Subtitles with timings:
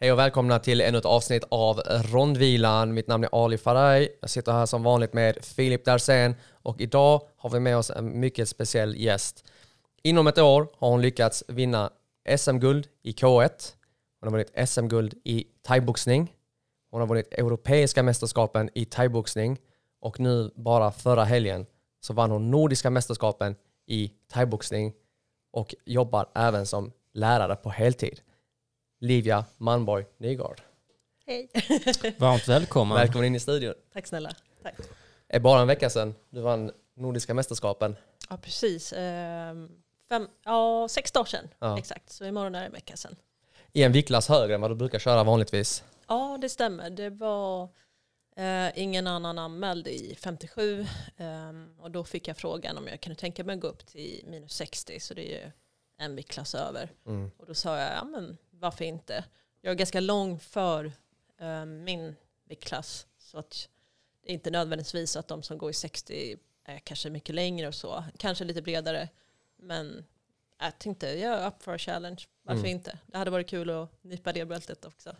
[0.00, 1.80] Hej och välkomna till ännu ett avsnitt av
[2.12, 2.94] Rondvilan.
[2.94, 4.18] Mitt namn är Ali Faraj.
[4.20, 8.20] Jag sitter här som vanligt med Filip Darsen och idag har vi med oss en
[8.20, 9.44] mycket speciell gäst.
[10.02, 11.90] Inom ett år har hon lyckats vinna
[12.36, 13.50] SM-guld i K1.
[14.20, 16.32] Hon har vunnit SM-guld i thaiboxning.
[16.90, 19.58] Hon har vunnit Europeiska mästerskapen i thaiboxning
[20.00, 21.66] och nu bara förra helgen
[22.00, 23.56] så vann hon Nordiska mästerskapen
[23.86, 24.92] i thaiboxning
[25.52, 28.20] och jobbar även som lärare på heltid.
[29.00, 30.60] Livia Manborg Nygård.
[31.26, 31.48] Hej.
[32.18, 32.98] Varmt välkommen.
[32.98, 33.74] Välkommen in i studion.
[33.92, 34.30] Tack snälla.
[34.62, 34.74] Tack.
[35.26, 37.96] Det är bara en vecka sedan du vann Nordiska mästerskapen.
[38.30, 38.92] Ja, precis.
[38.96, 39.70] Ehm,
[40.08, 41.48] fem, ja, sex dagar sedan.
[41.58, 41.78] Ja.
[41.78, 42.12] Exakt.
[42.12, 43.16] Så imorgon är det en vecka sedan.
[43.72, 45.84] I en viktklass högre än vad du brukar köra vanligtvis.
[46.08, 46.90] Ja, det stämmer.
[46.90, 47.68] Det var
[48.36, 50.86] eh, ingen annan anmäld i 57
[51.16, 54.24] ehm, och då fick jag frågan om jag kunde tänka mig att gå upp till
[54.26, 55.50] minus 60 så det är ju
[55.98, 56.90] en viktklass över.
[57.06, 57.30] Mm.
[57.36, 59.24] Och då sa jag, ja men varför inte?
[59.60, 60.92] Jag är ganska lång för
[61.38, 63.68] eh, min viktklass så att
[64.22, 67.74] det är inte nödvändigtvis att de som går i 60 är kanske mycket längre och
[67.74, 68.04] så.
[68.18, 69.08] Kanske lite bredare.
[69.56, 70.04] Men
[70.60, 72.24] jag tänkte, jag är up for a challenge.
[72.42, 72.70] Varför Mm.
[72.70, 72.98] inte?
[73.06, 75.16] Det hade varit kul att nypa det bältet också.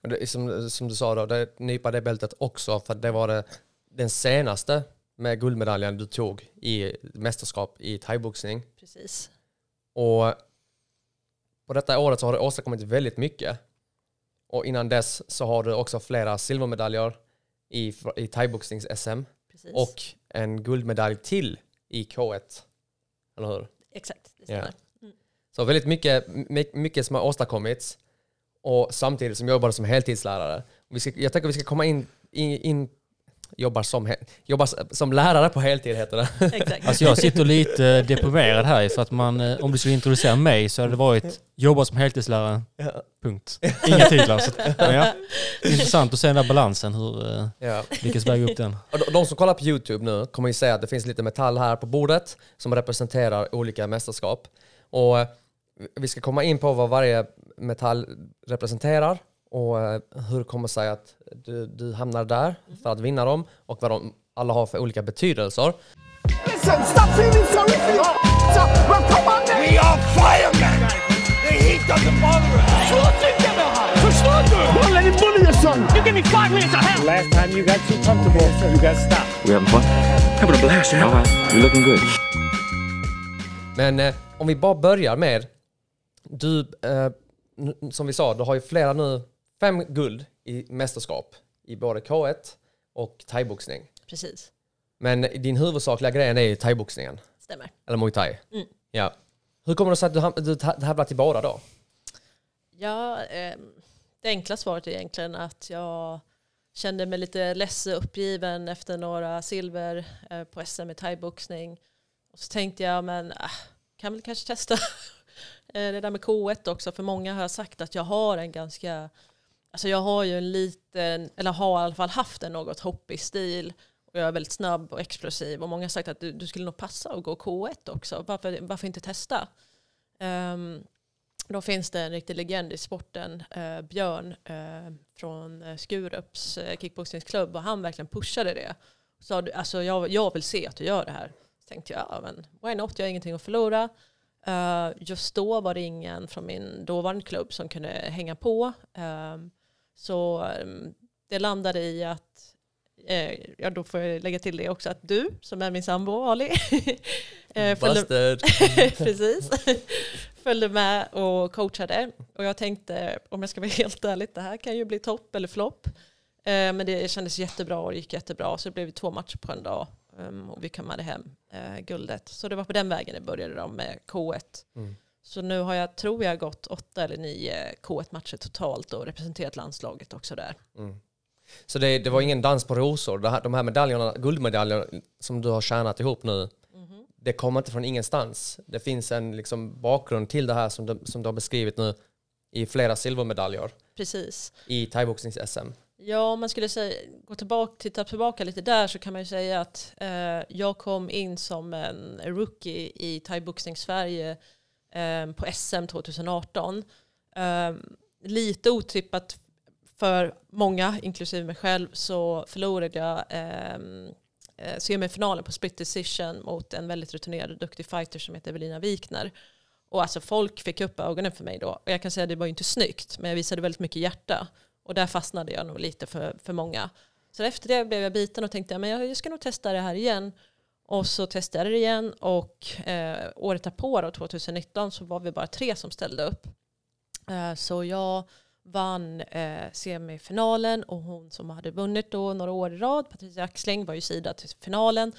[0.00, 3.44] Det som, som du sa då, det nypa det bältet också för det var det,
[3.90, 4.82] den senaste
[5.16, 8.62] med guldmedaljen du tog i mästerskap i thaiboxning.
[8.80, 9.30] Precis.
[9.94, 10.34] Och
[11.66, 13.58] på detta året så har du åstadkommit väldigt mycket.
[14.48, 17.16] Och innan dess så har du också flera silvermedaljer
[17.70, 19.24] i, i thaiboxnings-SM
[19.74, 22.40] och en guldmedalj till i K1.
[23.36, 23.68] Eller hur?
[23.92, 24.58] Exakt, det Ja.
[24.58, 24.72] stämmer.
[25.56, 27.98] Så väldigt mycket, my- mycket som har åstadkommits
[28.62, 30.62] och samtidigt som jag jobbar som heltidslärare.
[30.88, 32.88] Vi ska, jag tänker vi ska komma in, in, in
[33.56, 34.14] jobbar, som,
[34.44, 36.28] jobbar som lärare på heltid heter det.
[36.56, 36.88] Exakt.
[36.88, 40.68] Alltså jag sitter lite deprimerad här för att man, eh, om du skulle introducera mig
[40.68, 42.62] så hade det varit jobba som heltidslärare,
[43.22, 43.58] punkt.
[43.86, 44.38] Inga titlar.
[44.38, 45.12] Så, ja,
[45.62, 47.82] det är intressant att se den där balansen, hur eh, Ja.
[48.02, 48.76] lyckas väga upp den.
[48.90, 51.58] Och de- som kollar på YouTube nu kommer ju se att det finns lite metall
[51.58, 54.48] här på bordet som representerar olika mästerskap.
[54.90, 55.26] Och eh,
[56.00, 57.24] vi ska komma in på vad varje
[57.56, 58.06] metall
[58.46, 59.18] representerar
[59.52, 61.14] och eh, hur det kommer sig att
[61.44, 65.02] du, du hamnar där för att vinna dem och vad de alla har för olika
[65.02, 65.72] betydelser.
[66.46, 68.22] Listen, stop feeling sorry for your
[68.88, 69.60] Well, come on then.
[69.62, 70.88] We are firemen!
[71.48, 72.72] The heat doesn't bother us!
[74.06, 74.80] Förstår du?
[74.80, 75.78] Don't let him bully your son.
[75.96, 77.06] You give me five minutes of hell.
[77.06, 79.44] Last time you got too comfortable, you got stopped.
[79.44, 79.82] We having fun?
[80.40, 81.06] Having a blast, yeah.
[81.06, 81.28] All right.
[81.52, 82.00] You're looking good.
[83.76, 85.46] Men eh, om vi bara börjar med,
[86.24, 87.10] du, eh,
[87.90, 89.22] som vi sa, du har ju flera nu,
[89.62, 92.34] fem guld i mästerskap i både K1
[92.92, 93.90] och thaiboxning.
[94.06, 94.52] Precis,
[94.98, 97.70] Men din huvudsakliga grej är ju thaiboxningen, stämmer.
[97.86, 98.38] eller muay thai.
[98.52, 98.66] Mm.
[98.90, 99.14] Ja.
[99.64, 101.60] Hur kommer det sig att du, tävlar till båda då?
[102.70, 103.72] Ja, ehm,
[104.20, 106.20] det enkla svaret är egentligen att jag
[106.74, 111.80] kände mig lite ledsen uppgiven efter några silver eh, på SM i thaiboxning.
[112.32, 113.50] Och så tänkte jag, men äh,
[113.96, 114.74] kan väl kanske testa
[115.74, 116.92] eh, det där med K1 också.
[116.92, 119.10] För många har sagt att jag har en ganska,
[119.72, 123.20] alltså jag har ju en liten, eller har i alla fall haft en något hoppig
[123.20, 123.72] stil.
[124.12, 125.62] Och jag är väldigt snabb och explosiv.
[125.62, 128.24] Och många har sagt att du, du skulle nog passa att gå K1 också.
[128.28, 129.48] Varför, varför inte testa?
[130.20, 130.84] Um,
[131.48, 136.76] då finns det en riktig legend i sporten, eh, Björn eh, från eh, Skurups eh,
[136.76, 138.74] kickboxningsklubb och han verkligen pushade det.
[139.20, 141.32] Sa, alltså, jag, jag vill se att du gör det här.
[141.60, 143.88] Så tänkte jag, ja, men why not, jag har ingenting att förlora.
[144.48, 148.72] Uh, just då var det ingen från min dåvarande klubb som kunde hänga på.
[148.94, 149.50] Ehm,
[149.94, 150.94] så ehm,
[151.28, 152.54] det landade i att,
[153.06, 156.22] eh, ja då får jag lägga till det också, att du som är min sambo
[156.22, 156.50] Ali,
[157.54, 158.36] eh, följde!
[158.96, 159.50] Precis.
[160.42, 162.10] Följde med och coachade.
[162.34, 165.34] Och jag tänkte, om jag ska vara helt ärlig, det här kan ju bli topp
[165.34, 165.86] eller flopp.
[166.44, 168.58] Eh, men det kändes jättebra och det gick jättebra.
[168.58, 169.86] Så det blev två matcher på en dag.
[170.18, 172.28] Um, och vi kammade hem eh, guldet.
[172.28, 174.40] Så det var på den vägen det började då med K1.
[174.76, 174.96] Mm.
[175.22, 180.12] Så nu har jag, tror jag, gått åtta eller nio K1-matcher totalt och representerat landslaget
[180.14, 180.54] också där.
[180.78, 180.96] Mm.
[181.66, 183.18] Så det, det var ingen dans på rosor.
[183.18, 184.86] Det här, de här medaljerna, guldmedaljerna
[185.20, 187.06] som du har tjänat ihop nu, Mhm.
[187.16, 188.60] det kommer inte från ingenstans.
[188.66, 191.94] Det finns en liksom, bakgrund till det här som du, som du har beskrivit nu
[192.52, 194.52] i flera silvermedaljer Precis.
[194.66, 195.72] i thaiboxnings-SM.
[195.96, 199.26] Ja, om man skulle säga, gå tillbaka, titta tillbaka lite där så kan man ju
[199.26, 204.36] säga att eh, jag kom in som en rookie i thaiboxning Sverige eh,
[204.92, 206.84] Ehm, på SM 2018.
[207.36, 207.74] Eh,
[208.24, 209.38] lite otippat
[209.98, 214.08] för många, inklusive mig själv, så förlorade jag ehm,
[214.56, 218.78] eh, semifinalen på split decision mot en väldigt rutinerad och duktig fighter som heter Evelina
[218.78, 219.30] Wikner.
[219.88, 221.68] Och alltså folk fick upp ögonen för mig då.
[221.68, 224.02] Och jag kan säga att det var ju inte snyggt, men jag visade väldigt mycket
[224.02, 224.48] hjärta.
[224.84, 226.90] Och där fastnade jag nog lite för, för många.
[227.30, 229.94] Så efter det blev jag biten och tänkte att jag ska nog testa det här
[229.94, 230.32] igen.
[230.86, 235.32] Och så testade jag det igen och eh, året därpå, då, 2019, så var vi
[235.32, 236.46] bara tre som ställde upp.
[237.30, 238.24] Eh, så jag
[238.64, 243.84] vann eh, semifinalen och hon som hade vunnit då några år i rad, Patricia Axling,
[243.84, 245.12] var ju sida till finalen.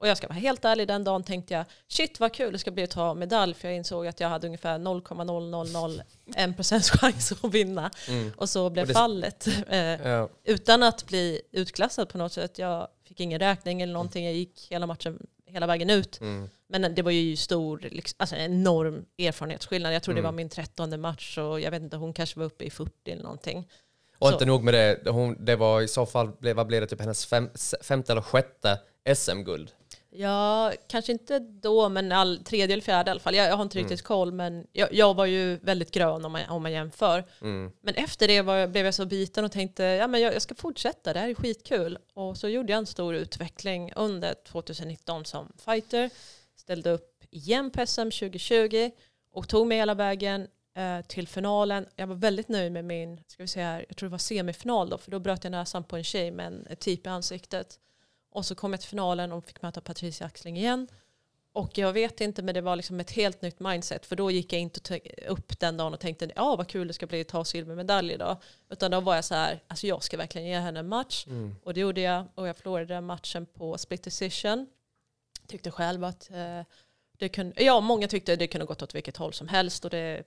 [0.00, 2.70] Och jag ska vara helt ärlig, den dagen tänkte jag shit vad kul det ska
[2.70, 7.54] bli att ta medalj för jag insåg att jag hade ungefär 0,0001 procents chans att
[7.54, 7.90] vinna.
[8.08, 8.32] Mm.
[8.36, 9.46] Och så blev Och det- fallet.
[9.68, 10.28] Eh, Ja.
[10.44, 12.58] utan att bli utklassad på något sätt.
[12.58, 16.20] Jag fick ingen räkning eller någonting, jag gick hela matchen hela vägen ut.
[16.20, 16.48] Mm.
[16.68, 19.94] Men det var ju stor, liksom, alltså en enorm erfarenhetsskillnad.
[19.94, 20.32] Jag tror det Mm.
[20.32, 23.22] var min trettonde match och jag vet inte, hon kanske var uppe i 40 eller
[23.22, 23.68] någonting.
[24.18, 26.86] Och Så- inte nog med det, hon, det var i så fall, vad blev det,
[26.86, 27.50] typ hennes fem,
[27.82, 28.78] femte eller sjätte
[29.14, 29.70] SM-guld?
[30.10, 33.34] Ja, kanske inte då, men all, tredje eller fjärde i alla fall.
[33.34, 33.88] Jag, jag har inte Mm.
[33.90, 37.24] riktigt koll, men jag, jag var ju väldigt grön om man, om man jämför.
[37.40, 37.72] Mm.
[37.80, 40.54] Men efter det var, blev jag så biten och tänkte ja, men jag, jag ska
[40.54, 41.98] fortsätta, det här är skitkul.
[42.14, 46.10] Och så gjorde jag en stor utveckling under 2019 som fighter.
[46.56, 48.90] Ställde upp igen på SM 2020
[49.32, 50.46] och tog mig hela vägen
[50.76, 51.86] eh, till finalen.
[51.96, 54.98] Jag var väldigt nöjd med min, ska vi säga jag tror det var semifinal då,
[54.98, 57.78] för då bröt jag näsan på en tjej med en typ i ansiktet.
[58.38, 60.88] Och så kom jag till finalen och fick möta Patricia Axling igen.
[61.52, 64.06] Och jag vet inte, men det var liksom ett helt nytt mindset.
[64.06, 67.06] För då gick jag inte upp den dagen och tänkte ja vad kul det ska
[67.06, 68.36] bli att ta silvermedalj idag.
[68.70, 71.26] Utan då var jag så här, alltså jag ska verkligen ge henne en match.
[71.26, 71.56] Mm.
[71.64, 72.24] Och det gjorde jag.
[72.34, 74.66] Och jag förlorade den matchen på split decision.
[75.46, 76.62] Tyckte själv att eh,
[77.18, 79.84] det kunde, ja många tyckte det kunde gått åt vilket håll som helst.
[79.84, 80.22] Och det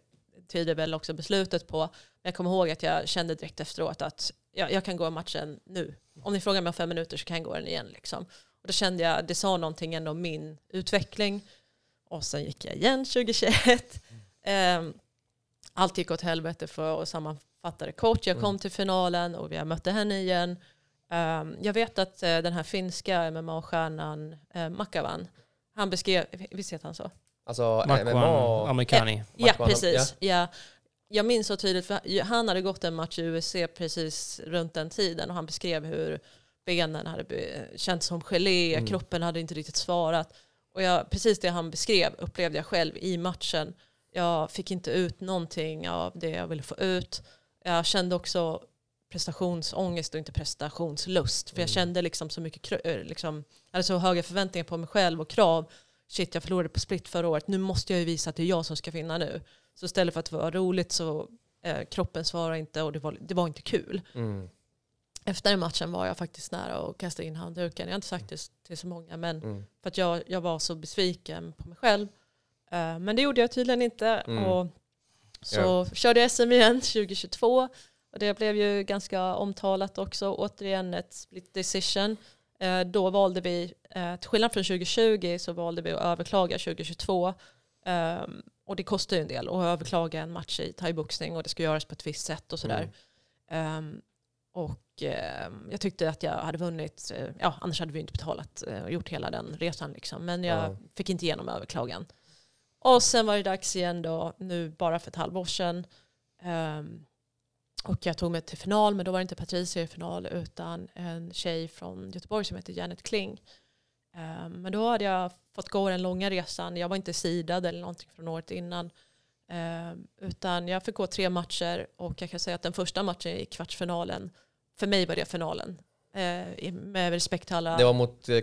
[0.48, 1.80] tyder väl också beslutet på.
[1.80, 1.90] Men
[2.24, 5.96] jag kommer ihåg att jag kände direkt efteråt att jag, jag kan gå matchen nu.
[6.24, 7.88] Om ni frågar mig om fem minuter så kan jag gå den igen.
[7.88, 8.24] Liksom.
[8.62, 11.48] Och då kände jag, det sa någonting ändå om min utveckling.
[12.10, 14.04] Och sen gick jag igen 2021.
[14.44, 14.94] Ehm,
[15.74, 18.28] allt gick åt helvete för att sammanfatta det kort.
[18.28, 20.58] Jag kom till finalen och jag mötte henne igen.
[21.10, 25.28] Ehm, jag vet att eh, den här finska MMA-stjärnan uh, Makavan,
[25.76, 27.12] han beskrev, visst heter han så?
[27.46, 28.70] Alltså Makwan MMA...
[28.70, 29.24] Amerikani.
[29.36, 30.16] Ja, Mark precis.
[30.20, 30.48] Ja.
[31.12, 34.90] Jag minns så tydligt, för han hade gått en match i UFC precis runt den
[34.90, 36.20] tiden och han beskrev hur
[36.66, 38.88] benen hade känts som gelé, Mm.
[38.88, 40.34] kroppen hade inte riktigt svarat.
[40.74, 43.74] Och jag, precis det han beskrev upplevde jag själv i matchen.
[44.14, 47.22] Jag fick inte ut någonting av det jag ville få ut.
[47.64, 48.62] Jag kände också
[49.12, 51.50] prestationsångest och inte prestationslust.
[51.50, 53.36] För jag kände liksom så mycket, eh, liksom,
[53.72, 55.72] jag hade så höga förväntningar på mig själv och krav.
[56.08, 57.48] Shit, jag förlorade på split förra året.
[57.48, 59.42] Nu måste jag ju visa att det är jag som ska vinna nu.
[59.82, 61.28] Så istället för att det var roligt så
[61.64, 64.02] eh, kroppen svarade inte och det var, det var inte kul.
[64.14, 64.50] Mm.
[65.26, 67.88] Efter matchen var jag faktiskt nära att kasta in handduken.
[67.88, 69.64] Jag har inte sagt det till så många men Mm.
[69.84, 72.08] för att jag, jag var så besviken på mig själv.
[72.72, 74.08] Eh, men det gjorde jag tydligen inte.
[74.08, 74.44] Mm.
[74.44, 74.68] Och
[75.42, 75.86] så Ja.
[75.94, 77.70] körde jag SM igen 2022.
[78.14, 80.34] Och det blev ju ganska omtalat också.
[80.34, 82.18] Återigen ett split decision.
[82.60, 87.34] Eh, då valde vi, eh, till skillnad från 2020 så valde vi att överklaga 2022.
[87.86, 91.50] Ehm, och det kostar ju en del att överklaga en match i thaiboxning och det
[91.50, 92.92] ska göras på ett visst sätt och sådär.
[93.50, 94.02] Ehm,
[94.54, 98.64] och ehm, jag tyckte att jag hade vunnit, eh, ja annars hade vi inte betalat
[98.68, 100.26] eh, och gjort hela den resan liksom.
[100.26, 100.78] Men jag Ja.
[100.96, 102.06] fick inte igenom överklagan.
[102.80, 105.86] Och sen var det dags igen då, nu bara för ett halvår sedan.
[106.42, 107.06] Ehm,
[107.84, 110.88] och jag tog mig till final, men då var det inte Patricia i final utan
[110.94, 113.42] en tjej från Göteborg som heter Janet Kling.
[114.18, 116.78] Ehm, men då hade jag fått gå den långa resan.
[116.78, 118.90] Jag var inte sidad eller någonting från året innan.
[119.52, 123.32] Ehm, utan jag fick gå tre matcher och jag kan säga att den första matchen
[123.32, 124.32] i kvartsfinalen,
[124.80, 125.82] för mig var det finalen.
[126.16, 128.40] Eh, i- med respekt till alla Det var mot eh,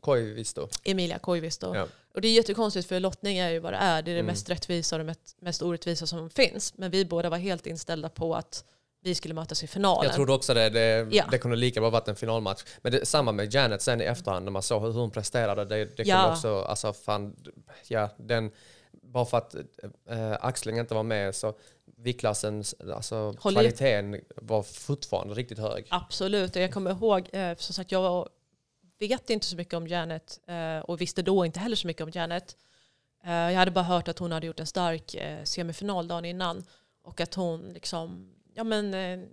[0.00, 0.68] Koivisto.
[0.84, 1.74] Emilia Koivisto.
[1.74, 1.86] Ja.
[2.14, 4.02] Och det är jättekonstigt för lottning är ju vad det är.
[4.02, 4.26] Det är det Mm.
[4.26, 6.74] mest rättvisa och det mest, mest orättvisa som finns.
[6.78, 8.64] Men vi båda var helt inställda på att
[9.00, 10.04] vi skulle mötas i finalen.
[10.04, 10.70] Jag trodde också det.
[10.70, 11.24] Det, Ja.
[11.30, 12.62] det kunde lika bra varit en finalmatch.
[12.82, 15.64] Men det, samma med Janet sen i efterhand när man såg hur hon presterade.
[15.64, 16.32] Det, det kunde Ja.
[16.32, 17.36] också, alltså fan,
[17.88, 18.50] ja, den,
[18.92, 19.54] bara för att
[20.10, 21.54] äh, Axling inte var med så
[21.96, 25.86] viktklassens, alltså Håller kvaliteten var fortfarande riktigt hög.
[25.90, 28.28] Absolut, och jag kommer ihåg, eh, som sagt jag
[28.98, 32.10] vet inte så mycket om Janet eh, och visste då inte heller så mycket om
[32.10, 32.56] Janet.
[33.24, 36.64] Eh, jag hade bara hört att hon hade gjort en stark eh, semifinal dagen innan
[37.02, 39.26] och att hon liksom, ja men, eh,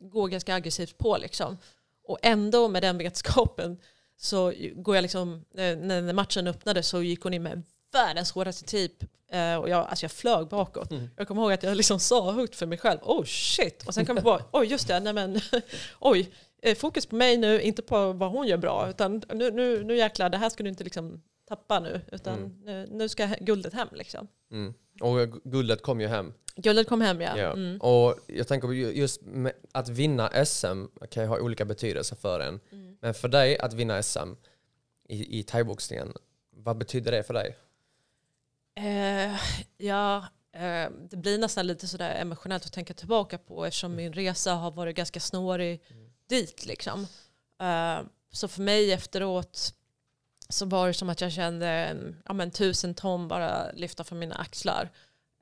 [0.00, 1.58] går ganska aggressivt på liksom.
[2.04, 3.78] Och ändå med den vetskapen
[4.16, 7.62] så går jag liksom, eh, när matchen öppnade så gick hon in med
[7.92, 9.02] världens hårdaste typ
[9.32, 10.90] eh, och jag, alltså jag flög bakåt.
[11.16, 14.06] Jag kommer ihåg att jag liksom sa högt för mig själv, oh shit, och sen
[14.06, 15.40] kom jag på, oj just det, nej men,
[16.00, 16.30] oj,
[16.76, 20.28] fokus på mig nu, inte på vad hon gör bra, utan nu, nu, nu jäklar,
[20.30, 22.60] det här ska du inte liksom tappa nu, utan Mm.
[22.64, 24.28] nu, nu ska guldet hem liksom.
[24.52, 24.74] Mm.
[25.00, 26.32] Och gu- guldet kom ju hem.
[26.56, 27.38] Guldet kom hem ja.
[27.38, 27.52] Ja.
[27.52, 27.80] Mm.
[27.80, 29.20] Och jag tänker på just
[29.72, 32.60] att vinna SM kan ju ha olika betydelser för en.
[32.72, 32.96] Mm.
[33.00, 34.34] Men för dig att vinna SM
[35.08, 36.12] i, i thaiboxningen,
[36.56, 37.56] vad betyder det för dig?
[38.74, 39.36] Eh,
[39.76, 44.54] ja, eh, det blir nästan lite sådär emotionellt att tänka tillbaka på eftersom min resa
[44.54, 45.82] har varit ganska snårig
[46.28, 46.66] dit.
[46.66, 47.06] Liksom.
[47.60, 48.00] Eh,
[48.32, 49.74] så för mig efteråt
[50.50, 54.34] så var det som att jag kände ja, men, tusen ton bara lyfta från mina
[54.34, 54.90] axlar.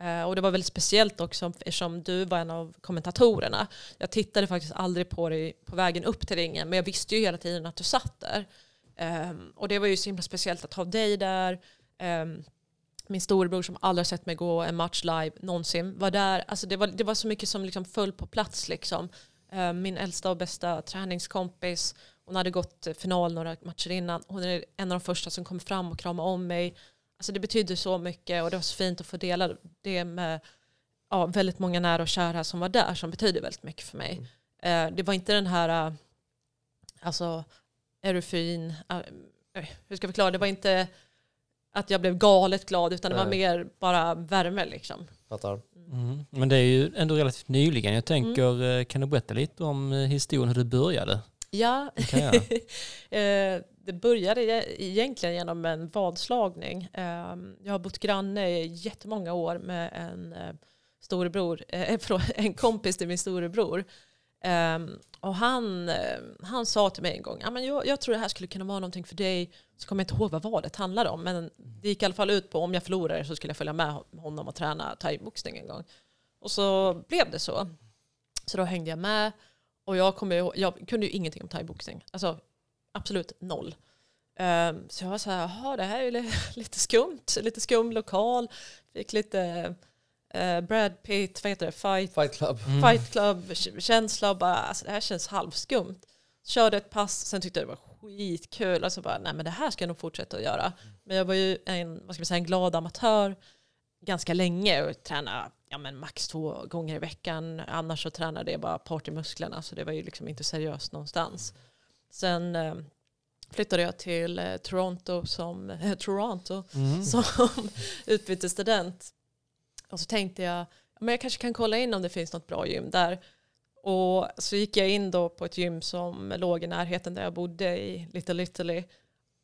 [0.00, 3.66] Eh, och det var väldigt speciellt också eftersom du var en av kommentatorerna.
[3.98, 7.20] Jag tittade faktiskt aldrig på dig på vägen upp till ringen men jag visste ju
[7.20, 8.46] hela tiden att du satt där.
[8.96, 11.60] Eh, och det var ju så himla speciellt att ha dig där.
[11.98, 12.26] Eh,
[13.06, 16.44] min storebror som aldrig har sett mig gå en match live någonsin var där.
[16.48, 18.68] Alltså det, var, det var så mycket som liksom föll på plats.
[18.68, 19.08] Liksom.
[19.52, 21.94] Eh, min äldsta och bästa träningskompis,
[22.28, 24.22] hon hade gått final några matcher innan.
[24.26, 26.74] Hon är en av de första som kom fram och kramade om mig.
[27.18, 30.40] Alltså det betydde så mycket och det var så fint att få dela det med
[31.10, 34.20] ja, väldigt många nära och kära som var där som betyder väldigt mycket för mig.
[34.62, 35.92] Eh, det var inte den här, eh,
[37.00, 37.44] alltså,
[38.02, 38.74] är du fin?
[38.88, 38.98] Eh,
[39.88, 40.30] hur ska jag förklara?
[40.30, 40.88] Det var inte
[41.72, 43.38] att jag blev galet glad utan det var Nej.
[43.38, 45.06] mer bara värme liksom.
[45.28, 45.60] Fattar?
[45.92, 46.24] Mm.
[46.30, 47.94] Men det är ju ändå relativt nyligen.
[47.94, 51.20] Jag tänker, eh, kan du berätta lite om historien hur du började?
[51.50, 52.60] Ja, Det.
[53.90, 56.88] Eh, började e- egentligen genom en vadslagning.
[56.92, 60.54] Eh, Jag har bott granne i jättemånga år med en eh,
[61.00, 62.00] storebror, eh,
[62.36, 63.84] en kompis till min storebror.
[64.76, 65.90] Um, och han,
[66.42, 68.78] han sa till mig en gång, men jag, jag tror det här skulle kunna vara
[68.80, 69.52] någonting för dig.
[69.76, 72.30] Så kommer jag inte ihåg vad vadet handlade om, men det gick i alla fall
[72.30, 75.66] ut på om jag förlorade så skulle jag följa med honom och träna thaiboxning en
[75.68, 75.84] gång.
[76.40, 77.68] Och så blev det så.
[78.46, 79.32] Så då hängde jag med.
[79.88, 82.04] Och jag, kommer ihåg, jag kunde ju ingenting om thaiboxning.
[82.10, 82.38] Alltså
[82.92, 83.74] absolut noll.
[84.38, 87.60] Ehm, så jag var så här, jaha det här är ju li- lite skumt, lite
[87.60, 88.48] skum lokal.
[88.92, 89.74] Fick lite
[90.34, 92.58] eh, Brad Pitt, vad heter det, Fight, Fight Club.
[92.82, 96.00] fight Club-känsla och bara, alltså det här känns halvskumt.
[96.46, 98.84] Körde ett pass, sen tyckte jag det var skitkul.
[98.84, 100.72] Alltså bara, nej men det här ska jag nog fortsätta att göra.
[101.04, 103.36] Men jag var ju en, vad ska man säga, en glad amatör
[104.06, 107.60] ganska länge och tränade ja, men max två gånger i veckan.
[107.60, 111.54] Annars så tränade jag bara partymusklerna så det var ju liksom inte seriöst någonstans.
[112.10, 112.74] Sen eh,
[113.50, 117.04] flyttade jag till eh, Toronto som, eh, Toronto Mm.
[117.04, 117.24] som
[118.06, 119.08] utbytesstudent.
[119.90, 120.66] Och så tänkte jag, ja,
[121.00, 123.18] men jag kanske kan kolla in om det finns något bra gym där.
[123.82, 127.32] Och så gick jag in då på ett gym som låg i närheten där jag
[127.32, 128.84] bodde i Little Italy.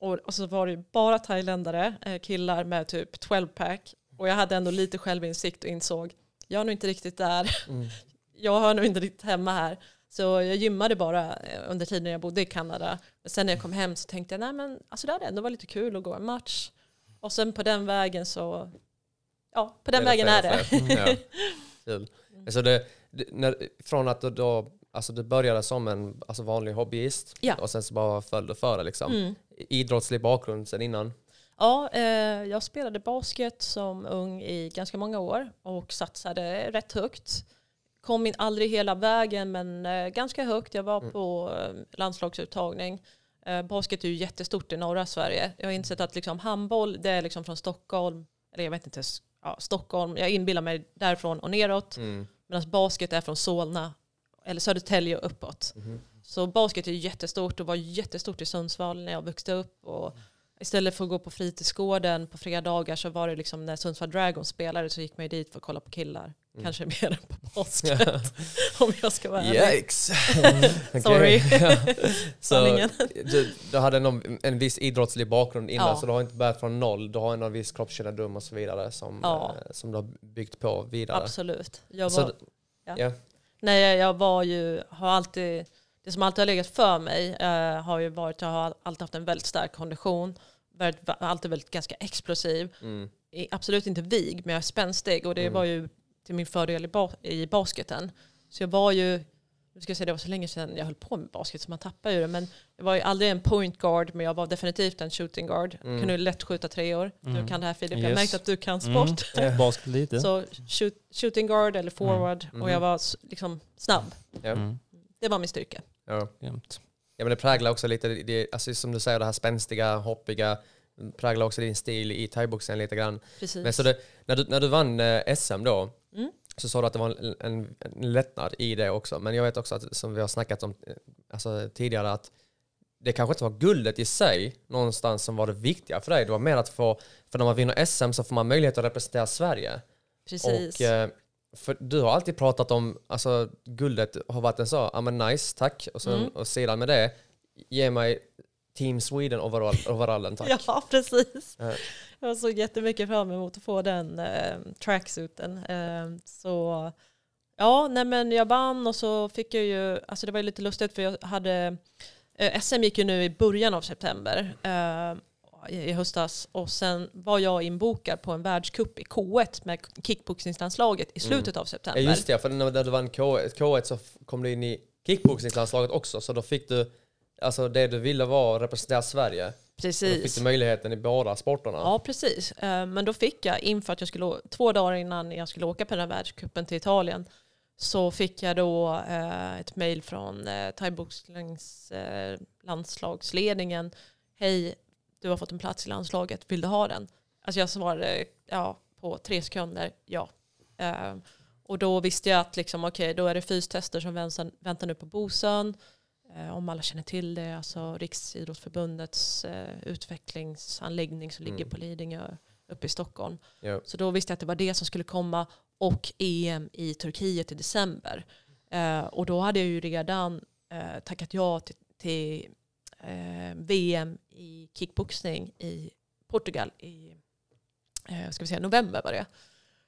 [0.00, 3.95] Och, och så var det bara thailändare, eh, killar med typ 12-pack.
[4.16, 6.14] Och jag hade ändå lite självinsikt och insåg,
[6.49, 7.56] jag är nog inte riktigt där.
[8.37, 9.78] jag hör nog inte riktigt hemma här.
[10.09, 12.99] Så jag gymmade bara eh, under tiden jag bodde i Kanada.
[13.23, 15.42] Men sen när jag kom hem så tänkte jag, nej men alltså det hade ändå
[15.42, 16.71] varit lite kul att gå en match.
[17.21, 18.73] Och sen på den vägen så,
[19.54, 20.64] ja på den vägen är det.
[20.94, 22.00] Ja.
[23.30, 27.54] När, från att du då, alltså du började som en alltså vanlig hobbyist Ja.
[27.54, 29.12] och sen så bara föll du för det liksom.
[29.12, 29.35] Mm.
[29.56, 31.12] Idrottslig bakgrund sen innan.
[31.58, 32.02] Ja, eh,
[32.44, 37.44] jag spelade basket som ung i ganska många år och satsade rätt högt.
[38.00, 40.75] Kom in aldrig hela vägen men eh, ganska högt.
[40.75, 43.02] Jag var på eh, landslagsuttagning.
[43.46, 45.52] Eh, basket är ju jättestort i norra Sverige.
[45.56, 49.02] Jag har insett att liksom, handboll det är liksom från Stockholm, eller jag vet inte,
[49.42, 51.96] ja, Stockholm, jag inbillar mig därifrån och neråt.
[51.96, 52.26] Mm.
[52.46, 53.94] Medan basket är från Solna
[54.44, 55.75] eller Södertälje och uppåt.
[56.23, 59.84] Så basket är jättestort och var jättestort i Sundsvall när jag växte upp.
[59.84, 60.16] Och
[60.61, 64.49] istället för att gå på fritidsgården på fredagar så var det liksom när Sundsvall Dragons
[64.49, 66.34] spelade så gick man ju dit för att kolla på killar.
[66.62, 68.00] Kanske mer än på basket.
[68.80, 69.76] om jag ska vara ärlig.
[69.78, 70.11] Yikes!
[71.04, 71.40] Sorry.
[72.40, 72.64] Så
[73.25, 75.96] du, du hade någon, en viss idrottslig bakgrund innan Ja.
[75.96, 77.12] så du har inte börjat från noll.
[77.12, 79.54] Du har en viss kroppskännedom och så vidare som, Ja.
[79.66, 81.23] eh, som du har byggt på vidare.
[81.23, 81.82] Absolut.
[81.88, 82.34] Jag Så var, d-
[82.87, 82.94] ja.
[82.99, 83.12] ja.
[83.61, 85.64] Nej, jag var ju, har alltid,
[86.04, 89.14] det som alltid har legat för mig eh, har ju varit, jag har alltid haft
[89.14, 90.34] en väldigt stark kondition.
[90.75, 92.75] Varit va- alltid väldigt ganska explosiv.
[92.82, 93.11] Mm.
[93.30, 95.88] I- Absolut inte vig, men jag är spänstig och det var ju
[96.26, 98.11] till min fördel i, ba i basketen.
[98.50, 99.20] Så jag var ju,
[99.75, 101.70] nu ska jag säga det var så länge sedan jag höll på med basket så
[101.70, 102.46] man tappar ju det, men
[102.76, 105.78] jag var ju aldrig en point guard, men jag var definitivt en shooting guard.
[105.80, 107.11] Kunde ju lätt skjuta treor.
[107.20, 108.18] Du kan det här Filip, jag har Yes.
[108.18, 109.32] märkt att du kan sport.
[109.37, 109.56] Mm.
[109.58, 110.20] Basket lite.
[110.20, 114.14] Så shoot, shooting guard eller forward och jag var s- liksom snabb.
[114.42, 114.78] Mm.
[115.20, 115.80] Det var min styrka.
[116.06, 116.28] Ja.
[116.40, 116.80] Jämt.
[117.16, 120.58] ja, men det präglar också lite, det- alltså som du säger, det här spänstiga, hoppiga,
[121.16, 123.20] präglar också din stil i thaiboxningen lite grann.
[123.40, 123.62] Precis.
[123.64, 126.32] Men så det, när, du, när du vann eh, SM då, Mm.
[126.56, 129.18] så sa du att det var en, en, en lättnad i det också.
[129.18, 130.94] Men jag vet också att, som vi har snackat om eh,
[131.30, 132.30] alltså, tidigare, att
[133.00, 136.25] det kanske inte var guldet i sig någonstans som var det viktiga för dig.
[136.25, 137.00] Det var mer att få,
[137.32, 139.80] för när man vinner SM så får man möjlighet att representera Sverige.
[140.28, 140.75] Precis.
[140.80, 141.08] Och, eh,
[141.56, 145.56] för du har alltid pratat om, alltså guldet har varit en så, ja men nice,
[145.58, 145.88] tack.
[145.94, 146.28] Och, sen, Mm.
[146.28, 147.11] och sedan med det,
[147.70, 148.18] ge mig
[148.78, 150.49] Team Sweden overall, overallen tack.
[150.66, 151.56] Ja, precis.
[151.58, 151.73] Ja.
[152.20, 155.58] Jag såg jättemycket fram emot att få den eh, tracksuiten.
[155.58, 156.92] Eh, så
[157.56, 160.62] ja, nej men jag vann och så fick jag ju, alltså det var ju lite
[160.62, 161.76] lustigt för jag hade,
[162.38, 165.18] eh, SM gick ju nu i början av september eh,
[165.68, 171.21] i, höstas och sen var jag inbokad på en världscup i K1 med kickboxningslandslaget i
[171.21, 172.00] slutet av Ja september.
[172.00, 176.21] just det, för när du vann K1, K1 så kom du in i kickboxningslandslaget också,
[176.21, 176.92] så då fick du,
[177.42, 179.44] alltså det du ville var att representera Sverige.
[179.47, 180.35] Då fick Precis.
[180.35, 181.78] du möjligheten i båda sporterna.
[181.78, 182.52] Ja, precis.
[182.52, 185.85] Eh, Men då fick jag inför att jag skulle, två dagar innan jag skulle åka
[185.85, 187.28] på den här världscupen till Italien,
[187.76, 193.90] så fick jag då eh, ett mejl från eh, thaiboxnings eh, landslagsledningen.
[194.38, 194.75] Hej,
[195.25, 197.09] du har fått en plats i landslaget, vill du ha den?
[197.40, 200.28] Alltså jag svarade ja, på tre sekunder, ja.
[200.76, 201.16] Eh,
[201.62, 204.95] och då visste jag att liksom, okej, då är det fystester som väntar, väntar nu
[204.95, 205.75] på Bosön.
[206.37, 211.71] Eh, om alla känner till det, alltså Riksidrottsförbundets eh, utvecklingsanläggning som ligger Mm.
[211.71, 212.37] på Lidingö
[212.69, 213.38] uppe i Stockholm.
[213.61, 213.81] Ja.
[213.85, 215.47] Så då visste jag att det var det som skulle komma
[215.78, 218.26] och EM i Turkiet i december.
[218.71, 222.49] Eh, och då hade jag ju redan eh, tackat ja till, till
[223.00, 225.90] eh, VM i kickboxning i
[226.28, 227.16] Portugal i
[228.08, 229.26] eh, ska vi säga, november var det.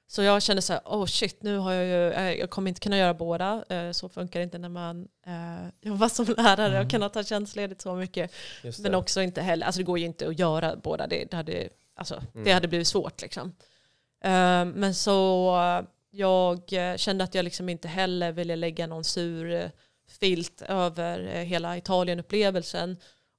[0.09, 2.81] Så jag kände så här, oh shit, nu har jag ju, eh, jag kommer inte
[2.81, 3.65] kunna göra båda.
[3.69, 7.81] Eh, så funkar det inte när man eh, jobbar som lärare och kan ta tjänstledigt
[7.81, 8.31] så mycket.
[8.79, 11.69] Men också inte heller, alltså det går ju inte att göra båda, det, det, hade,
[11.95, 13.55] alltså, det hade blivit svårt liksom.
[14.23, 16.61] Eh, men så jag
[16.95, 19.71] kände att jag liksom inte heller ville lägga någon sur
[20.19, 22.97] filt över hela Italienupplevelsen.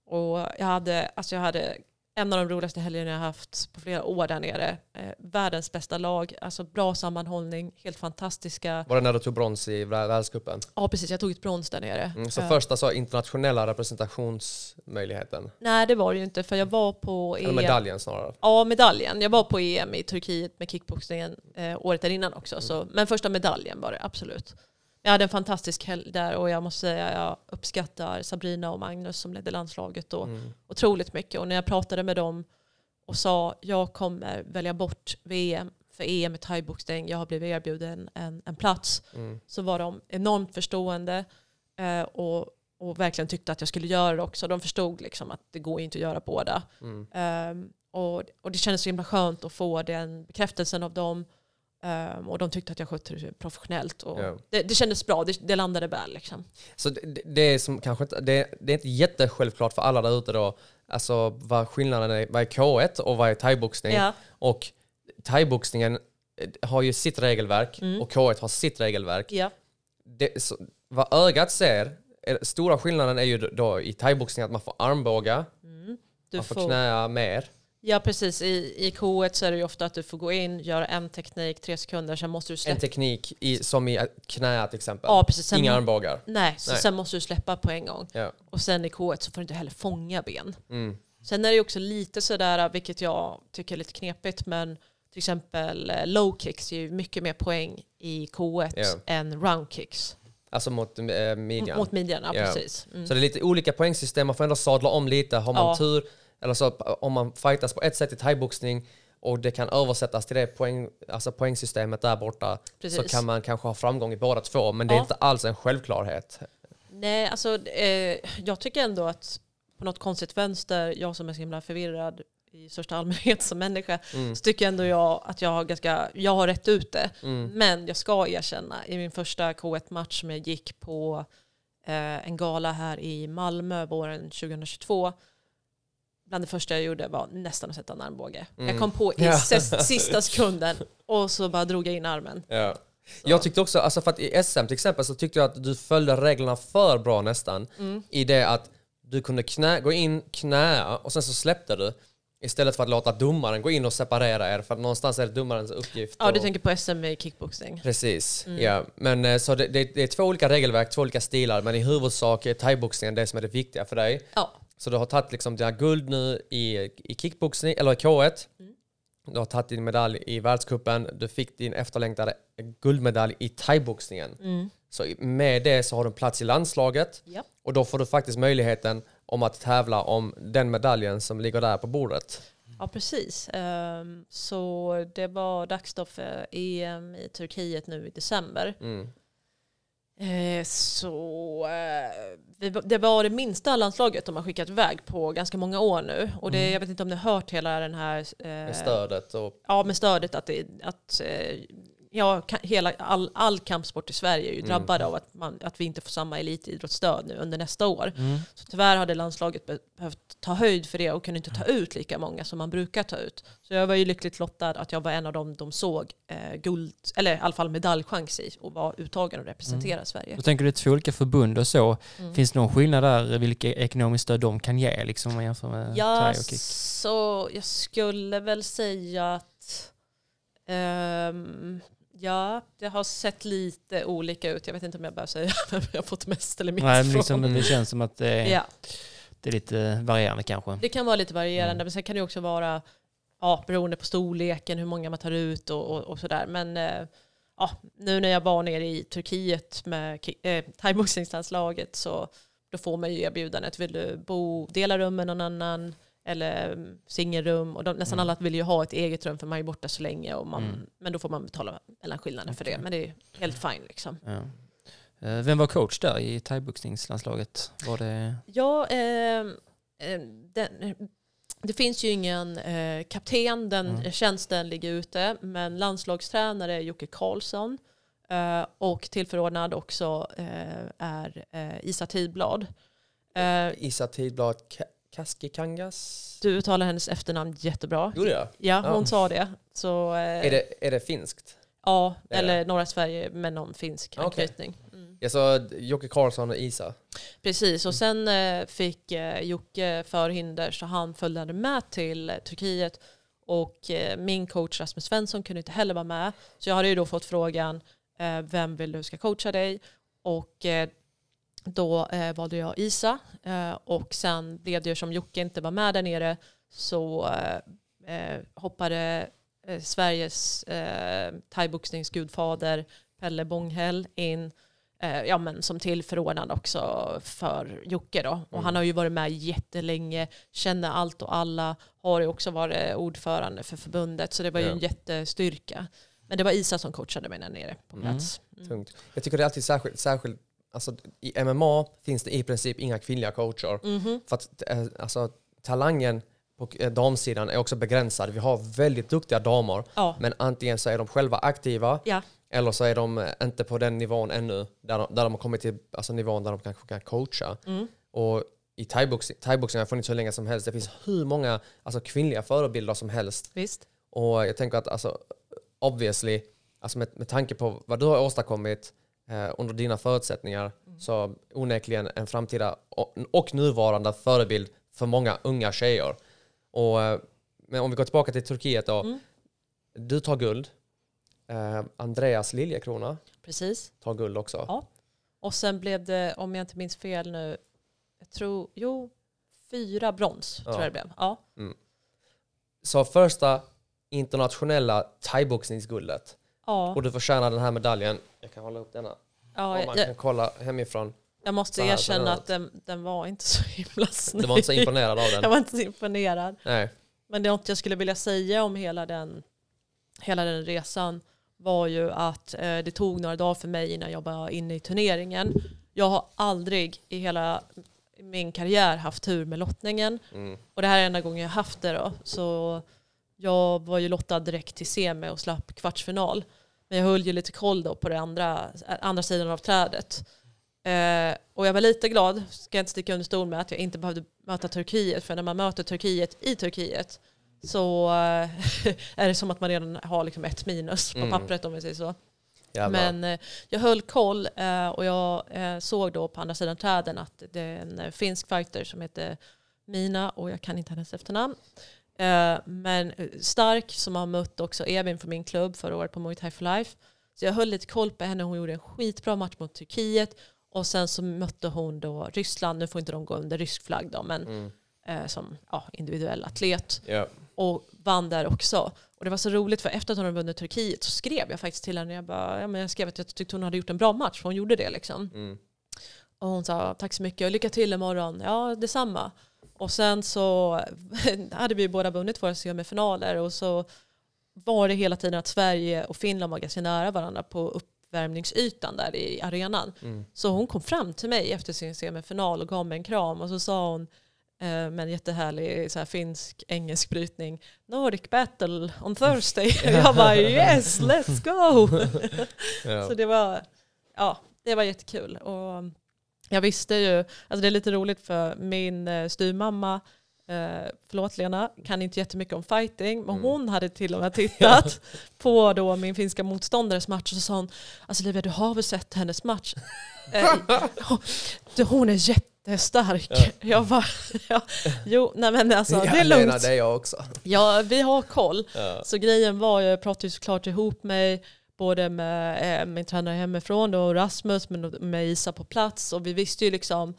[0.09, 1.77] Och jag hade, alltså jag hade
[2.15, 4.77] en av de roligaste helgerna jag haft på flera år där nere.
[4.95, 8.85] Eh, världens bästa lag, alltså bra sammanhållning, helt fantastiska.
[8.89, 10.61] Var det när du tog brons i vär- världscupen?
[10.75, 12.13] Ja precis, jag tog ett brons där nere.
[12.17, 15.51] Mm, så Eh, första så internationella representationsmöjligheten.
[15.59, 17.55] Nej det var det ju inte för jag var på Eller EM.
[17.57, 18.33] medaljen snarare.
[18.41, 19.21] Ja, medaljen.
[19.21, 22.61] Jag var på EM i Turkiet med kickboxningen eh, året innan också.
[22.61, 24.55] Så, men första medaljen var det, absolut.
[25.03, 29.17] Jag hade en fantastisk helg där och jag måste säga jag uppskattar Sabrina och Magnus
[29.19, 30.51] som ledde landslaget då Mm.
[30.69, 31.41] otroligt mycket.
[31.41, 32.45] Och när jag pratade med dem
[33.07, 38.11] och sa jag kommer välja bort VM för EM i thaiboxning, jag har blivit erbjuden
[38.15, 39.41] en, en plats, Mm.
[39.47, 41.25] så var de enormt förstående
[41.79, 42.47] eh, och,
[42.81, 44.49] och verkligen tyckte att jag skulle göra det också.
[44.49, 46.63] De förstod liksom att det går inte att göra båda.
[46.81, 47.07] Mm.
[47.13, 51.25] Ehm, och, och det kändes så himla skönt att få den bekräftelsen av dem.
[51.83, 54.03] Ehm, och de tyckte att jag skötte det professionellt.
[54.03, 54.37] Och Ja.
[54.51, 56.13] det, det kändes bra, det, det landade väl.
[56.15, 56.45] Liksom.
[56.77, 60.19] Så det, det- är som kanske inte, det, det är inte jättesjälvklart för alla där
[60.19, 63.93] ute då, alltså vad skillnaden är, vad är K1 och vad är thaiboxning?
[63.95, 64.13] Ja.
[64.29, 64.67] Och
[65.23, 65.99] thaiboxningen
[66.41, 68.03] eh, har ju sitt regelverk Mm.
[68.03, 69.33] och K1 har sitt regelverk.
[69.33, 69.51] Ja.
[70.05, 70.57] Det, så,
[70.89, 75.45] vad ögat ser, är, stora skillnaden är ju då i thaiboxning att man får armbåga,
[76.31, 77.45] Du man får, får, knäa mer.
[77.81, 80.61] Ja precis, I, i K1 så är det ju ofta att du får gå in,
[80.61, 82.81] göra en teknik, tre sekunder, sen måste du En släppa.
[82.81, 85.09] teknik i, som i knä till exempel.
[85.09, 85.47] Ja, precis.
[85.47, 86.21] Sen, Inga armbågar.
[86.27, 86.81] Nej, så Nej.
[86.81, 88.07] sen måste du släppa på en gång.
[88.13, 88.33] Ja.
[88.51, 90.57] Och sen i K1 så får du inte heller fånga ben.
[90.71, 90.97] Mm.
[91.23, 94.77] Sen är det ju också lite sådär, vilket jag tycker är lite knepigt, men
[95.13, 98.85] till exempel eh, low kicks ger ju mycket mer poäng i K1 Ja.
[99.07, 100.17] än round kicks.
[100.51, 101.05] Alltså mot äh,
[101.37, 101.79] midjan.
[101.79, 102.45] Mot midjan, ja, Ja.
[102.45, 102.87] precis.
[102.95, 103.07] Mm.
[103.07, 105.37] Så det är lite olika poängsystem, man får ändå sadla om lite.
[105.37, 105.77] Har man Ja.
[105.77, 106.05] tur,
[106.41, 106.71] eller så
[107.01, 108.89] om man fightas på ett sätt i thaiboxning
[109.21, 113.11] och det kan översättas till det poäng, alltså poängsystemet där borta så Precis.
[113.13, 114.73] kan man kanske ha framgång i båda två.
[114.73, 115.03] Men det är Ja.
[115.03, 116.41] inte alls en självklarhet.
[116.91, 119.41] Nej, alltså eh, jag tycker ändå att
[119.79, 122.21] på något konstigt vänster, jag som är så himla förvirrad
[122.53, 124.37] i största allmänhet som människa, Mm.
[124.37, 127.11] så tycker ändå jag att jag har, ganska, jag har rätt ut det.
[127.53, 131.25] Men jag ska erkänna, i min första K1-match som jag gick på
[131.87, 135.13] eh, en gala här i Malmö våren 2022,
[136.29, 138.47] bland det första jag gjorde var nästan att sätta en armbåge.
[138.57, 139.39] Jag kom på i Ja.
[139.39, 142.43] sista sekunden och så bara drog jag in armen.
[142.49, 142.75] Ja.
[143.25, 145.75] Jag tyckte också, alltså för att i SM till exempel så tyckte jag att du
[145.75, 147.67] följde reglerna för bra nästan.
[147.79, 148.03] Mm.
[148.11, 148.71] I det att
[149.03, 151.93] du kunde knä, gå in, knäa och sen så släppte du.
[152.45, 155.71] Istället för att låta domaren gå in och separera er, för någonstans är det domarens
[155.71, 156.17] uppgift.
[156.19, 157.81] Ja, du och- tänker på SM i kickboxing.
[157.83, 158.63] Precis, Mm.
[158.63, 158.85] ja.
[158.95, 161.79] Men eh, så det, det, det är två olika regelverk, två olika stilar, men i
[161.79, 164.21] huvudsak är thaiboxningen det som är det viktiga för dig.
[164.35, 168.49] Ja, Så du har tagit liksom dina guld nu i, i kickboxning, eller i K1.
[168.61, 168.75] Mm.
[169.33, 172.35] Du har tagit din medalj i världscupen, du fick din efterlängtade
[172.81, 174.37] guldmedalj i thaiboxningen.
[174.41, 174.71] Mm.
[174.91, 177.45] Så med det så har du en plats i landslaget ja.
[177.65, 181.79] och då får du faktiskt möjligheten om att tävla om den medaljen som ligger där
[181.79, 182.43] på bordet.
[182.79, 183.51] Ja, precis.
[183.53, 188.75] Ehm, så det var dags då för EM i Turkiet nu i december.
[188.81, 189.09] Mm.
[190.21, 195.81] Eh, så eh, det var det minsta landslaget de har skickat iväg på ganska många
[195.81, 196.31] år nu.
[196.41, 198.19] Och det, jag vet inte om ni har hört hela den här...
[198.39, 201.21] eh, Med stödet och Ja, med stödet att, det, att
[202.11, 205.85] ja, hela, all, all kampsport i Sverige är ju drabbad av att, man, att vi
[205.85, 208.13] inte får samma elitidrottsstöd nu under nästa år.
[208.55, 211.95] Så tyvärr hade landslaget be- behövt ta höjd för det och kunde inte ta ut
[211.95, 213.45] lika många som man brukar ta ut.
[213.63, 216.55] Så jag var ju lyckligt lottad att jag var en av dem de såg eh,
[216.61, 220.35] guld, eller i alla fall medaljchans i och var uttagen och representera Sverige.
[220.35, 221.97] Jag tänker är två olika förbund och så.
[222.35, 225.69] Finns det någon skillnad där vilka ekonomiskt stöd de kan ge liksom om man jämför
[225.69, 226.61] med Ja, thai och kick?
[226.61, 229.93] så jag skulle väl säga att
[230.69, 231.81] ehm,
[232.21, 234.67] ja, det har sett lite olika ut.
[234.67, 237.05] Jag vet inte om jag behöver säga vem jag har fått mest eller minst Nej,
[237.05, 237.19] men från.
[237.43, 238.67] liksom, det känns som att det är, Ja,
[239.41, 240.79] det är lite varierande kanske.
[240.83, 241.85] det kan vara lite varierande, Mm.
[241.85, 242.83] men sen kan det också vara
[243.41, 246.47] ja, beroende på storleken, hur många man tar ut och, och, och sådär.
[246.47, 247.07] Men eh,
[247.59, 252.29] ja, nu när jag var nere i Turkiet med eh, thaiboxningslandslaget så
[252.73, 255.95] då får man ju erbjudandet, vill du bo, dela rum med någon annan
[256.29, 257.77] eller mm, singelrum?
[257.77, 260.03] Och de, nästan alla vill ju ha ett eget rum för man är borta så
[260.03, 260.35] länge.
[260.35, 260.87] Och man, Mm.
[260.99, 262.79] Men då får man betala mellanskillnaden för det.
[262.79, 264.19] Men det är helt fine liksom.
[264.25, 264.41] Ja.
[265.29, 267.73] Eh, Vem var coach där i thaiboxningslandslaget?
[267.87, 268.35] Var det...
[268.47, 269.41] Ja, eh,
[270.11, 270.21] eh,
[270.53, 270.95] den,
[271.63, 274.13] det finns ju ingen eh, kapten, den Mm.
[274.13, 277.79] tjänsten ligger ute, men landslagstränare är Jocke Karlsson
[278.29, 281.45] eh, och tillförordnad också eh, är
[281.83, 282.67] Isa Tidblad.
[283.77, 284.57] Isa Tidblad
[285.23, 286.39] Kaskikangas.
[286.43, 288.13] du uttalar hennes efternamn jättebra.
[288.17, 288.49] Gjorde jag?
[288.59, 289.07] Ja, hon Ja.
[289.07, 289.49] sa det.
[289.73, 291.57] Så, eh, Är det, är det finskt?
[291.85, 294.77] Ja, eller norra Sverige med någon finsk anknytning.
[294.93, 295.17] Mm.
[295.21, 296.95] Jag sa Jocke Karlsson och Isa.
[297.43, 303.01] Precis, och sen eh, fick eh, Jocke förhinder så han följde med till eh, Turkiet
[303.47, 306.33] och eh, min coach Rasmus Svensson kunde inte heller vara med.
[306.59, 307.81] Så jag hade ju då fått frågan
[308.19, 309.81] eh, vem vill du ska coacha dig?
[310.23, 310.89] Och eh,
[311.73, 315.71] då eh, valde jag Isa eh, och sen blev det ju som Jocke inte var
[315.71, 316.37] med där nere
[316.71, 317.29] så
[318.07, 319.31] eh, eh, hoppade
[319.67, 322.85] eh, Sveriges eh, thaiboxningsgudfader
[323.21, 324.53] Pelle Bånghäll in
[325.03, 328.23] eh, ja, men som tillförordnad också för Jocke.
[328.23, 328.41] Då.
[328.51, 332.95] Och han har ju varit med jättelänge, känner allt och alla, har ju också varit
[332.97, 334.73] ordförande för förbundet, så det var ju Ja.
[334.73, 335.87] en jättestyrka.
[336.29, 338.41] Men det var Isa som coachade mig där nere på plats.
[338.57, 338.69] Mm.
[338.69, 338.97] Tungt.
[339.15, 340.41] Jag tycker det är alltid särskilt, särskilt
[340.79, 343.81] alltså, i MMA finns det i princip inga kvinnliga coacher.
[343.83, 344.21] Mhm.
[344.27, 345.29] För att eh, alltså,
[345.63, 346.23] talangen
[346.59, 348.31] på eh, damsidan är också begränsad.
[348.31, 350.17] Vi har väldigt duktiga damer, Ja.
[350.21, 352.23] men antingen så är de själva aktiva Ja.
[352.51, 355.39] eller så är de eh, inte på den nivån ännu, där de, där de har
[355.39, 357.57] kommit till alltså, nivån där de kanske kan coacha.
[357.67, 357.87] Mm.
[358.13, 358.45] Och
[358.77, 360.67] i thaiboxning thaiboxning har funnits hur länge som helst.
[360.67, 363.51] Det finns hur många alltså, kvinnliga förebilder som helst.
[363.55, 363.87] Visst.
[364.11, 365.19] Och jag tänker att alltså,
[365.79, 366.43] obviously,
[366.81, 368.93] alltså med, med tanke på vad du har åstadkommit
[369.29, 375.73] eh, under dina förutsättningar, så onekligen en framtida och, och nuvarande förebild för många unga
[375.73, 376.17] tjejer.
[376.71, 377.21] Och, eh,
[377.59, 379.01] men om vi går tillbaka till Turkiet då.
[379.01, 379.19] Mm.
[379.95, 380.69] Du tar guld.
[381.47, 383.93] Eh, Andreas Liljekrona Precis.
[384.01, 384.65] tar guld också.
[384.69, 384.87] Ja.
[385.41, 387.57] Och sen blev det, om jag inte minns fel nu,
[388.19, 389.11] jag tror, jo,
[389.71, 390.73] fyra brons Ja.
[390.73, 391.13] tror jag det blev.
[391.17, 391.37] Ja.
[392.83, 393.61] Så första
[394.11, 396.37] internationella thaiboxningsguldet.
[396.67, 396.95] Ja.
[396.95, 398.19] Och du förtjänar den här medaljen.
[398.49, 399.17] Jag kan hålla upp denna.
[399.57, 401.15] Ja, Om man jag, kan kolla hemifrån.
[401.45, 404.43] jag måste här, erkänna att den, den var inte så himla snygg.
[404.43, 405.51] Du var inte så imponerad av Jag den.
[405.51, 406.57] var inte så imponerad.
[406.63, 406.91] Nej.
[407.29, 409.43] Men det jag skulle vilja säga om hela den,
[410.21, 411.21] hela den resan
[411.57, 414.81] var ju att eh, det tog några dagar för mig innan jag var inne i
[414.81, 415.53] turneringen.
[415.93, 417.63] Jag har aldrig i hela
[418.21, 420.19] min karriär haft tur med lottningen.
[420.33, 420.59] Mm.
[420.75, 422.13] Och det här är enda gången jag haft det då.
[422.25, 422.83] Så
[423.37, 426.45] jag var ju lottad direkt till semi och slapp kvartsfinal.
[426.89, 430.25] Men jag höll ju lite koll då på den andra, andra sidan av trädet.
[430.85, 433.81] Eh, och jag var lite glad, ska jag inte sticka under stol med, att jag
[433.81, 435.25] inte behövde möta Turkiet.
[435.25, 437.21] För när man möter Turkiet i Turkiet
[437.63, 438.15] så eh,
[439.17, 441.31] är det som att man redan har liksom ett minus på Mm.
[441.31, 442.15] pappret om vi säger så.
[442.73, 443.13] Jävlar.
[443.13, 447.19] Men eh, jag höll koll eh, och jag eh, såg då på andra sidan träden
[447.19, 449.37] att det är en finsk fighter som heter
[449.87, 451.55] Mina och jag kan inte hennes efternamn.
[452.19, 456.35] Eh, men stark som har mött också Evin från min klubb förra året på Muay
[456.35, 456.97] Thai for Life.
[457.35, 458.43] Så jag höll lite koll på henne.
[458.43, 460.35] Hon gjorde en skitbra match mot Turkiet
[460.73, 462.79] och sen så mötte hon då Ryssland.
[462.79, 464.71] Nu får inte de gå under rysk flagg då, men Mm.
[465.07, 467.27] eh, som ja, individuell atlet Ja.
[467.55, 468.93] och vann där också.
[469.19, 471.61] Och det var så roligt för efter att hon hade vunnit Turkiet så skrev jag
[471.61, 472.15] faktiskt till henne.
[472.15, 474.39] Jag, bara, ja, men jag skrev att jag tyckte hon hade gjort en bra match
[474.43, 475.31] för hon gjorde det liksom.
[475.35, 475.59] Mm.
[476.39, 478.41] Och hon sa tack så mycket och lycka till imorgon.
[478.45, 479.31] Ja, detsamma.
[479.79, 480.81] Och sen så
[481.53, 483.85] hade vi båda vunnit våra semifinaler och så
[484.65, 489.17] var det hela tiden att Sverige och Finland var ganska nära varandra på uppvärmningsytan där
[489.17, 489.93] i arenan.
[490.03, 490.25] Mm.
[490.35, 493.49] Så hon kom fram till mig efter sin semifinal och gav mig en kram och
[493.49, 494.07] så sa hon
[494.61, 499.81] eh, med en jättehärlig så här, finsk engelsk brytning Nordic battle on Thursday.
[499.85, 501.99] jag bara yes, let's go!
[502.91, 503.09] Ja.
[503.09, 503.63] Så det var,
[504.17, 505.37] ja, det var jättekul.
[505.37, 505.85] Och
[506.49, 509.95] jag visste ju, alltså det är lite roligt för min eh, styvmamma,
[510.49, 513.43] eh, förlåt Lena, kan inte jättemycket om fighting, men Mm.
[513.43, 515.01] hon hade till och med tittat
[515.39, 517.69] på då min finska motståndares match och så sa hon,
[518.07, 519.75] alltså Livia du har väl sett hennes match?
[520.33, 520.45] Eh,
[521.89, 523.55] hon- är jättestark.
[523.61, 524.05] Jag bara,
[524.49, 524.61] ja,
[525.07, 526.63] jo, nej men alltså Ja, det är Lena, lugnt.
[526.63, 527.25] det är jag också.
[527.43, 528.69] Ja, vi har koll.
[528.75, 529.03] Ja.
[529.05, 531.43] Så grejen var, jag pratade ju såklart ihop mig
[531.79, 536.33] både med eh, min tränare hemifrån då, Rasmus, men med Isa på plats och vi
[536.33, 537.15] visste ju liksom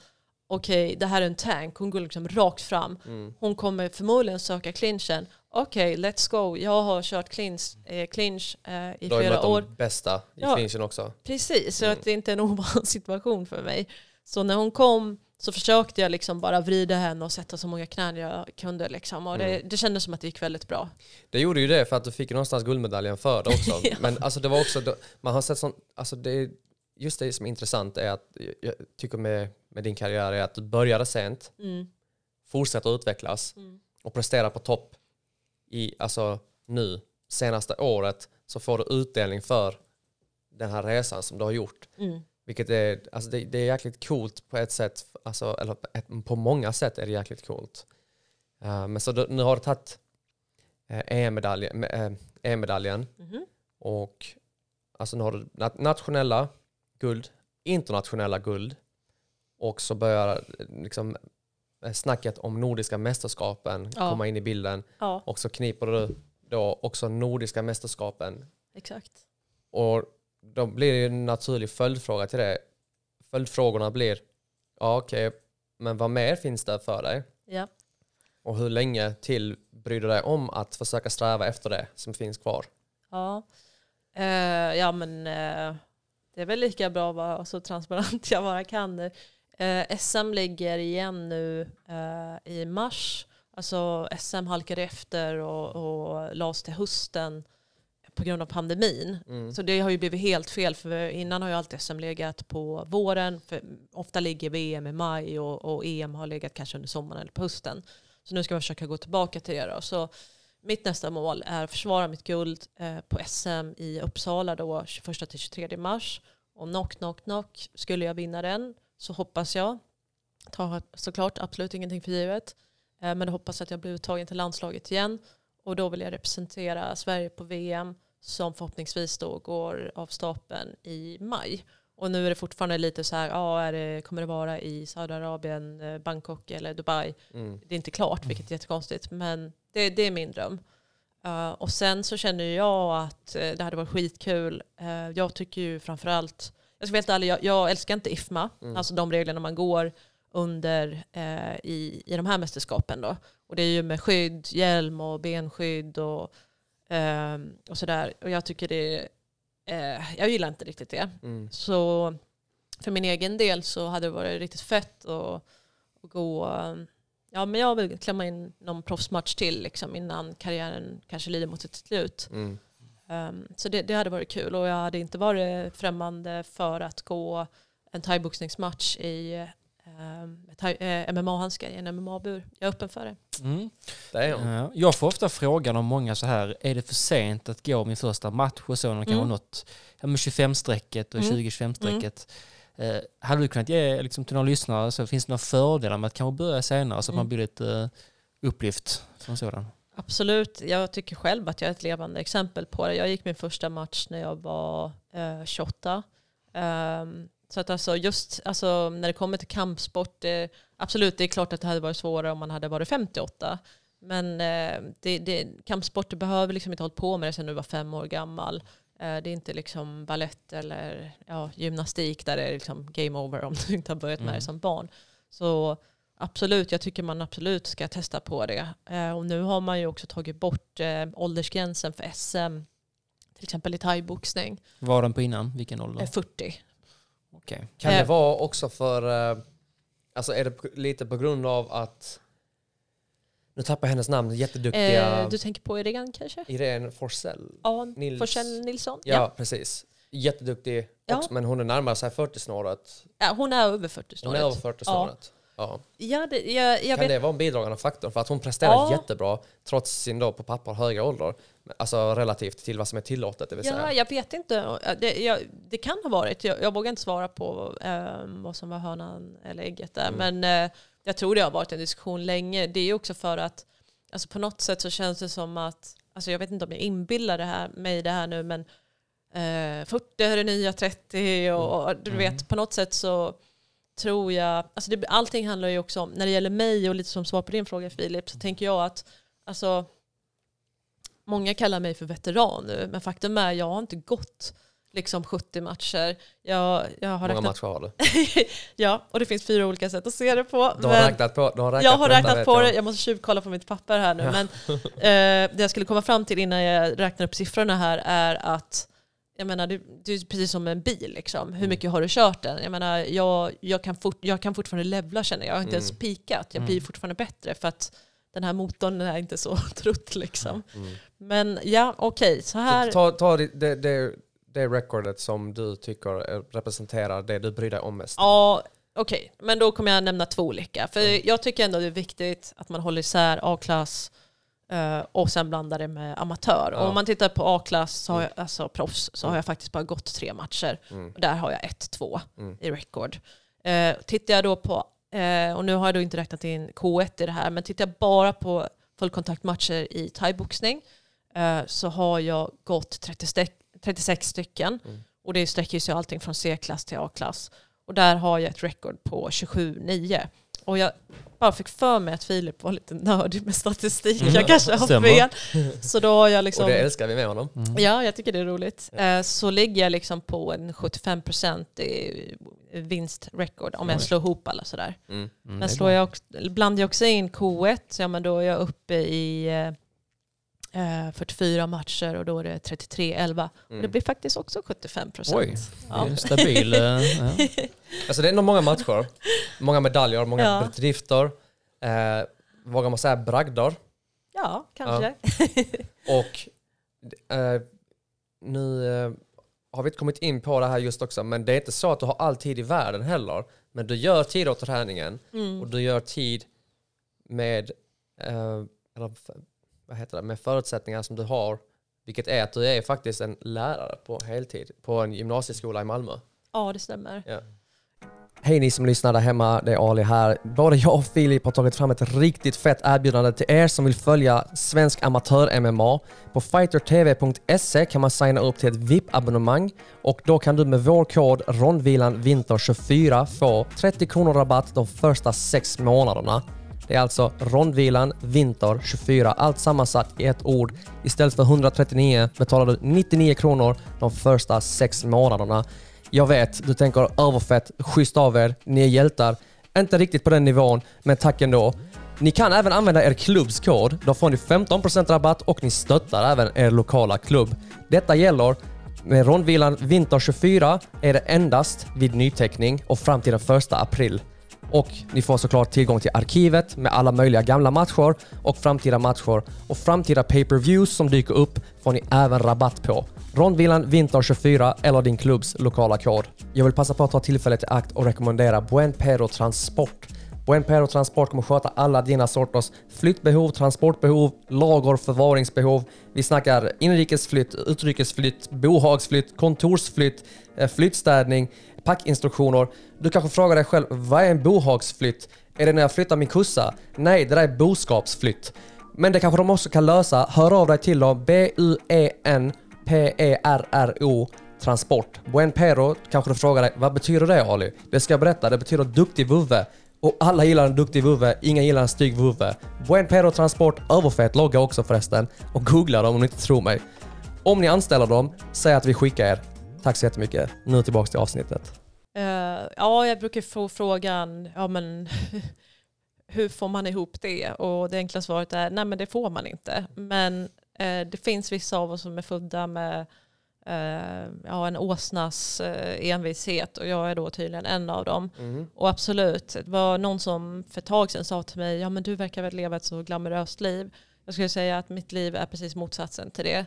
[0.47, 2.97] okej, det här är en tank, hon går liksom rakt fram.
[3.05, 3.33] Mm.
[3.39, 5.25] Hon kommer förmodligen söka clinchen.
[5.53, 6.57] Okej, let's go.
[6.57, 9.61] Jag har kört clinch, eh, clinch eh, i har ju flera mött år.
[9.61, 10.55] de bästa i Ja.
[10.55, 11.11] clinchen också.
[11.23, 11.97] Precis, så Mm.
[11.97, 13.87] att det inte är en ovan situation för mig.
[14.23, 17.85] Så när hon kom så försökte jag liksom bara vrida henne och sätta så många
[17.85, 18.89] knän jag kunde.
[18.89, 19.27] Liksom.
[19.27, 19.69] Och det, Mm.
[19.69, 20.89] det kändes som att det gick väldigt bra.
[21.29, 23.71] Det gjorde ju det för att du fick någonstans guldmedaljen för det också.
[23.83, 23.97] Ja.
[23.99, 26.49] Men alltså det var också, man har sett sånt, alltså det,
[26.95, 28.27] just det som är intressant är att
[28.61, 31.87] jag tycker med, med din karriär är att du började sent, Mm.
[32.47, 33.79] fortsätter utvecklas Mm.
[34.03, 34.95] och presterar på topp
[35.71, 39.75] i, alltså nu, senaste året så får du utdelning för
[40.51, 41.87] den här resan som du har gjort.
[41.97, 42.19] Mm.
[42.45, 46.07] Vilket är, alltså det, det är jäkligt coolt på ett sätt, alltså, eller på ett,
[46.25, 47.87] på många sätt är det jäkligt coolt.
[48.61, 49.99] Eh, men så du, nu har du tagit
[50.91, 52.11] uh, EM-medaljen, eh,
[52.43, 53.45] EM-medaljen Mhm.
[53.79, 54.25] och
[54.99, 56.47] alltså nu har du nat- nationella
[56.99, 57.29] guld,
[57.63, 58.75] internationella guld
[59.59, 61.17] och så börjar liksom
[61.93, 64.09] snacket om nordiska mästerskapen Ja.
[64.09, 69.11] komma in i bilden Ja, och så kniper du då också nordiska mästerskapen exakt.
[69.71, 70.03] och
[70.41, 72.57] då blir det ju en naturlig följdfråga till det.
[73.31, 74.19] Följdfrågorna blir,
[74.79, 75.31] ja okej,
[75.77, 77.23] men vad mer finns det för dig?
[77.45, 77.67] Ja.
[78.43, 82.37] Och hur länge till bryr du dig om att försöka sträva efter det som finns
[82.37, 82.65] kvar?
[83.11, 83.43] Ja,
[84.15, 84.25] eh,
[84.77, 85.75] ja men eh,
[86.35, 89.11] det är väl lika bra att vara så transparent jag bara kan nu.
[89.57, 91.71] Eh, SM ligger igen nu
[92.43, 93.25] i mars.
[93.55, 97.43] Alltså SM halkade efter och, och lades till hösten
[98.19, 99.17] på grund av pandemin.
[99.27, 99.53] Mm.
[99.53, 102.85] Så det har ju blivit helt fel för innan har ju alltid SM legat på
[102.87, 103.41] våren.
[103.41, 107.31] För ofta ligger VM i maj och, och EM har legat kanske under sommaren eller
[107.31, 107.83] på hösten.
[108.23, 109.81] Så nu ska vi försöka gå tillbaka till det då.
[109.81, 110.09] Så
[110.61, 115.29] mitt nästa mål är att försvara mitt guld eh, på SM i Uppsala då 21
[115.29, 116.21] till 23 mars.
[116.55, 117.69] Och knock, knock, knock.
[117.73, 119.77] Skulle jag vinna den så hoppas jag,
[120.51, 122.55] tar såklart absolut ingenting för givet,
[123.01, 125.19] eh, men jag hoppas att jag blir uttagen till landslaget igen.
[125.63, 131.17] Och då vill jag representera Sverige på VM som förhoppningsvis då går av stapeln i
[131.19, 131.65] maj.
[131.95, 134.85] Och nu är det fortfarande lite så här, ja, är det, kommer det vara i
[134.85, 137.13] Saudiarabien, eh, Bangkok eller Dubai?
[137.33, 137.61] Mm.
[137.65, 140.59] Det är inte klart, vilket är jättekonstigt, men det, det är min dröm.
[141.25, 144.63] Eh, och sen så känner jag att eh, det hade varit skitkul.
[144.81, 148.49] Uh, jag tycker ju framförallt, jag ska vara helt ärlig, jag, jag älskar inte IFMA,
[148.61, 148.77] Mm.
[148.77, 149.91] alltså de reglerna man går
[150.33, 151.03] under
[151.63, 153.15] i, i de här mästerskapen då.
[153.47, 156.33] Och det är ju med skydd, hjälm och benskydd och,
[156.89, 158.13] ehm, och sådär.
[158.21, 159.07] Och jag tycker det,
[159.65, 161.09] eh, jag gillar inte riktigt det.
[161.23, 161.49] Mm.
[161.51, 162.13] Så
[162.79, 165.43] för min egen del så hade det varit riktigt fett att,
[166.01, 166.87] gå, um,
[167.31, 171.65] ja men jag vill klämma in någon proffsmatch till liksom innan karriären kanske lider mot
[171.65, 172.29] ett slut.
[172.31, 172.57] Mm.
[173.09, 177.01] Um, så det, det hade varit kul och jag hade inte varit främmande för att
[177.01, 177.47] gå
[177.91, 179.47] en thaiboxningsmatch i um,
[181.13, 182.45] MMA-handskar i en MMA-bur.
[182.59, 183.15] Jag är öppen för det.
[183.43, 183.69] Mm.
[184.11, 187.65] Det är jag får ofta frågan av många så här, är det för sent att
[187.65, 189.29] gå min första match och så när det kan Mm.
[190.01, 191.31] med 25-strecket och Mm.
[191.37, 192.31] 20-25-strecket.
[192.75, 196.07] Eh, hade du kunnat ge liksom, till några lyssnare, så finns det några fördelar med
[196.07, 197.17] att kanske börja senare så att Mm.
[197.17, 197.71] man blir lite
[198.41, 199.65] eh, upplyft som sådan?
[199.95, 202.95] Absolut, jag tycker själv att jag är ett levande exempel på det.
[202.95, 206.03] Jag gick min första match när jag var eh, 28.
[206.53, 211.27] Ehm, så att alltså just alltså, när det kommer till kampsport, eh, absolut det är
[211.27, 213.59] klart att det hade varit svårare om man hade varit 58.
[214.01, 217.63] Men eh, det, det, kampsport, behöver liksom inte hålla på med det sedan du var
[217.63, 218.63] fem år gammal.
[218.99, 223.43] Eh, det är inte liksom ballett eller ja, gymnastik där det är liksom game over
[223.43, 224.35] om du inte har börjat med Mm.
[224.39, 224.89] det som barn.
[225.29, 225.77] Så
[226.21, 228.67] Absolut, jag tycker man absolut ska testa på det.
[228.89, 232.63] Eh, och nu har man ju också tagit bort eh, åldersgränsen för SM,
[233.35, 235.57] till exempel i thaiboxning, Var den på innan?
[235.57, 236.01] Vilken ålder?
[236.03, 236.61] eh, 40.
[237.57, 237.67] Okej.
[237.77, 238.07] Kan det Eh.
[238.07, 239.37] vara också för, eh,
[240.15, 242.19] alltså är det lite på grund av att
[243.55, 246.45] Nu tappar jag hennes namn, jätteduktiga Eh, du tänker på Irene kanske?
[246.47, 247.51] Irene Forsell.
[247.63, 248.99] Ja, Nils- Forsell Nilsson?
[249.03, 249.85] Ja, precis.
[250.11, 251.17] Jätteduktig Ja.
[251.17, 253.05] också, men hon är närmare sig 40-snåret.
[253.17, 255.31] Ja, hon är över 40 Hon är över 40-snåret.
[255.57, 255.79] Ja.
[255.97, 257.09] Ja, det, jag, jag Kan vet.
[257.09, 258.09] det vara en bidragande faktor?
[258.09, 258.91] För att hon presterar Ja.
[258.91, 261.33] jättebra trots sin då på papper höga ålder.
[261.77, 263.93] Alltså relativt till vad som är tillåtet, det vill Ja, säga.
[263.93, 264.79] jag vet inte.
[264.99, 266.43] Det, jag, det kan ha varit.
[266.43, 270.07] Jag, jag vågar inte svara på eh, vad som var hönan eller ägget där.
[270.07, 270.39] Mm.
[270.39, 270.71] Men eh,
[271.03, 272.67] jag tror det har varit en diskussion länge.
[272.67, 273.65] Det är också för att
[274.11, 276.81] alltså på något sätt så känns det som att, alltså jag vet inte om jag
[276.81, 278.61] inbillar det här, mig det här nu, men
[279.33, 283.33] eh, 40 är det nya 30 och, och du vet på något sätt så
[283.99, 287.09] tror jag, alltså det, allting handlar ju också om, när det gäller mig och lite
[287.09, 289.05] som svar på din fråga Filip, så tänker jag att
[289.45, 289.85] alltså
[291.29, 294.53] Många kallar mig för veteran nu, men faktum är jag har inte gått
[294.93, 296.15] liksom 70 matcher.
[296.41, 297.91] Jag, jag har många räknat, matcher har du?
[298.83, 300.73] ja, och det finns fyra olika sätt att se det på.
[300.81, 302.63] Du har men räknat på, du har räknat jag har räknat på jag.
[302.63, 304.23] det, jag måste tjuvkolla på mitt papper här nu.
[304.23, 304.47] Men
[304.97, 308.87] eh, det jag skulle komma fram till innan jag räknar upp siffrorna här är att
[309.37, 311.13] jag menar, det, det är precis som en bil.
[311.15, 311.47] Liksom.
[311.47, 311.59] Mm.
[311.59, 312.63] Hur mycket har du kört den?
[312.63, 315.51] Jag, menar, jag, jag, kan, fort, jag kan fortfarande levla känner jag.
[315.51, 315.83] Jag har inte Mm.
[315.83, 316.47] ens pikat.
[316.51, 317.95] Jag blir fortfarande bättre för att
[318.33, 320.15] den här motorn är inte så trött.
[320.15, 320.63] Liksom.
[320.75, 320.95] Mm.
[321.17, 322.41] Men ja, okej.
[322.41, 322.85] så här.
[322.85, 324.15] Så Ta, ta det, det, det,
[324.45, 328.15] det recordet som du tycker eh, representerar det du bryr dig om mest.
[328.17, 328.63] Ja,
[328.95, 329.31] okej.
[329.39, 330.87] Men då kommer jag nämna två olika.
[330.87, 334.11] För jag tycker ändå det är viktigt att man håller isär A-klass
[334.71, 336.69] eh, och sen blandar det med amatör.
[336.73, 336.79] Ja.
[336.81, 339.71] Och om man tittar på A-klass, så har jag, alltså proffs, så har jag faktiskt
[339.71, 340.79] bara gått tre matcher.
[340.91, 341.11] Mm.
[341.13, 342.57] Och där har jag 1-2 Mm.
[342.61, 343.17] i record.
[343.63, 347.21] Eh, tittar jag då på, eh, och nu har jag då inte räknat in K1
[347.21, 348.67] i det här, men tittar jag bara på
[348.99, 350.81] fullkontaktmatcher i thaiboxning
[351.35, 354.79] eh, så har jag gått 30 styck- 36 stycken.
[354.85, 354.97] Mm.
[355.23, 357.51] Och det sträcker sig allting från C-klass till A-klass.
[357.87, 360.27] Och där har jag ett record på 27-9.
[360.69, 360.91] Och jag
[361.39, 364.21] bara fick för mig att Filip var lite nördig med statistik.
[364.21, 364.33] Mm.
[364.33, 365.07] Jag kanske har Stämmer.
[365.09, 365.29] fel.
[365.81, 366.63] Så då har jag liksom...
[366.65, 367.49] Och det älskar vi med honom.
[367.77, 368.89] Ja, jag tycker det är roligt.
[368.93, 372.35] Eh, Så ligger jag liksom på en 75% i
[372.73, 374.97] vinstrecord om jag slår ihop alla sådär.
[375.09, 375.29] Mm.
[375.45, 378.43] Mm, Men slår jag också, blandar jag också in K1, så ja, men då är
[378.43, 379.47] jag uppe i
[380.71, 383.43] eh, eh, 44 matcher och då är det 33-11.
[383.43, 383.91] Och det Mm.
[383.91, 385.35] blir faktiskt också 75%.
[385.37, 385.55] Oj,
[385.89, 386.05] Ja.
[386.05, 386.73] det är stabil.
[386.73, 387.31] eh, ja.
[388.07, 389.05] Alltså det är nog många matcher,
[389.59, 390.63] många medaljer, många Ja.
[390.75, 391.25] bedrifter.
[391.81, 392.25] Eh,
[392.65, 393.75] vågar man säga bragder?
[394.33, 395.13] Ja, kanske.
[396.09, 396.49] Och
[397.35, 397.61] eh,
[398.41, 399.11] nu eh,
[399.71, 401.91] har vi inte kommit in på det här just också, men det är inte så
[401.91, 403.43] att du har all tid i världen heller.
[403.71, 405.61] Men du gör tid åt träningen Mm.
[405.61, 406.45] och du gör tid
[407.29, 407.71] med,
[408.21, 408.63] eh,
[408.95, 409.11] eller,
[409.89, 411.59] vad heter det, med förutsättningar som du har,
[412.05, 416.11] vilket är att du är faktiskt en lärare på heltid på en gymnasieskola i Malmö.
[416.53, 417.23] Ja, det stämmer.
[417.25, 417.39] Ja.
[418.41, 420.37] Hej ni som lyssnar där hemma, det är Ali här.
[420.43, 423.95] Både jag och Filip har tagit fram ett riktigt fett erbjudande till er som vill
[423.95, 425.99] följa svensk amatör-MMA.
[426.33, 429.71] På fightertv.se kan man signa upp till ett VIP-abonnemang
[430.01, 435.79] och då kan du med vår kod rondvilanvinter24 få 30 kronor rabatt de första sex
[435.79, 436.43] månaderna.
[436.89, 440.73] Det är alltså rondvilan vinter 24, allt sammansatt i ett ord.
[441.03, 445.63] Istället för 139 betalar du 99 kronor de första sex månaderna.
[446.09, 449.35] Jag vet, du tänker överfett, schysst av er, ni är hjältar.
[449.77, 451.73] Inte riktigt på den nivån, men tack ändå.
[452.19, 453.97] Ni kan även använda er klubbs kod.
[454.05, 457.55] Då får ni 15% rabatt och ni stöttar även er lokala klubb.
[457.89, 458.55] Detta gäller
[459.03, 464.21] med rondvilan Vinter 24 är det endast vid nyteckning och fram till den 1 april.
[464.71, 469.41] Och ni får såklart tillgång till arkivet med alla möjliga gamla matcher och framtida matcher.
[469.67, 473.05] Och framtida pay-per-views som dyker upp får ni även rabatt på.
[473.33, 476.27] Rondvillan Vinter 24 eller din klubbs lokala kod.
[476.53, 480.07] Jag vill passa på att ta tillfället i akt och rekommendera Buen Pero Transport.
[480.45, 485.83] Buen Pero Transport kommer sköta alla dina sorters flyttbehov, transportbehov, lager, förvaringsbehov.
[486.13, 490.23] Vi snackar inrikesflytt, utrikesflytt, bohagsflytt, kontorsflytt,
[490.57, 491.47] eh, flyttstädning,
[491.83, 492.67] packinstruktioner.
[492.99, 495.29] Du kanske frågar dig själv, vad är en bohagsflytt?
[495.57, 496.73] Är det när jag flyttar min kossa?
[496.95, 498.53] Nej, det där är boskapsflytt.
[498.97, 500.27] Men det kanske de också kan lösa.
[500.29, 501.25] Hör av dig till dem.
[501.25, 502.59] B-U-E-N-P-E-R-R-O
[504.59, 505.19] Transport.
[505.25, 507.73] Buen Pero kanske du frågar dig, vad betyder det Ali?
[507.91, 509.65] Det ska jag berätta, det betyder duktig vovve.
[510.01, 512.55] Och alla gillar en duktig vovve, ingen gillar en stygg vovve.
[512.87, 515.27] Buen Pero Transport, överfett logga också förresten.
[515.53, 516.81] Och googla dem om ni inte tror mig.
[517.43, 519.41] Om ni anställer dem, säg att vi skickar er.
[519.83, 520.49] Tack så jättemycket.
[520.65, 521.78] Nu tillbaks till avsnittet.
[522.13, 525.09] Eh, ja, jag brukar få frågan, ja men
[526.27, 527.51] hur får man ihop det?
[527.51, 529.85] Och det enkla svaret är, nej men det får man inte.
[529.95, 530.43] Men
[530.79, 533.05] eh, det finns vissa av oss som är födda med
[533.65, 535.61] eh, ja, en åsnas
[535.99, 538.29] envishet och jag är då tydligen en av dem.
[538.39, 538.69] Mhm.
[538.75, 542.03] Och absolut, det var någon som för ett tag sedan sa till mig, ja men
[542.03, 543.91] du verkar väl leva ett så glamoröst liv.
[544.25, 546.65] Jag skulle säga att mitt liv är precis motsatsen till det.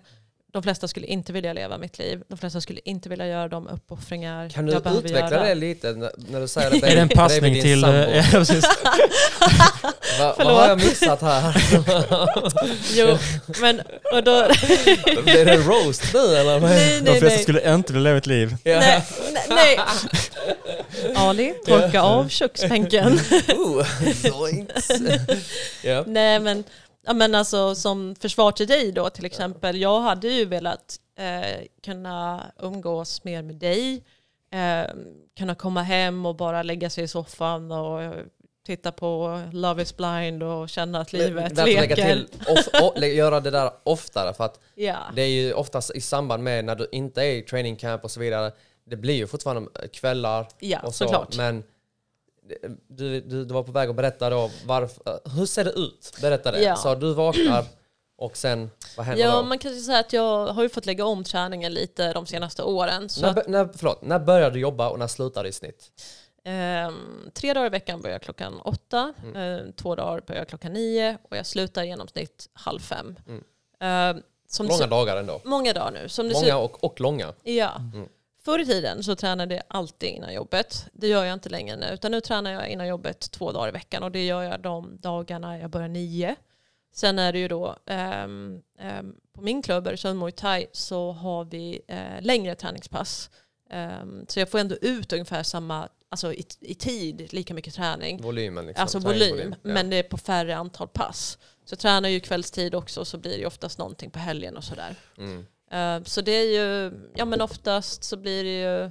[0.52, 2.22] De flesta skulle inte vilja leva mitt liv.
[2.28, 5.42] De flesta skulle inte vilja göra de uppoffringar Kan du jag utveckla göra.
[5.44, 7.84] det lite när, du säger att Är det en passning till...
[7.84, 7.90] eh.
[10.18, 11.56] Va, vad har jag missat här?
[12.94, 13.18] Jo,
[13.60, 13.80] men
[14.12, 14.48] och då...
[15.24, 16.60] Blir det roast nu eller?
[16.60, 17.42] nej, De nej, flesta nej.
[17.42, 18.56] skulle inte vilja leva ett liv.
[18.64, 18.78] Ja.
[18.78, 19.78] nej, nej, nej.
[21.16, 23.20] Ali, torka av köksbänken.
[23.56, 24.88] Ooh, zoinks.
[25.82, 26.04] ja.
[26.06, 26.64] Nej men,
[27.06, 29.80] ja, men alltså som försvar till dig då till exempel.
[29.80, 34.04] Jag hade ju velat eh, kunna umgås mer med dig.
[34.52, 34.90] Eh,
[35.38, 38.12] kunna komma hem och bara lägga sig i soffan och eh,
[38.66, 41.94] titta på Love is blind och känna att livet lägga leker.
[41.96, 44.96] till, off, o, göra det där oftare för att Ja.
[45.16, 48.10] det är ju oftast i samband med när du inte är i training camp och
[48.10, 48.52] så vidare.
[48.84, 51.04] Det blir ju fortfarande kvällar Ja, och så.
[51.04, 51.36] såklart.
[51.36, 51.62] Men
[52.88, 56.16] du, du, du var på väg att berätta då varför, hur ser det ut?
[56.20, 56.62] Berätta det.
[56.62, 56.76] Ja.
[56.76, 57.64] Så du vaknar
[58.16, 59.42] och sen, vad händer Ja, då?
[59.42, 63.08] man kan säga att jag har ju fått lägga om träningen lite de senaste åren.
[63.08, 65.90] Så när, att, när, förlåt, när började du jobba och när slutade du i snitt?
[66.44, 69.36] ehm, tre dagar i veckan börjar klockan åtta, Mm.
[69.66, 73.16] eh, två dagar börjar klockan nio och jag slutar i genomsnitt halv fem.
[73.28, 73.42] Mm.
[74.58, 75.40] Det Många dagar ändå.
[75.44, 75.90] många dagar
[76.22, 76.30] nu.
[76.32, 77.32] Många och, och långa.
[77.42, 77.70] ja.
[77.94, 78.08] Mm.
[78.44, 80.86] Förr i tiden så tränade jag alltid innan jobbet.
[80.92, 81.86] Det gör jag inte längre nu.
[81.86, 84.02] Utan nu tränar jag innan jobbet två dagar i veckan.
[84.02, 86.36] Och det gör jag de dagarna jag börjar nio.
[86.94, 91.44] Sen är det ju då ehm, ehm, på min klubb, Öresund Muay Thai, så har
[91.44, 93.30] vi eh, längre träningspass.
[93.70, 98.22] Ehm, så jag får ändå ut ungefär samma, alltså i, i tid, lika mycket träning.
[98.22, 98.82] Volymen liksom.
[98.82, 99.54] Alltså volym.
[99.62, 99.72] Ja.
[99.72, 101.38] men det är på färre antal pass.
[101.64, 104.64] Så jag tränar ju kvällstid också så blir det ju oftast någonting på helgen och
[104.64, 104.96] sådär.
[105.18, 105.46] Mm.
[105.72, 108.84] Eh, så det är ju, ja men oftast så blir det ju,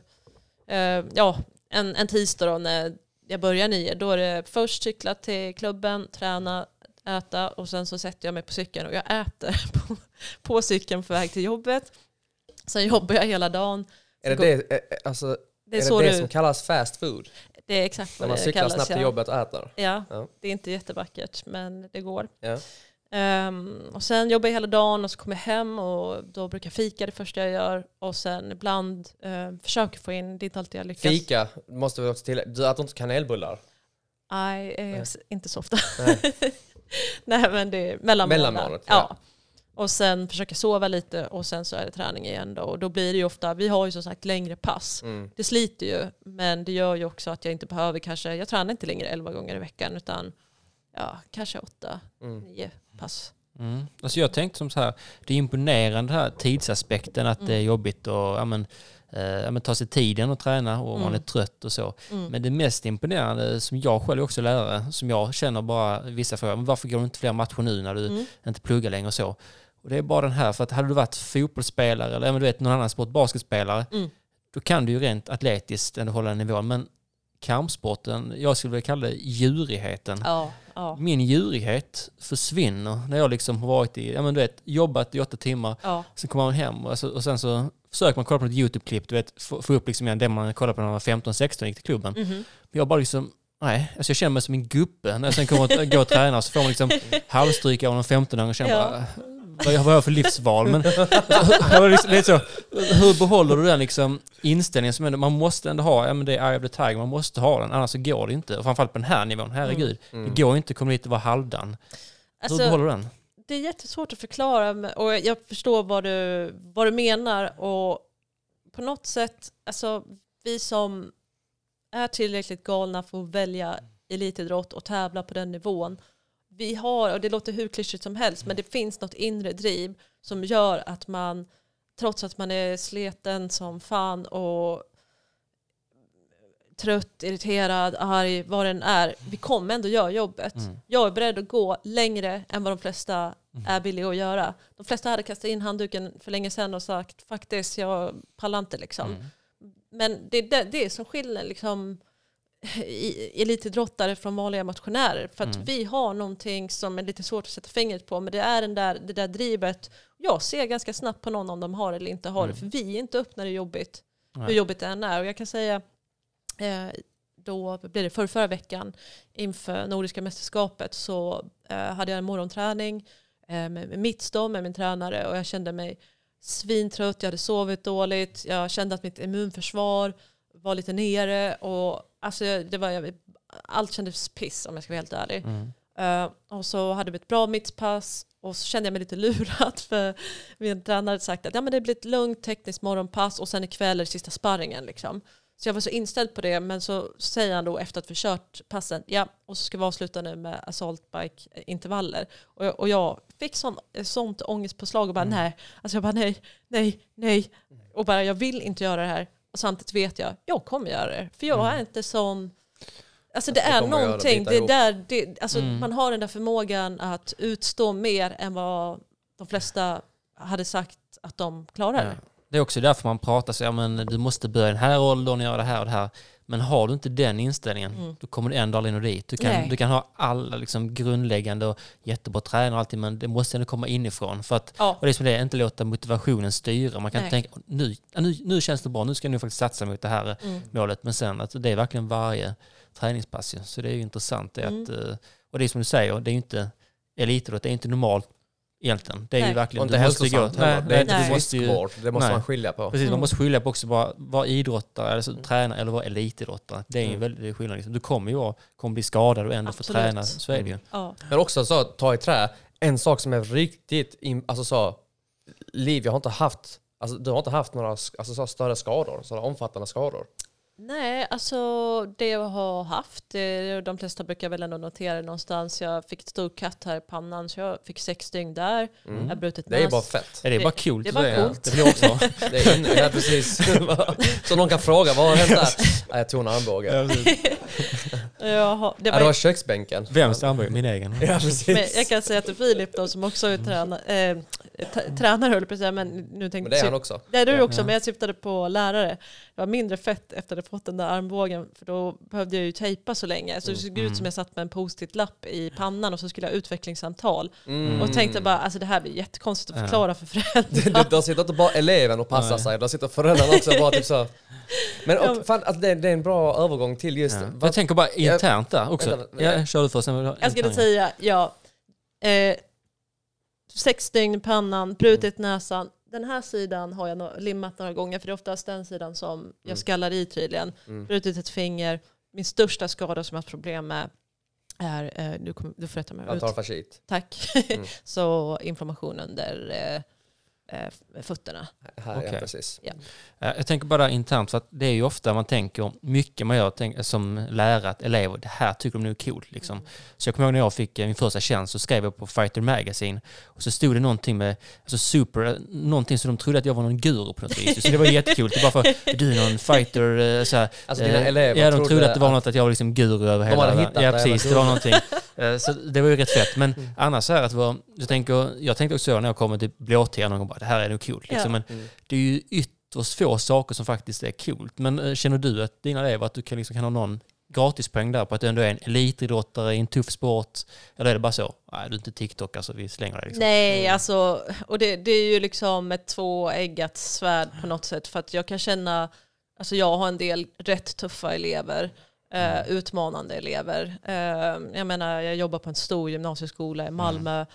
[0.78, 1.38] eh, ja
[1.70, 2.94] en, en tisdag då när
[3.28, 6.68] jag börjar nio, då är det först cykla till klubben, träna,
[7.08, 9.56] äta och sen så sätter jag mig på cykeln och jag äter
[9.88, 9.96] på,
[10.42, 11.92] på cykeln på väg till jobbet.
[12.68, 13.86] Sen jobbar jag hela dagen.
[14.24, 17.30] Är det det, eh, alltså, Det är är, det, det du, som kallas fast food?
[17.66, 18.74] det är exakt När vad man det cyklar kallas.
[18.74, 18.96] snabbt ja.
[18.96, 19.74] till jobbet och äter?
[19.76, 20.28] Ja, Ja.
[20.42, 22.28] det är inte jättevackert men det går.
[22.40, 22.58] Ja.
[23.14, 26.68] Ehm, och sen jobbar jag hela dagen och så kommer jag hem och då brukar
[26.68, 27.86] jag fika det första jag gör.
[28.00, 31.02] Och sen ibland uh, försöker få in, det är inte alltid jag lyckas.
[31.02, 32.44] Fika måste vi också till.
[32.46, 33.60] Du äter inte kanelbullar?
[34.32, 35.78] Nej, eh, inte så ofta.
[36.00, 36.20] Nej.
[37.26, 38.38] Nej men det är mellanmål.
[38.38, 39.08] Mellanmålet, ja.
[39.10, 39.18] ja.
[39.76, 42.62] Och sen försöka sova lite och sen så är det träning igen då.
[42.62, 45.04] Och då blir det ju ofta, vi har ju som sagt längre pass.
[45.04, 45.32] Mm.
[45.36, 48.72] Det sliter ju, men det gör ju också att jag inte behöver kanske, jag tränar
[48.72, 50.32] inte längre 11 gånger i veckan utan
[50.96, 52.40] ja, kanske 8, Mm.
[52.40, 52.72] 9
[53.02, 53.34] pass.
[53.60, 53.86] Mm.
[54.04, 54.94] Alltså jag tänkte som så här,
[55.26, 58.66] det är imponerande här tidsaspekten att det är jobbigt att ja, men,
[59.14, 61.14] eh, ja, men ta sig tiden att träna och man Mm.
[61.22, 61.94] är trött och så.
[62.12, 62.26] Mm.
[62.26, 66.38] Men det mest imponerande som jag själv också är lärare, som jag känner bara vissa
[66.38, 68.26] frågor, men varför går du inte fler matcher nu när du Mm.
[68.48, 69.36] inte pluggar längre och så?
[69.84, 72.42] Och det är bara den här, för att hade du varit fotbollsspelare eller ja, men
[72.42, 74.10] du vet, någon annan sport, basketspelare, Mm.
[74.54, 76.68] då kan du ju rent atletiskt ändå hålla den nivån.
[76.68, 76.88] Men
[77.42, 80.22] kampsporten, jag skulle vilja kalla det djurigheten.
[80.24, 84.62] Ja, ja, Min djurighet försvinner när jag liksom har varit i, ja men du vet,
[84.64, 86.04] jobbat i åtta timmar, ja.
[86.16, 89.08] sen kommer man hem och, så, och sen så försöker man kolla på ett YouTube-klipp,
[89.08, 91.62] du vet, få, få upp liksom igen det man kollade på när man var 15-16
[91.62, 92.14] och gick till klubben.
[92.18, 92.28] Mhm.
[92.30, 93.32] Men jag bara liksom,
[93.62, 96.08] nej, alltså jag känner mig som en gubbe när jag sen kommer att gå och
[96.08, 96.90] träna så får man liksom
[97.28, 98.90] halvstryk av någon 15-åring och känner Ja.
[98.90, 99.04] bara,
[99.66, 100.68] vad jag har för livsval?
[100.68, 100.82] Men
[102.08, 102.40] liksom,
[102.72, 106.52] hur behåller du den liksom inställningen som man måste ändå ha, ja men det är
[106.52, 108.58] Eye of the Tiger, man måste ha den, annars så går det inte.
[108.58, 109.98] Och framförallt på den här nivån, herregud.
[110.12, 110.26] Mm.
[110.36, 111.68] Det går inte att komma dit och vara halvdan.
[111.68, 111.78] hur
[112.44, 113.08] Alltså, behåller du den?
[113.48, 118.00] det är jättesvårt att förklara och jag förstår vad du, vad du menar och
[118.72, 120.04] på något sätt, alltså
[120.44, 121.12] vi som
[121.96, 125.98] är tillräckligt galna för att välja elitidrott och tävla på den nivån,
[126.58, 130.00] vi har, och det låter hur klyschigt som helst, men det finns något inre driv
[130.22, 131.48] som gör att man,
[132.00, 134.84] trots att man är sleten som fan och
[136.82, 140.56] trött, irriterad, arg, vad den är, vi kommer ändå göra jobbet.
[140.56, 140.78] Mm.
[140.88, 143.36] Jag är beredd att gå längre än vad de flesta
[143.68, 144.54] är villiga att göra.
[144.76, 148.78] De flesta hade kastat in handduken för länge sedan och sagt faktiskt, jag pallar inte
[148.78, 149.12] liksom.
[149.12, 149.24] Mm.
[149.90, 151.98] Men det är det, det som skiljer liksom,
[153.34, 155.28] elitidrottare från vanliga motionärer.
[155.36, 155.66] För att Mm.
[155.66, 158.76] vi har någonting som är lite svårt att sätta fingret på, men det är den
[158.76, 159.92] där, det där drivet.
[160.18, 162.96] Jag ser ganska snabbt på någon om de har eller inte har det, för vi
[162.96, 164.04] är inte upp när det är jobbigt,
[164.36, 164.56] hur Nej.
[164.56, 165.20] jobbigt det än är.
[165.20, 165.82] Och jag kan säga,
[166.58, 166.88] eh,
[167.36, 168.94] då blir det för förra veckan
[169.34, 173.08] inför Nordiska mästerskapet så eh, hade jag en morgonträning
[173.48, 176.00] eh, med, med mittstå med min tränare och jag kände mig
[176.42, 180.14] svintrött, jag hade sovit dåligt, jag kände att mitt immunförsvar
[180.62, 183.14] var lite nere och alltså det var,
[183.64, 185.44] allt kändes piss om jag ska vara helt ärlig.
[185.46, 185.72] Mm.
[185.98, 189.80] Eh, och så hade vi ett bra mittpass och så kände jag mig lite lurad
[189.80, 190.14] för
[190.58, 193.64] min tränare hade sagt att ja, men det blir ett lugnt tekniskt morgonpass och sen
[193.64, 194.86] ikväll är det sista sparringen.
[194.86, 195.22] Liksom.
[195.58, 198.16] Så jag var så inställd på det men så säger han då efter att vi
[198.16, 202.26] kört passen ja och så ska vi avsluta nu med assault bike intervaller.
[202.44, 206.42] Och jag, och jag fick sån, sånt ångestpåslag och bara nej, alltså jag bara nej,
[206.68, 207.52] nej, nej.
[207.94, 209.28] Och bara jag vill inte göra det här.
[209.54, 211.30] Samtidigt vet jag, jag kommer göra det.
[211.38, 212.52] För jag är inte sån
[213.34, 215.80] Alltså det är någonting, det där, det, alltså Mm.
[215.80, 219.00] man har den där förmågan att utstå mer än vad
[219.38, 220.02] de flesta
[220.36, 222.06] hade sagt att de klarar.
[222.06, 222.28] Ja.
[222.50, 225.00] Det är också därför man pratar så, ja men du måste börja i den här
[225.00, 226.10] åldern och göra det här och det här.
[226.46, 228.16] Men har du inte den inställningen, Mm.
[228.20, 229.28] då kommer du ändå aldrig nå dit.
[229.28, 229.68] Du kan, Nej.
[229.70, 233.66] du kan ha alla liksom grundläggande och jättebra tränare och allting, men det måste ändå
[233.66, 234.44] komma inifrån.
[234.44, 234.98] För att, Ja.
[235.00, 237.00] och det är som det är, inte låta motivationen styra.
[237.00, 237.32] Man kan Nej.
[237.32, 240.08] tänka, nu, nu, nu känns det bra, nu ska jag nu faktiskt satsa mot det
[240.08, 240.62] här Mm.
[240.72, 241.04] målet.
[241.04, 242.56] Men sen, att det är verkligen varje
[243.00, 243.56] träningspass.
[243.66, 244.54] Så det är ju intressant.
[244.54, 244.84] Det Mm.
[244.84, 245.16] att, eh,
[245.54, 246.70] och det är som du säger, det är ju inte
[247.18, 248.28] elitidrott, det är inte normalt
[248.82, 249.28] egentligen.
[249.32, 249.50] Det är Nej.
[249.50, 249.84] ju Och verkligen...
[249.88, 250.82] inte måste gå- hälsosamt heller.
[250.82, 251.92] Nej, Det är inte friskvård.
[252.04, 252.36] Det måste Nej.
[252.36, 252.92] man skilja på.
[252.92, 253.20] Precis, man Mm.
[253.20, 255.44] måste skilja på också vara, vara idrottare, alltså Mm.
[255.44, 256.84] tränare eller vara elitidrottare.
[256.88, 257.20] Det är ju en Mm.
[257.34, 257.78] väldigt skillnad.
[257.78, 257.94] Liksom.
[257.94, 260.24] Du kommer ju vara, kommer bli skadad och ändå få träna.
[260.24, 260.78] Så är det ju.
[260.92, 261.16] Ja.
[261.30, 264.16] Men också så, ta i trä, en sak som är riktigt,
[264.48, 264.96] alltså så,
[265.74, 269.20] Liv, jag har inte haft, alltså du har inte haft några alltså så, större skador,
[269.24, 270.26] sådana omfattande skador.
[270.84, 271.56] Nej, alltså
[272.18, 275.82] det jag har haft, det, de flesta brukar väl ändå notera det någonstans.
[275.82, 278.88] Jag fick ett stort katt här i pannan så jag fick sex dygn där.
[279.06, 279.78] Jag har brutit Mm.
[279.80, 279.92] Det är näs.
[279.92, 280.42] bara fett.
[280.44, 281.04] Är det Det- bara coolt?
[281.04, 281.48] det att var säga?
[281.48, 281.64] coolt.
[281.64, 282.20] Det jag också.
[282.52, 283.62] Det är ja, precis.
[284.48, 285.68] så någon kan fråga, vad har hänt där?
[286.10, 286.88] Nej, jag tog en armbåge.
[288.44, 290.08] Jag har, det Ja, det var var, köksbänken.
[290.12, 290.70] Vems armbåge?
[290.70, 291.16] Min egen.
[291.22, 291.68] Ja, precis.
[291.68, 294.38] men jag kan säga till Filip då, som också är träna, eh,
[295.18, 297.22] tränare höll jag på att säga, men nu tänkte Men det är han också.
[297.32, 297.64] Det är du Ja.
[297.64, 299.18] också, men jag syftade på lärare.
[299.56, 302.66] Jag var mindre fett efter att jag fått den där armbågen, för då behövde jag
[302.66, 303.62] ju tejpa så länge.
[303.62, 306.48] Så det såg ut som jag satt med en post-it-lapp i pannan och så skulle
[306.48, 307.52] jag ha utvecklingssamtal.
[307.68, 308.02] Mm.
[308.02, 309.84] Och tänkte bara, alltså det här blir jättekonstigt att Ja.
[309.84, 310.42] förklara för Det,
[310.82, 311.04] föräldrar.
[311.04, 314.06] det, där sitter inte bara eleven och passar sig, där sitter föräldrarna också bara typ
[314.06, 314.28] så.
[315.06, 317.36] Men Ja, och, fan, alltså, det, det är en bra övergång till just...
[317.42, 317.48] Ja.
[317.54, 319.10] vad- Jag tänker bara internt där också.
[319.10, 319.60] Vänta, vänta.
[319.60, 320.08] Ja, kör du först.
[320.42, 321.56] Jag skulle säga, ja.
[322.24, 322.56] Eh,
[323.80, 325.90] sex dygn i pannan, brutit näsan.
[326.12, 329.16] Den här sidan har jag no- limmat några gånger, för det är oftast den sidan
[329.16, 330.74] som jag skallar i tydligen.
[330.88, 331.06] Mm.
[331.06, 332.00] Brutit ett finger.
[332.34, 334.10] Min största skada som jag har haft problem med
[334.78, 336.40] är, eh, du, kommer, du får rätta mig ut.
[336.40, 337.02] tar fascit.
[337.06, 337.36] Tack.
[337.70, 337.86] Mm.
[338.04, 340.02] så inflammation under eh,
[341.22, 341.68] fötterna.
[342.06, 342.40] Här, ja, Okej.
[342.40, 342.80] precis.
[342.84, 342.94] Ja,
[343.40, 346.70] Jag tänker bara internt, för att det är ju ofta man tänker, mycket man gör
[346.70, 349.52] tänk, som lärare, att elever, det här tycker de nu är coolt.
[349.52, 349.82] Liksom.
[350.18, 352.28] Så jag kommer ihåg när jag fick eh, min första tjänst så skrev jag på
[352.28, 356.60] Fighter Magazine och så stod det någonting med, alltså super, eh, någonting som de trodde
[356.60, 357.82] att jag var någon guru på något vis.
[357.84, 358.50] Så det var jättekul.
[358.50, 361.66] Det bara för, du är någon fighter, eh, så här, Alltså dina eh, elever Ja,
[361.66, 363.66] de trodde trodde att det var att- något att jag var liksom guru över hela
[363.76, 363.92] världen.
[363.96, 364.44] Ja, det, precis.
[364.44, 364.66] Det var så.
[364.66, 364.94] någonting.
[365.36, 366.56] Eh, Så det var ju rätt fett.
[366.58, 369.72] Men annars är det att vara, jag, tänker, jag tänkte också när jag kommer till
[369.78, 371.30] blåtira någon gång, bara, det här är nog coolt.
[371.30, 371.54] Liksom.
[371.54, 371.62] Ja.
[371.68, 371.90] Men Mm.
[372.08, 374.78] det är ju ytterst få saker som faktiskt är coolt.
[374.80, 377.20] Men eh, känner du att dina elever, att du kan, liksom, kan ha någon
[377.54, 380.60] gratispoäng där på att du ändå är en elitidrottare i en tuff sport?
[380.96, 383.40] Eller är det bara så, nej du är inte TikTok, alltså vi slänger dig liksom.
[383.40, 388.08] Nej, alltså, och det, det är ju liksom ett tvåeggat svärd på något sätt.
[388.08, 389.10] För att jag kan känna,
[389.60, 391.90] alltså jag har en del rätt tuffa elever.
[392.34, 393.98] Eh, utmanande elever.
[394.04, 397.46] Eh, jag menar, jag jobbar på en stor gymnasieskola i Malmö.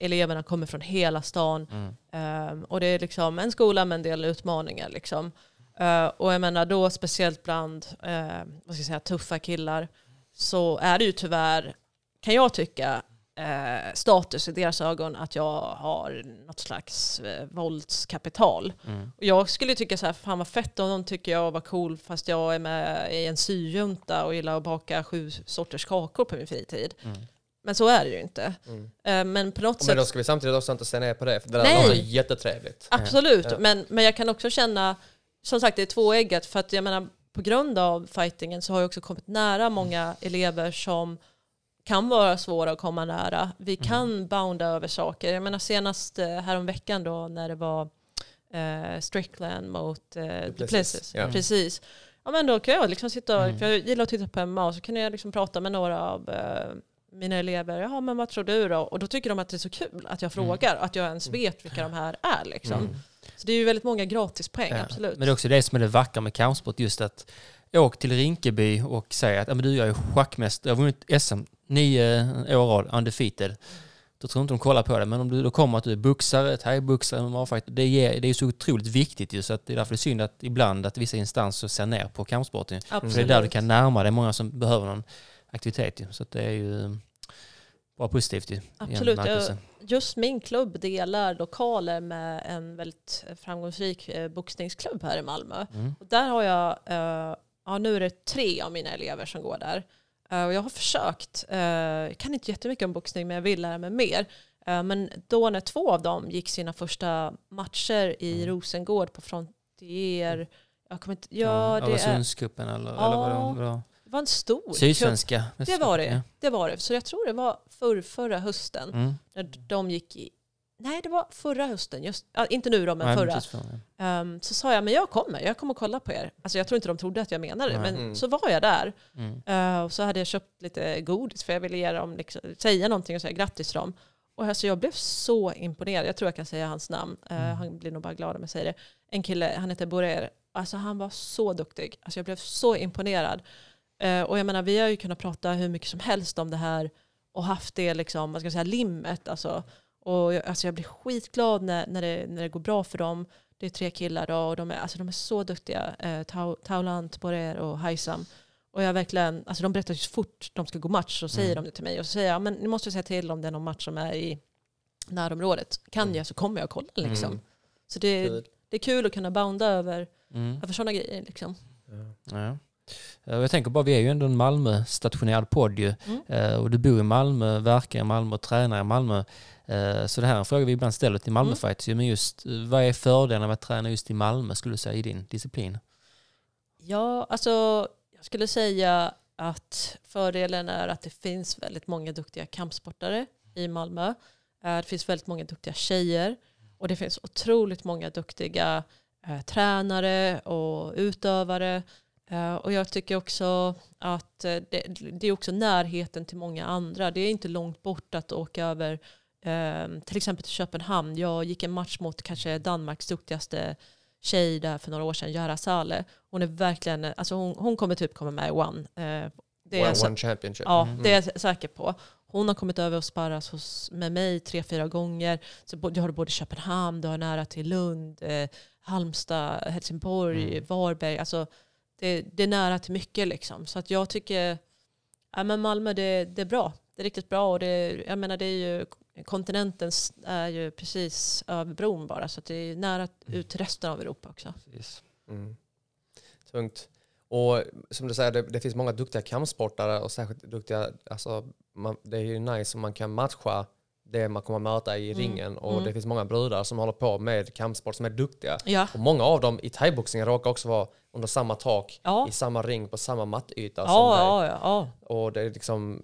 [0.00, 1.66] Eleverna kommer från hela stan.
[1.72, 1.94] Mm.
[2.12, 4.88] Eh, och det är liksom en skola med en del utmaningar.
[4.88, 5.32] Liksom.
[5.78, 8.28] Eh, och jag menar då speciellt bland eh,
[8.64, 9.88] vad ska jag säga, tuffa killar
[10.34, 11.74] så är det ju tyvärr,
[12.20, 13.02] kan jag tycka,
[13.38, 18.72] eh, status i deras ögon att jag har något slags eh, våldskapital.
[18.86, 19.12] Mm.
[19.16, 21.96] Och jag skulle tycka så här, fan vad fett om någon tycker jag var cool
[21.96, 26.36] fast jag är med i en syjunta och gillar att baka sju sorters kakor på
[26.36, 26.94] min fritid.
[27.02, 27.16] Mm.
[27.68, 28.54] Men så är det ju inte.
[28.66, 28.90] Mm.
[29.04, 31.24] Eh, men på något Men sätt då ska vi samtidigt också inte se ner på
[31.24, 31.82] det, för det där Nej.
[31.88, 32.86] låter jättetrevligt.
[32.90, 33.58] Absolut, Ja.
[33.58, 34.96] Men, men jag kan också känna,
[35.42, 38.80] som sagt det är tvåeggat för att jag menar på grund av fightingen så har
[38.80, 41.18] jag också kommit nära många elever som
[41.84, 43.52] kan vara svåra att komma nära.
[43.58, 45.34] Vi kan bounda över saker.
[45.34, 47.88] Jag menar senast eh, häromveckan då när det var
[48.54, 51.14] eh, Strickland mot eh, Duplessis.
[51.14, 51.28] ja.
[51.32, 51.82] Precis.
[52.24, 53.58] Ja men då kan jag liksom sitta Mm.
[53.58, 56.28] för jag gillar att titta på MMA, så kan jag liksom prata med några av
[56.30, 56.70] eh,
[57.18, 57.80] mina elever.
[57.80, 58.78] Jaha men vad tror du då?
[58.78, 61.28] Och då tycker de att det är så kul att jag frågar, att jag ens
[61.28, 62.78] vet vilka de här är liksom.
[62.80, 62.96] Mm.
[63.36, 64.82] Så det är ju väldigt många gratispoäng, Ja.
[64.82, 65.18] absolut.
[65.18, 67.30] Men det är också det som är det vackra med kampsport, just att
[67.72, 71.22] åk till Rinkeby och säg att ja, men du, jag är schackmästare, jag har vunnit
[71.22, 73.56] SM nio år rad, undefeated.
[74.20, 75.04] då tror inte de kollar på det.
[75.06, 78.34] Men om du då kommer att du är boxare, thaiboxare, MMA-fighter, det, ger- det är
[78.34, 80.98] så otroligt viktigt ju, så att det är därför det är synd att ibland att
[80.98, 82.80] vissa instanser ser ner på kampsporten.
[82.80, 83.28] För det är Absolut.
[83.28, 85.02] där du kan närma dig många som behöver någon
[85.50, 86.06] aktivitet ju.
[86.10, 86.96] Så att det är ju
[87.98, 89.20] bara positivt i Absolut.
[89.80, 95.66] Just min klubb delar lokaler med en väldigt framgångsrik eh, boxningsklubb här i Malmö.
[95.74, 95.94] Mm.
[96.00, 97.36] Och där har jag, eh,
[97.66, 99.86] ja nu är det tre av mina elever som går där.
[100.30, 103.78] Eh, och jag har försökt, jag kan inte jättemycket om boxning men jag vill lära
[103.78, 104.26] mig mer.
[104.66, 108.46] Men då när två av dem gick sina första matcher i Mm.
[108.46, 110.48] Rosengård på Frontier,
[110.90, 113.06] jag kommer inte, ja, det, är, Öresundscupen eller, Ja.
[113.06, 113.54] eller vadå?
[113.62, 113.82] vadå?
[114.08, 114.72] Det var en stor.
[114.72, 115.44] Sydsvenska.
[115.56, 116.22] Det var det.
[116.40, 116.78] Det var det.
[116.78, 118.88] Så jag tror det var förr, förra hösten.
[118.94, 119.14] Mm.
[119.34, 120.30] När de gick i...
[120.80, 122.02] Nej, det var förra hösten.
[122.04, 123.32] Just, inte nu då, men Nej, förra.
[123.32, 123.80] precis förra.
[123.98, 125.40] Ehm, så sa jag, men jag kommer.
[125.40, 126.30] Jag kommer kolla på er.
[126.42, 127.92] Alltså jag tror inte de trodde att jag menade det, Nej.
[127.92, 128.14] men Mm.
[128.14, 128.92] så var jag där.
[129.16, 129.42] Mm.
[129.46, 132.88] Eh, och så hade jag köpt lite godis för jag ville ge dem, liksom, säga
[132.88, 133.94] någonting och säga grattis till dem.
[134.36, 136.06] Och alltså jag blev så imponerad.
[136.06, 137.16] Jag tror jag kan säga hans namn.
[137.30, 137.56] Mm.
[137.56, 138.74] Han blir nog bara glad om jag säger det.
[139.10, 140.30] En kille, han heter Borer.
[140.52, 141.96] Alltså han var så duktig.
[142.02, 143.42] Alltså jag blev så imponerad.
[143.98, 146.56] Eh, och jag menar, vi har ju kunnat prata hur mycket som helst om det
[146.56, 146.90] här
[147.32, 149.28] och haft det liksom, vad ska säga, limmet.
[149.28, 149.62] Alltså.
[150.00, 153.26] Och jag, alltså jag blir skitglad när, när, det, när det går bra för dem.
[153.58, 155.94] Det är tre killar då, och de är, alltså de är så duktiga.
[155.98, 158.26] Eh, Tau- Taulant, Borer och Haisam.
[158.70, 161.52] Och jag verkligen, alltså de berättar ju så fort de ska gå match så säger
[161.52, 161.64] Mm.
[161.64, 162.00] de det till mig.
[162.00, 163.98] Och så säger jag, men ni måste säga till om det är någon match som
[163.98, 164.38] är i
[165.08, 165.80] närområdet.
[165.90, 166.14] Kan Mm.
[166.16, 167.32] jag så kommer jag och kollar liksom.
[167.32, 167.40] Mm.
[167.86, 168.28] Så det,
[168.68, 170.56] det är kul att kunna bounda över, Mm.
[170.62, 171.54] över sådana grejer liksom.
[172.30, 172.38] Ja.
[172.38, 172.54] Eh,
[173.24, 175.94] Jag tänker bara, vi är ju ändå en Malmö-stationerad podd ju.
[176.06, 176.22] Mm.
[176.26, 179.24] Eh, Och du bor i Malmö, verkar i Malmö och tränar i Malmö.
[179.66, 181.96] Eh, Så det här är en fråga vi ibland ställer till Malmö Mm.
[181.96, 184.94] Men just, eh, vad är fördelarna med att träna just i Malmö skulle du säga
[184.94, 185.78] i din disciplin?
[186.78, 187.50] Ja, alltså
[188.16, 194.14] jag skulle säga att fördelen är att det finns väldigt många duktiga kampsportare i Malmö.
[194.64, 196.36] Eh, Det finns väldigt många duktiga tjejer
[196.78, 198.82] och det finns otroligt många duktiga
[199.26, 201.82] eh, tränare och utövare.
[202.28, 207.10] Eh, och jag tycker också att eh, det, det är också närheten till många andra.
[207.10, 208.92] Det är inte långt bort att åka över
[209.44, 211.16] eh, till exempel till Köpenhamn.
[211.16, 213.76] Jag gick en match mot kanske Danmarks duktigaste
[214.20, 216.04] tjej där för några år sedan, Jara Saleh.
[216.30, 218.80] Hon är verkligen, alltså hon, hon kommer typ komma med i One.
[218.80, 219.30] Eh,
[219.64, 220.64] det är One, så- one Championship.
[220.66, 221.02] Ja, Mm.
[221.02, 221.94] det är jag säker på.
[222.26, 225.38] Hon har kommit över och sparras hos, med mig tre, fyra gånger.
[225.64, 228.48] Så du har både Köpenhamn, du har nära till Lund, eh,
[228.80, 230.64] Halmstad, Helsingborg, Mm.
[230.68, 231.18] Varberg.
[231.18, 231.46] Alltså,
[231.98, 233.66] det, det är nära till mycket liksom.
[233.66, 234.58] Så att jag tycker,
[235.36, 236.72] ja, men Malmö det, det är bra.
[236.94, 238.86] Det är riktigt bra och det, jag menar det är ju,
[239.24, 239.90] kontinenten
[240.24, 242.28] är ju precis över bron bara.
[242.28, 244.54] Så det är nära ut till resten av Europa också.
[245.28, 245.56] Mm.
[246.50, 246.88] Tungt.
[247.28, 251.44] Och som du säger, det, det finns många duktiga kampsportare och särskilt duktiga, alltså,
[251.74, 253.66] man, det är ju nice om man kan matcha
[254.10, 255.18] det man kommer möta i Mm.
[255.18, 255.58] ringen.
[255.58, 255.84] Och Mm.
[255.84, 258.58] det finns många brudar som håller på med kampsport som är duktiga.
[258.64, 260.86] Ja, Och många av dem i thaiboxningen råkar också vara
[261.18, 264.24] under samma tak, ja, i samma ring, på samma mattyta som ja, dig.
[264.24, 265.14] ja, ja, ja.
[265.14, 266.02] Och det är liksom,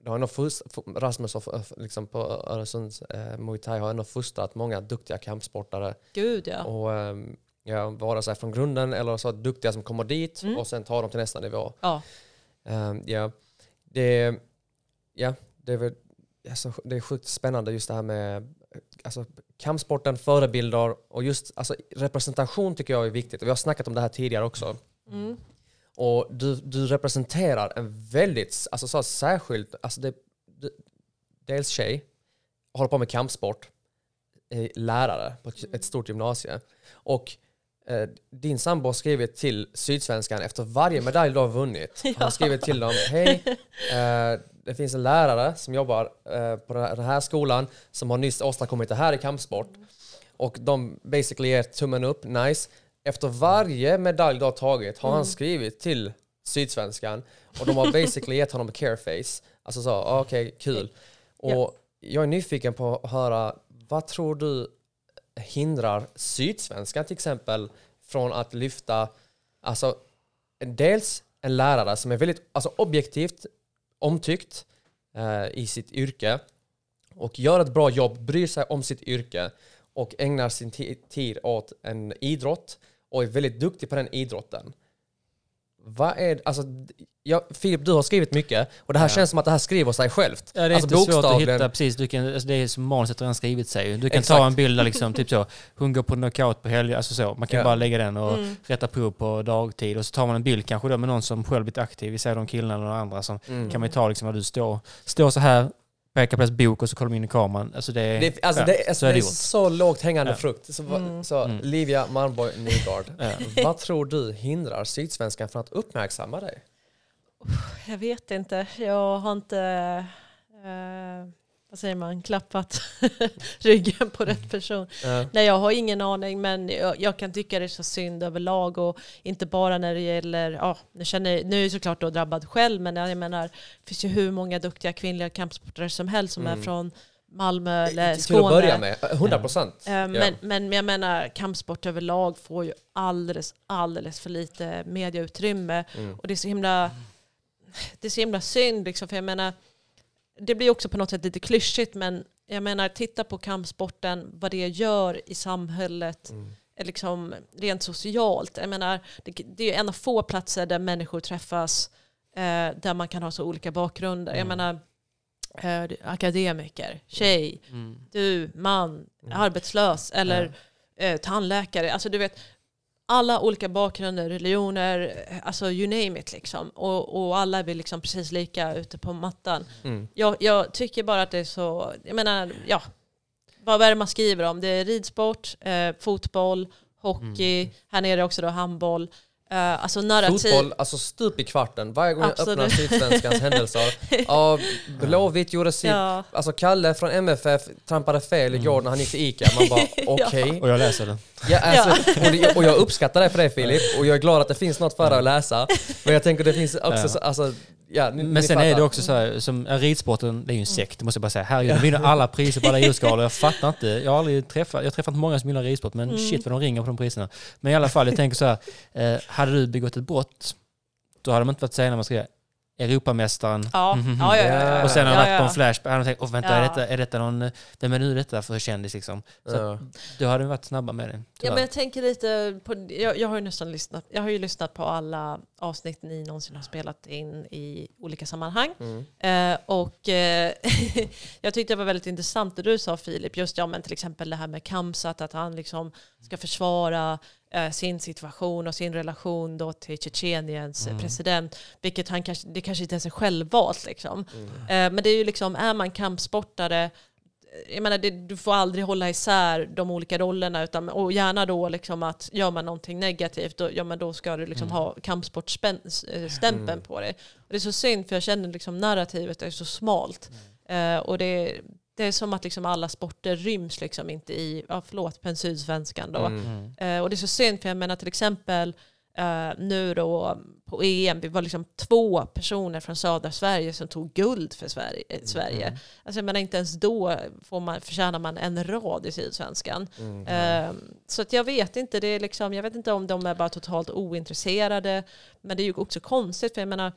[0.00, 0.62] det har ändå fust,
[0.96, 5.94] Rasmus f- liksom på Öresunds eh, Muay Thai har ändå fostrat många duktiga kampsportare.
[6.12, 6.64] Gud ja.
[6.64, 10.58] Och ehm, ja, vara sig från grunden eller så duktiga som kommer dit Mm.
[10.58, 11.72] och sen tar dem till nästa nivå.
[11.80, 12.02] ja.
[12.64, 13.30] Ehm, ja,
[13.84, 14.34] det,
[15.14, 15.94] ja, det är väl
[16.50, 18.54] alltså, det är sjukt spännande just det här med
[19.04, 19.24] alltså,
[19.56, 23.42] kampsporten, förebilder och just alltså, representation tycker jag är viktigt.
[23.42, 24.76] Vi har snackat om det här tidigare också.
[25.08, 25.36] Mm.
[25.96, 30.14] Och du, du representerar en väldigt, alltså så särskilt, alltså det,
[30.46, 30.70] det,
[31.44, 32.04] dels tjej,
[32.74, 33.68] håller på med kampsport,
[34.50, 36.60] är lärare på ett, stort gymnasie.
[36.92, 37.36] Och
[37.86, 42.02] eh, din sambo har skrivit till Sydsvenskan efter varje medalj du har vunnit.
[42.04, 43.42] Han har skrivit till dem, hej,
[43.92, 48.40] eh, det finns en lärare som jobbar eh, på den här- skolan som har nyss
[48.40, 49.68] åstadkommit det här i kampsport.
[50.36, 52.70] Och de basically ger tummen upp, nice.
[53.04, 56.12] Efter varje medalj du har tagit har han skrivit till
[56.44, 57.22] Sydsvenskan
[57.60, 59.42] och de har basically gett honom careface.
[59.62, 60.88] Alltså så, ah, okej, kul.
[61.38, 61.72] Och Ja.
[62.00, 63.54] jag är nyfiken på att höra,
[63.88, 64.68] vad tror du
[65.40, 67.70] hindrar Sydsvenskan till exempel
[68.06, 69.08] från att lyfta,
[69.62, 69.96] alltså
[70.64, 73.46] dels en lärare som är väldigt alltså, objektivt
[74.02, 74.66] omtyckt
[75.14, 76.38] eh, i sitt yrke
[77.14, 79.50] och gör ett bra jobb, bryr sig om sitt yrke
[79.92, 80.70] och ägnar sin
[81.08, 82.78] tid åt en idrott
[83.10, 84.72] och är väldigt duktig på den idrotten.
[85.84, 86.62] Vad är alltså,
[87.22, 89.14] ja, Filip, du har skrivit mycket och det här Ja.
[89.14, 90.50] känns som att det här skriver sig självt.
[90.54, 91.96] Ja, det är Alltså, inte svårt att hitta, precis.
[91.96, 93.96] Du kan, alltså det är som manuset redan skrivit sig.
[93.98, 94.38] Du kan Exakt.
[94.38, 97.34] ta en bild där liksom, typ så, hon går på knockout på helgen, alltså så.
[97.34, 97.64] Man kan Ja.
[97.64, 98.56] bara lägga den och Mm.
[98.66, 99.96] rätta prov på dagtid.
[99.98, 102.18] Och så tar man en bild kanske då med någon som själv blivit aktiv, vi
[102.18, 103.70] säger de killarna eller andra som Mm.
[103.70, 105.70] kan man ta liksom när du står, står så här
[106.14, 107.72] pekar på deras bok och så kollar de in i kameran.
[107.76, 109.28] Alltså det, är- Det, alltså, ja, det, alltså, så det är är det gjort.
[109.32, 110.36] så lågt hängande Ja.
[110.36, 110.74] frukt.
[110.74, 111.24] Så, Mm.
[111.24, 111.60] så Mm.
[111.62, 113.32] Livia Malmborg Nygård, Ja.
[113.64, 116.58] vad tror du hindrar Sydsvenskan från att uppmärksamma dig?
[117.86, 118.66] Jag vet inte.
[118.78, 119.58] Jag har inte,
[120.64, 121.28] eh,
[121.72, 122.80] vad säger man, klappat
[123.58, 124.86] ryggen på rätt person.
[125.04, 125.24] Ja.
[125.32, 128.78] Nej, jag har ingen aning, men jag, jag kan tycka det är så synd överlag
[128.78, 132.48] och inte bara när det gäller, ja, nu, känner, nu är jag såklart då drabbad
[132.48, 136.46] själv, men jag menar, det finns ju hur många duktiga kvinnliga kampsportare som helst som
[136.46, 136.58] Mm.
[136.58, 136.90] är från
[137.32, 138.44] Malmö eller Till Skåne.
[138.46, 139.74] att börja med, 100 procent.
[139.86, 145.84] Eh, Men, men jag menar, kampsport överlag får ju alldeles, alldeles för lite mediautrymme.
[145.98, 146.14] Mm.
[146.18, 146.90] Och det är så himla,
[148.00, 149.52] det är så himla synd, liksom, för jag menar,
[150.46, 154.50] det blir också på något sätt lite klyschigt, men jag menar, titta på kampsporten, vad
[154.50, 156.52] det gör i samhället, Mm.
[156.76, 158.56] eh, liksom, rent socialt.
[158.56, 161.90] Jag menar, det, det är en av få platser där människor träffas,
[162.36, 162.42] eh,
[162.82, 164.34] där man kan ha så olika bakgrunder.
[164.34, 164.78] Jag menar,
[165.58, 167.98] eh, akademiker, tjej, Mm.
[168.10, 170.54] du, man, arbetslös eller
[170.96, 171.92] eh, tandläkare.
[171.92, 172.38] Alltså du vet,
[173.12, 176.68] alla olika bakgrunder, religioner, eh, alltså you name it liksom.
[176.68, 179.64] Och, och alla är vi liksom precis lika ute på mattan.
[179.84, 180.08] Mm.
[180.14, 182.82] Jag, jag tycker bara att det är så, jag menar, ja.
[183.64, 184.60] Vad är det man skriver om?
[184.60, 186.68] Det är ridsport, eh, fotboll,
[187.00, 189.08] hockey, här nere också då handboll.
[189.52, 190.38] Eh, alltså narrativ.
[190.38, 191.92] Fotboll, alltså stup i kvarten.
[191.92, 192.58] Varje gång jag Absolut.
[192.58, 193.94] öppnar Sydsvenskans händelser.
[194.28, 194.58] Ja,
[195.00, 195.90] Blåvitt gjorde sitt.
[195.90, 196.24] Ja.
[196.32, 199.46] Alltså Kalle från MFF trampade fel igår när han gick till ICA.
[199.58, 200.60] Man bara okej.
[200.60, 201.18] Och jag läser den.
[201.48, 203.82] Ja, alltså, och, det, och jag uppskattar det för det Filip.
[203.98, 205.66] Och jag är glad att det finns något för dig att läsa.
[206.04, 207.08] Men jag tänker det finns också, Ja.
[207.08, 207.52] så, alltså,
[207.94, 208.66] ja, ni, Men ni sen fattar.
[208.70, 211.22] är det också så här, som ridsporten, det är ju en sekt, det måste jag
[211.22, 211.44] bara säga.
[211.44, 213.22] Herregud, de vinner alla priser på alla idrottsskalor.
[213.22, 213.86] Jag fattar inte.
[213.86, 216.60] Jag har aldrig träffat, jag har träffat många som gillar ridsport, men shit vad de
[216.60, 217.28] ringer på de priserna.
[217.60, 218.58] Men i alla fall, jag tänker så här,
[219.14, 220.54] eh, hade du begått ett brott,
[221.22, 222.26] då hade de inte varit sena när man skrev
[222.78, 223.68] Europamästaren.
[223.72, 224.16] Ja, Mhm.
[224.20, 224.84] ja, ja, ja, ja.
[224.84, 226.54] Och sen har de varit på en flashback, hade de tänkt, åh vänta, Ja.
[226.56, 229.22] är, detta, är detta någon, vem är nu detta för kändis liksom?
[229.46, 229.72] Så Ja.
[229.74, 229.80] att,
[230.18, 231.22] då hade de varit snabba med det.
[231.42, 234.38] Ja, men jag tänker lite på, jag, jag har ju nästan lyssnat, jag har ju
[234.38, 238.74] lyssnat på alla avsnitt ni någonsin har spelat in i olika sammanhang.
[238.80, 239.04] Mm.
[239.18, 240.52] Eh, och eh,
[241.40, 244.30] jag tyckte det var väldigt intressant det du sa Filip, just ja, men till exempel
[244.30, 247.18] det här med Kamsat, att han liksom ska försvara
[247.50, 252.60] eh, sin situation och sin relation då till Tjetjeniens eh, president, vilket han kanske, det
[252.60, 254.24] kanske inte ens är självvalt liksom.
[254.40, 256.90] Eh, men det är ju liksom, är man kampsportare
[257.68, 261.68] jag menar, det, du får aldrig hålla isär de olika rollerna utan, och gärna då
[261.68, 266.80] liksom att gör man någonting negativt då, ja, men då ska du liksom ha kampsportstämpeln
[266.82, 267.16] på dig.
[267.36, 270.30] Och det är så synd för jag känner liksom narrativet är så smalt.
[270.68, 271.60] Eh, och det,
[271.96, 275.36] det är som att liksom alla sporter ryms liksom inte i, ja, förlåt, på en
[275.36, 276.26] sydsvenskan då.
[276.26, 276.72] Mm.
[276.78, 278.74] Eh, och det är så synd för jag menar till exempel
[279.18, 280.38] eh, nu då
[280.72, 285.04] på EM, vi var liksom två personer från södra Sverige som tog guld för Sverige.
[285.08, 285.78] eh, Sverige.
[286.04, 289.88] Alltså jag menar inte ens då får man, förtjänar man en rad i Sydsvenskan.
[290.26, 290.72] Eh,
[291.06, 293.48] så att jag vet inte, det är liksom, jag vet inte om de är bara
[293.48, 295.02] totalt ointresserade.
[295.40, 296.92] Men det är ju också konstigt för jag menar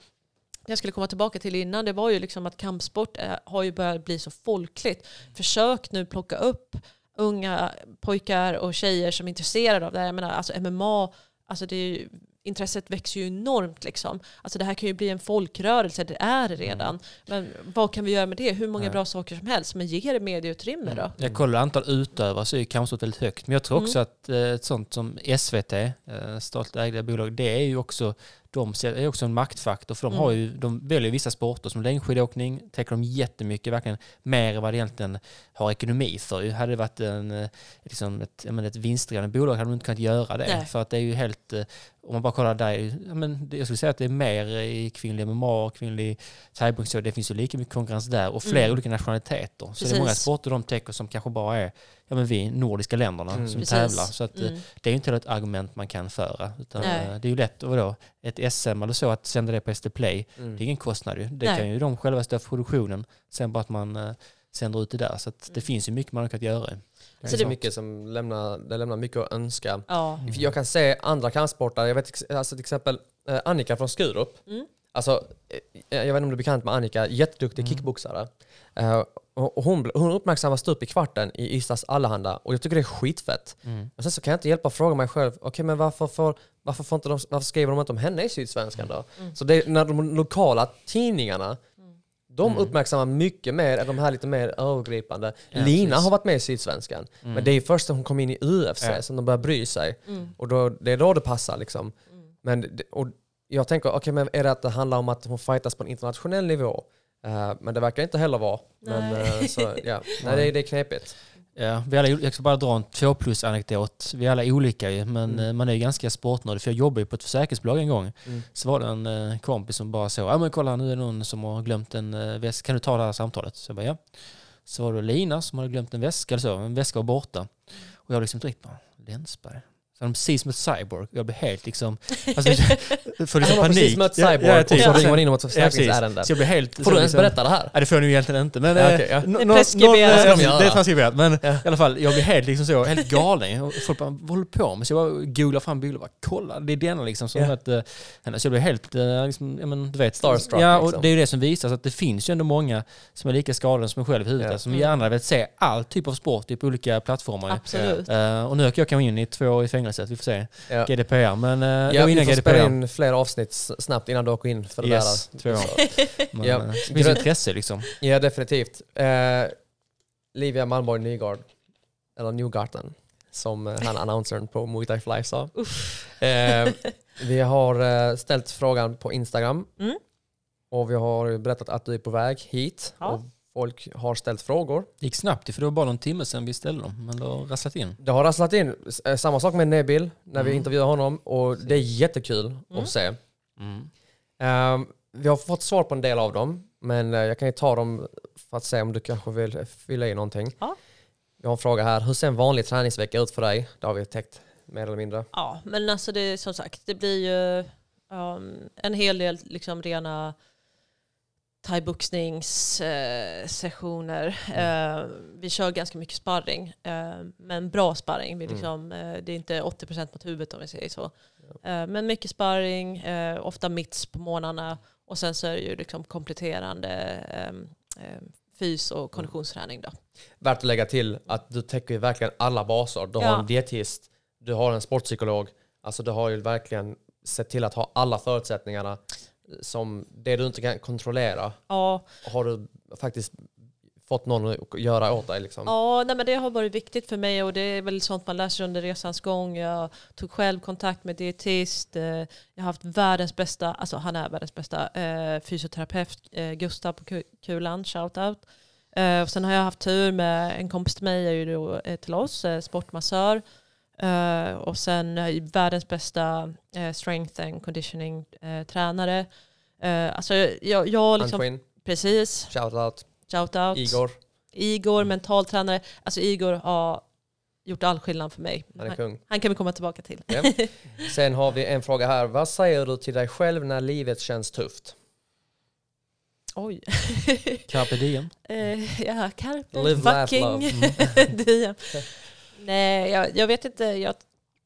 [0.68, 3.72] jag skulle komma tillbaka till innan det var ju liksom att kampsport är, har ju
[3.72, 5.08] börjat bli så folkligt.
[5.36, 6.76] Försök nu plocka upp
[7.18, 10.06] unga pojkar och tjejer som är intresserade av det här.
[10.06, 11.14] Jag menar, alltså MMA,
[11.48, 12.10] alltså det är ju,
[12.46, 13.84] intresset växer ju enormt.
[13.84, 14.20] Liksom.
[14.42, 17.00] Alltså det här kan ju bli en folkrörelse, det är det redan.
[17.26, 18.52] Men vad kan vi göra med det?
[18.52, 19.76] Hur många bra saker som helst.
[19.76, 21.12] Men ge det medieutrymme då.
[21.18, 23.48] Jag kollar antal utövare så är kampsport väldigt högt.
[23.48, 25.94] Men jag tror också att eh, ett sånt som SVT, eh,
[26.40, 28.16] statligt ägda bolag, det är ju också,
[28.56, 29.96] de är också en maktfaktor.
[29.96, 34.56] För de, har ju, de väljer vissa sporter som längdskidåkning, täcker de jättemycket, verkligen mer
[34.56, 35.20] än vad det egentligen
[35.54, 36.50] har ekonomi för.
[36.52, 37.50] Hade det varit en, eh,
[37.84, 40.58] liksom ett, menar, ett vinstdrivande bolag hade de inte kunnat göra det.
[40.58, 40.66] Nej.
[40.66, 41.64] För att det är ju helt, eh,
[42.08, 45.28] om man bara kollar där, men jag skulle säga att det är mer i kvinnlig
[45.28, 46.20] MMA, kvinnlig
[46.54, 48.72] thaiboxning, det finns ju lika mycket konkurrens där och fler Mm.
[48.72, 49.70] olika nationaliteter.
[49.74, 50.22] Så det är många Precis.
[50.24, 51.72] sporter de täcker som kanske bara är
[52.08, 53.48] ja, men vi nordiska länderna Mm.
[53.48, 53.70] som Precis.
[53.70, 54.04] tävlar.
[54.06, 54.60] Så att, eh, Mm.
[54.82, 56.52] det är ju inte ett argument man kan föra.
[56.60, 57.08] Utan, Nej.
[57.08, 59.90] eh, det är ju lätt, vadå, ett SM eller så, att sända det på SD
[59.90, 60.58] Play, Mm.
[60.58, 61.24] det är ingen kostnad ju.
[61.24, 61.58] Det Nej.
[61.58, 64.12] kan ju de själva stå för produktionen, sen bara att man eh,
[64.52, 65.18] sänder ut det där.
[65.18, 66.70] Så att det finns ju mycket man har kunnat göra.
[67.22, 69.82] Det Så är det- mycket som lämnar, det lämnar mycket att önska.
[69.88, 70.20] Ja.
[70.34, 73.00] Jag kan se andra kampsportare, jag vet alltså till exempel
[73.46, 74.30] Annika från Skurup.
[74.96, 74.98] Mm.
[74.98, 75.24] Alltså,
[75.90, 78.28] eh, jag vet inte om du är bekant med Annika, jätteduktig kickboxare.
[78.76, 82.76] Eh, och och hon, hon uppmärksammar stup i kvarten i Ystads Allehanda och jag tycker
[82.76, 83.58] det är skitfett.
[83.64, 83.90] Mm.
[83.96, 86.36] Men sen så kan jag inte hjälpa att fråga mig själv, okej men varför, får,
[86.64, 89.04] varför, får inte de, varför skriver de inte om henne i Sydsvenskan då?
[89.20, 89.36] Mm.
[89.36, 91.58] Så det är när de lokala tidningarna,
[92.30, 92.64] de Mm.
[92.64, 95.34] uppmärksammar mycket mer än de här lite mer övergripande.
[95.50, 96.04] Ja, Lina precis.
[96.04, 97.34] har varit med i Sydsvenskan, Mm.
[97.34, 99.02] men det är först när hon kom in i UFC Ja.
[99.02, 100.00] som de börjar bry sig.
[100.08, 100.30] Mm.
[100.38, 101.92] Och då, det är då det passar liksom.
[102.42, 103.08] Men, det- och
[103.48, 105.90] jag tänker, okej men är det att det handlar om att hon fightas på en
[105.90, 106.84] internationell nivå?
[107.26, 108.60] Eh, men det verkar inte heller vara.
[108.80, 109.40] Men, Nej.
[109.42, 110.02] eh, så, ja.
[110.24, 111.16] Nej, det, är- det är knepigt.
[111.58, 114.12] Ja, vi alla, jag ska bara dra en två plus anekdot.
[114.16, 115.46] Vi är alla olika ju, men Mm.
[115.46, 116.62] eh, man är ju ganska sportnördig.
[116.62, 118.12] För jag jobbade ju på ett försäkringsbolag en gång.
[118.26, 118.42] Mm.
[118.54, 120.96] Så var det en eh, kompis som bara så, ja men kolla nu är det
[120.96, 123.56] någon som har glömt en väska, kan du ta det här samtalet?
[123.56, 123.98] Så jag bara ja.
[124.64, 127.48] Så var det Lina som hade glömt en väska, eller så, en väska var borta.
[127.96, 128.78] Och jag liksom direkt bara,
[129.08, 129.60] Länsberg.
[129.98, 131.08] Så han precis som ett cyborg.
[131.12, 131.98] Jag blev helt liksom...
[132.36, 132.70] Alltså, för
[133.20, 133.78] liksom Han har panik.
[133.80, 134.82] precis mött Ja, Cyborg ja, och typ.
[134.84, 136.24] så ringer man in om ett Ja, försäkringsärende.
[136.26, 136.76] Så jag blev helt...
[136.76, 137.70] Får du ens liksom- berätta det här?
[137.74, 138.60] Ja, det får jag nog egentligen inte.
[138.60, 139.22] Men, Ja, eh, okej, ja.
[139.26, 140.24] nå- Det är nå- preskriberat.
[140.24, 140.60] Det de eh.
[140.60, 141.16] Det är transkriberat.
[141.16, 141.54] Men Ja.
[141.54, 143.62] i alla fall, jag blev helt liksom så, helt galen.
[143.62, 144.88] Och Folk bara, vad håller du på med?
[144.88, 147.30] Så jag bara googlade fram bilder och bara, kolla, det är denna liksom.
[147.30, 147.54] Som Ja.
[147.54, 147.80] att, eh,
[148.24, 148.40] henne.
[148.40, 148.94] så jag blev helt,
[149.26, 150.16] liksom, ja, men, du vet.
[150.16, 151.02] Starstruck, Ja, och liksom.
[151.02, 152.84] det är ju det som visar att det finns ju ändå många
[153.14, 154.52] som är lika skadade som mig själv i huvudet.
[154.52, 154.58] Ja.
[154.60, 154.82] Som Mm.
[154.82, 157.50] gärna vill se all typ av sport typ, på olika plattformar.
[157.50, 158.10] Absolut.
[158.10, 160.48] Eh, och nu åker jag kanske in i två år i fängelset, vi får se.
[160.70, 160.86] Ja.
[160.86, 162.66] GDPR, men uh, Ja, var vi innan får spela GDPR.
[162.74, 165.40] in fler avsnitt snabbt innan du åker in för det Yes, där.
[165.40, 165.58] två år.
[166.38, 166.56] Men, Ja.
[166.64, 167.82] eh, det finns intresse liksom.
[168.02, 168.82] Ja, definitivt.
[168.96, 169.06] Eh,
[170.34, 171.40] Livia Malmborg Nygard,
[172.20, 172.94] eller Newgarten,
[173.32, 175.50] som eh, han annonsern på Muay Thai Fly sa.
[176.20, 176.70] Eh,
[177.24, 179.98] vi har eh, ställt frågan på Instagram Mm.
[180.72, 182.94] och vi har berättat att du är på väg hit.
[183.00, 183.08] Ja.
[183.08, 183.22] Och
[183.56, 184.86] folk har ställt frågor.
[185.00, 187.06] Det gick snabbt för det var bara någon timme sedan vi ställde dem.
[187.08, 187.96] Men det har rasslat in.
[188.00, 188.76] Det har rasslat in.
[189.06, 190.58] Eh, Samma sak med Nebil när vi Mm.
[190.58, 192.84] intervjuade honom och det är jättekul Mm.
[192.84, 193.14] att se.
[193.60, 193.90] Mm.
[194.40, 197.52] Ehm, vi har fått svar på en del av dem, men eh, jag kan ju
[197.52, 198.08] ta dem
[198.50, 200.56] för att se om du kanske vill fylla i någonting.
[200.60, 200.76] Ja.
[201.42, 202.02] Jag har en fråga här.
[202.02, 203.70] Hur ser en vanlig träningsvecka ut för dig?
[203.80, 205.26] Det har vi täckt mer eller mindre.
[205.32, 207.64] Ja, men alltså det är som sagt, det blir ju
[208.18, 210.34] um, en hel del liksom rena
[211.66, 214.28] thaiboxningssessioner.
[214.56, 215.06] Eh,
[215.40, 218.38] vi kör ganska mycket sparring, eh, men bra sparring.
[218.38, 218.56] Vi Mm.
[218.56, 221.04] liksom, eh, det är inte 80% mot huvudet om vi säger så.
[221.64, 225.76] Eh, men mycket sparring, eh, ofta mitts på månaderna och sen så är det ju
[225.76, 226.90] liksom kompletterande
[227.30, 229.82] ehm, ehm, fys och konditionsträning.
[229.82, 229.90] Då.
[230.40, 233.08] Värt att lägga till att du täcker verkligen alla baser.
[233.08, 233.40] Du har Ja.
[233.40, 234.10] en dietist,
[234.40, 235.48] du har en sportpsykolog.
[235.84, 236.96] Alltså du har ju verkligen
[237.26, 238.98] sett till att ha alla förutsättningarna
[239.62, 242.68] som det du inte kan kontrollera Ja, har du
[243.00, 243.32] faktiskt
[244.08, 245.40] fått någon att göra åt dig.
[245.40, 245.64] Liksom.
[245.68, 248.38] Ja, nej, men det har varit viktigt för mig och det är väl sånt man
[248.38, 249.58] lär sig under resans gång.
[249.58, 251.96] Jag tog själv kontakt med dietist.
[251.96, 252.28] eh, Jag
[252.58, 257.24] har haft världens bästa, alltså han är världens bästa eh, fysioterapeut, eh, Gustav på Ku-
[257.46, 258.38] Kulan, shoutout.
[258.96, 261.82] Eh, och sen har jag haft tur med en kompis till mig, är ju då,
[262.02, 263.42] till oss, sportmassör.
[263.98, 268.26] Eh, och sen eh, världens bästa eh, strength and conditioning
[268.68, 269.26] tränare.
[270.14, 273.78] Alltså jag, jag liksom, Antoine, precis, shoutout, shoutout.
[273.78, 274.12] Igor,
[274.52, 275.82] Igor, mentaltränare.
[276.04, 277.02] Alltså Igor har
[277.66, 278.66] gjort all skillnad för mig.
[278.78, 279.20] han är Han, kung.
[279.28, 280.22] han kan vi komma tillbaka till.
[280.26, 280.44] Ja.
[281.12, 282.26] Sen har vi en fråga här.
[282.26, 284.96] Vad säger du till dig själv när livet känns tufft?
[286.56, 286.82] Oj.
[287.68, 288.30] Carpe diem.
[289.06, 291.26] ja, carpe Live, laugh, fucking love.
[291.44, 291.76] diem.
[292.60, 293.84] Nej, jag, jag vet inte.
[293.84, 294.16] Jag,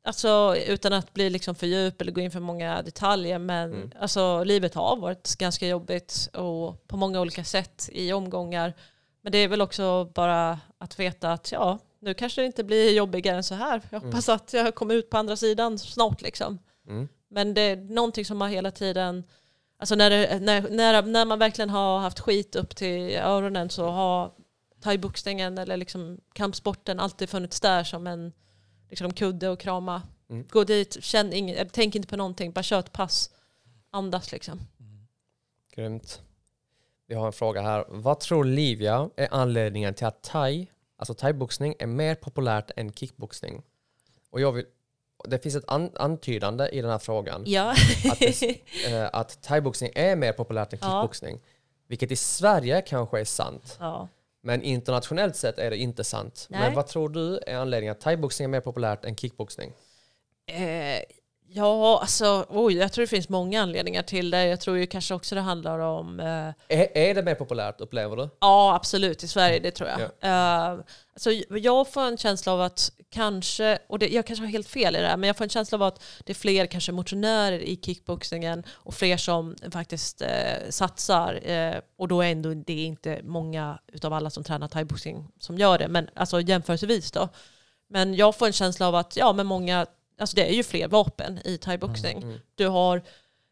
[0.04, 3.40] alltså, utan att bli liksom för djup eller gå in för många detaljer.
[3.40, 3.92] Men Mm.
[4.00, 8.74] alltså, livet har varit ganska jobbigt och på många olika sätt i omgångar.
[9.22, 12.92] Men det är väl också bara att veta att ja, nu kanske det inte blir
[12.94, 13.82] jobbigare än så här.
[13.90, 16.60] Jag hoppas att jag kommer ut på andra sidan snart liksom.
[16.88, 17.08] Mm.
[17.30, 19.24] Men det är någonting som har hela tiden,
[19.80, 23.90] alltså när, det, när, när, när man verkligen har haft skit upp till öronen så
[23.90, 24.32] har
[24.82, 28.34] thaiboxningen eller liksom kampsporten alltid funnits där som en
[28.90, 30.02] liksom kudde och krama.
[30.30, 30.48] Mm.
[30.50, 33.30] Gå dit, känn ing, tänk inte på någonting, bara kör ett pass.
[33.92, 34.60] Andas liksom.
[35.76, 36.22] Grymt.
[37.08, 37.86] Vi har en fråga här.
[37.90, 40.68] Vad tror Livia är anledningen till att thai,
[40.98, 43.62] alltså thaiboxning, är mer populärt än kickboxning?
[44.30, 44.66] Och jag vill,
[45.28, 47.72] det finns ett an, antydande i den här frågan Ja.
[48.12, 50.88] att, det, eh, att thaiboxning är mer populärt än Ja.
[50.88, 51.40] kickboxning.
[51.88, 53.78] Vilket i Sverige kanske är sant.
[53.80, 54.08] ja.
[54.42, 56.48] Men internationellt sett är det inte sant.
[56.50, 56.60] Nej.
[56.60, 59.74] Men vad tror du är anledningen att thaiboxning är mer populärt än kickboxning?
[60.46, 61.02] Eh,
[61.52, 64.46] ja, alltså oj, jag tror det finns många anledningar till det.
[64.46, 68.16] Jag tror ju kanske också det handlar om eh, Är, är det mer populärt upplever
[68.16, 68.30] du?
[68.40, 69.24] Ja, absolut.
[69.24, 70.00] I Sverige, det tror jag.
[70.20, 70.28] Ja.
[70.28, 70.80] Eh,
[71.14, 74.96] alltså, jag får en känsla av att kanske, och det, jag kanske har helt fel
[74.96, 77.60] i det här, men jag får en känsla av att det är fler kanske motionärer
[77.60, 81.40] i kickboxningen och fler som faktiskt eh, satsar.
[81.52, 85.58] Eh, och då är ändå det är inte många utav alla som tränar thaiboxning som
[85.58, 87.30] gör det, men alltså jämförelsevis då.
[87.90, 89.86] Men jag får en känsla av att ja, men många,
[90.20, 92.18] alltså det är ju fler vapen i thaiboxning.
[92.18, 92.40] Mm.
[92.56, 93.02] Du har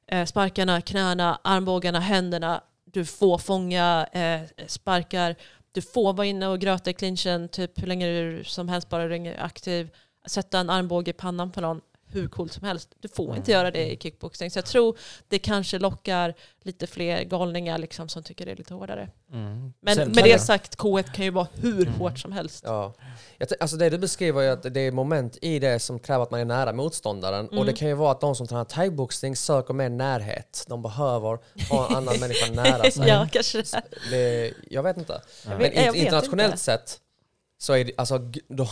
[0.07, 2.61] eh, sparkarna, knäna, armbågarna, händerna.
[2.85, 5.35] Du får fånga eh, sparkar.
[5.71, 9.09] Du får vara inne och gröta i clinchen typ hur länge du som helst bara
[9.09, 9.89] ringer aktiv.
[10.25, 12.89] Sätta en armbåge i pannan på någon hur coolt som helst.
[12.99, 14.51] Du får inte göra det i kickboxning.
[14.51, 14.97] Så jag tror
[15.27, 16.33] det kanske lockar
[16.63, 19.09] lite fler galningar liksom, som tycker det är lite hårdare.
[19.31, 19.73] Mm.
[19.81, 21.93] Men Sen- med det sagt, K1 kan ju vara hur Mm.
[21.93, 22.63] hårt som helst.
[22.67, 22.93] Ja.
[23.37, 26.31] Jag Alltså det du beskriver är att det är moment i det som kräver att
[26.31, 27.45] man är nära motståndaren.
[27.47, 27.57] Mm.
[27.59, 30.65] Och det kan ju vara att de som tränar thaiboxning söker mer närhet.
[30.67, 31.39] De behöver
[31.69, 33.07] ha en annan människa nära sig.
[33.07, 33.81] ja, kanske det.
[34.11, 35.21] Det, jag vet inte.
[35.47, 36.63] Men vet- jag vet internationellt inte.
[36.63, 36.99] sett
[37.59, 38.69] så är det, alltså, då,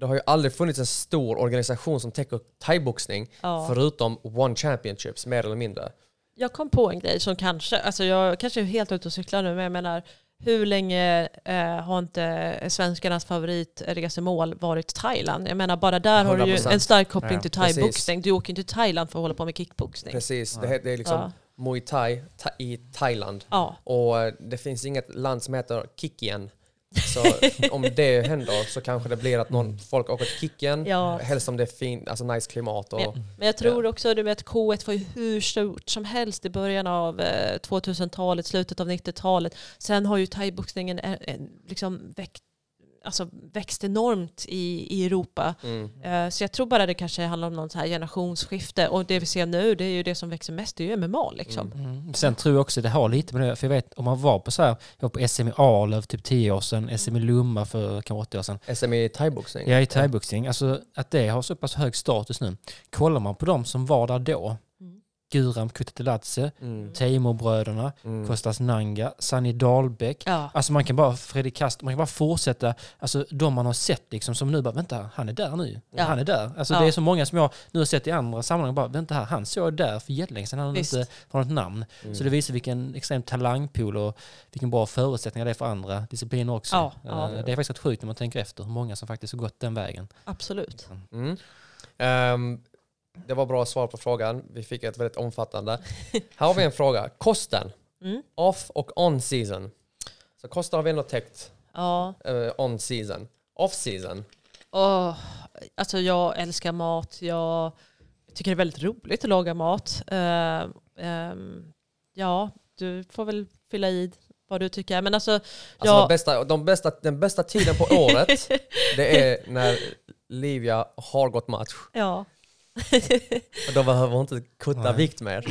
[0.00, 3.66] det har ju aldrig funnits en stor organisation som täcker thaiboxning Ja.
[3.68, 5.92] förutom One Championships mer eller mindre.
[6.34, 9.42] Jag kom på en grej som kanske, alltså jag kanske är helt ute och cyklar
[9.42, 10.02] nu, men jag menar
[10.40, 15.48] hur länge eh, har inte svenskarnas favoritresemål varit Thailand?
[15.48, 16.72] Jag menar bara där har du ju 100%.
[16.72, 18.20] en stark koppling Ja, till thaiboxning.
[18.22, 20.12] Du åker inte till Thailand för att hålla på med kickboxning.
[20.12, 21.32] Precis, det, he- det är liksom Ja.
[21.64, 23.44] Muay Thai ta, i Thailand.
[23.50, 26.50] Ja, Och eh, det finns inget land som heter Kickien.
[26.96, 27.22] Så
[27.70, 30.86] om det händer så kanske det blir att någon folk åker till Kickien.
[30.86, 31.18] Ja.
[31.18, 32.92] Helst om det är fint, alltså nice klimat.
[32.92, 36.44] Och, men, men jag tror också du vet, K1 var ju hur stort som helst
[36.44, 39.56] i början av eh, 2000-talet, slutet av 90-talet.
[39.78, 41.36] Sen har ju thaiboxningen eh, eh,
[41.68, 42.44] liksom växt,
[43.04, 45.54] alltså växt enormt i, i Europa.
[45.62, 46.02] mm.
[46.02, 48.88] Eh, Så jag tror bara det kanske handlar om någon så här generationsskifte.
[48.88, 51.08] Och det vi ser nu, det är ju det som växer mest, det är ju
[51.08, 51.72] MMA liksom.
[51.72, 52.14] Mm.
[52.14, 54.38] Sen tror jag också det har lite med det, för jag vet om man var
[54.38, 54.68] på så här,
[54.98, 58.14] jag var på SM i Arlöv typ 10 år sedan, SM i Lomma för kanske
[58.22, 58.58] 80 år sedan.
[58.76, 59.68] SM i thaiboxning.
[59.68, 62.56] Är i thaiboxning, alltså att det har så pass hög status nu.
[62.90, 64.56] Kollar man på de som var där då, Mm.
[65.30, 66.92] Guram Kutateladze, Mm.
[66.92, 68.26] Teimurbröderna, Mm.
[68.26, 70.22] Kostas Nanga, Sanni Dahlbäck.
[70.26, 70.50] Ja.
[70.54, 74.02] Alltså man kan bara, Fredrik Kast, man kan bara fortsätta, alltså de man har sett
[74.12, 75.80] liksom som nu bara, vänta, han är där nu.
[75.90, 76.04] Ja.
[76.04, 76.50] Han är där.
[76.58, 76.80] Alltså Ja.
[76.80, 79.24] det är så många som jag nu har sett i andra sammanhang, bara, vänta här,
[79.24, 80.92] han såg där för jättelänge sedan, han Visst.
[80.92, 81.84] inte har något namn.
[82.02, 82.14] Mm.
[82.14, 84.18] Så det visar vilken extrem talangpool och
[84.52, 86.76] vilken bra förutsättningar det är för andra discipliner också.
[86.76, 87.24] Ja, ja.
[87.32, 89.38] Eh, Det är faktiskt rätt sjukt när man tänker efter hur många som faktiskt har
[89.40, 90.08] gått den vägen.
[90.24, 90.88] Absolut.
[91.12, 91.36] Mm.
[91.98, 92.60] Ehm,
[93.26, 94.42] det var bra svar på frågan.
[94.52, 95.78] Vi fick ett väldigt omfattande.
[96.36, 97.08] Här har vi en fråga.
[97.18, 97.70] Kosten.
[98.02, 98.22] Mm.
[98.34, 99.70] Off och on season.
[100.40, 102.14] Så kosten har vi ändå täckt Ja.
[102.24, 103.28] eh, on season.
[103.54, 104.24] Off season.
[104.70, 105.16] Åh,
[105.74, 107.22] alltså jag älskar mat.
[107.22, 107.72] Jag
[108.34, 110.02] tycker det är väldigt roligt att laga mat.
[110.06, 110.66] Eh,
[110.98, 111.72] ehm,
[112.14, 114.12] ja, du får väl fylla i
[114.48, 115.02] vad du tycker.
[115.02, 115.46] Men alltså, Alltså
[115.84, 116.00] Ja.
[116.00, 118.48] de bästa, de bästa, den bästa tiden på året
[118.96, 119.78] det är när
[120.28, 121.74] Livia har gått match.
[121.92, 122.24] ja.
[123.68, 124.94] Och då behöver inte kutta Nej.
[124.94, 125.44] vikt mer.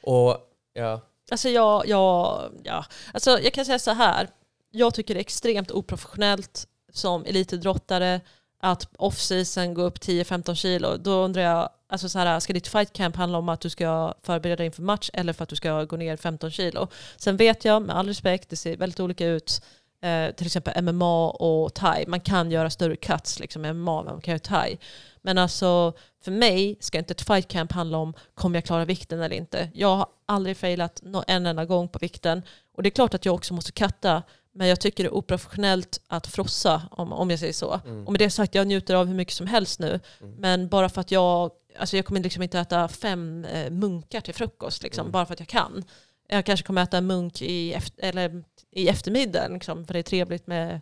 [0.00, 0.36] Och
[0.72, 1.00] ja,
[1.30, 2.84] Alltså jag, jag, ja.
[3.14, 4.28] alltså jag kan säga så här.
[4.70, 8.20] Jag tycker det är extremt oprofessionellt som elitidrottare
[8.60, 10.96] att off-season gå upp 10-15 kilo.
[10.96, 14.14] Då undrar jag, alltså så här, ska ditt fight camp handla om att du ska
[14.22, 16.88] förbereda dig inför match eller för att du ska gå ner 15 kilo?
[17.16, 19.62] Sen vet jag, med all respekt, det ser väldigt olika ut.
[20.00, 22.04] Eh, till exempel MMA och thai.
[22.06, 24.78] Man kan göra större cuts liksom, med MMA än man kan göra thai.
[25.22, 25.92] Men alltså
[26.24, 29.70] för mig ska inte ett fight camp handla om kommer jag klara vikten eller inte.
[29.74, 32.42] Jag har aldrig failat en enda gång på vikten.
[32.76, 34.22] Och det är klart att jag också måste katta.
[34.52, 37.80] Men jag tycker det är oprofessionellt att frossa om, om jag säger så.
[38.06, 40.00] Och med det sagt, jag njuter av hur mycket som helst nu.
[40.38, 44.34] Men bara för att jag, alltså jag kommer liksom inte äta fem eh, munkar till
[44.34, 45.84] frukost liksom, bara för att jag kan.
[46.28, 48.44] Jag kanske kommer äta en munk i, eller
[48.76, 50.80] i eftermiddag, liksom, för det är trevligt med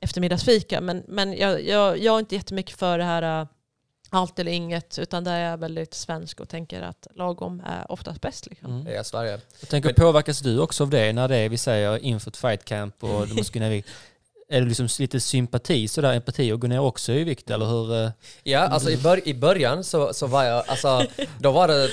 [0.00, 0.80] eftermiddagsfika.
[0.80, 3.46] Men, men jag, jag, jag är inte jättemycket för det här äh,
[4.10, 8.20] allt eller inget, utan där är jag väldigt svensk och tänker att lagom är oftast
[8.20, 8.46] bäst.
[8.46, 8.70] Liksom.
[8.70, 8.84] Mm.
[8.84, 9.40] det är Sverige.
[9.60, 12.36] Jag tänker, Men- påverkas du också av det när det är, vi säger, inför ett
[12.36, 13.88] fight camp och du måste vikt?
[14.50, 18.04] Är det liksom lite sympati, sådär empati och gå ner också i vikt eller hur?
[18.04, 18.10] eh?
[18.42, 21.06] Ja, alltså i, bör, i början så, så var jag, alltså
[21.38, 21.88] då var det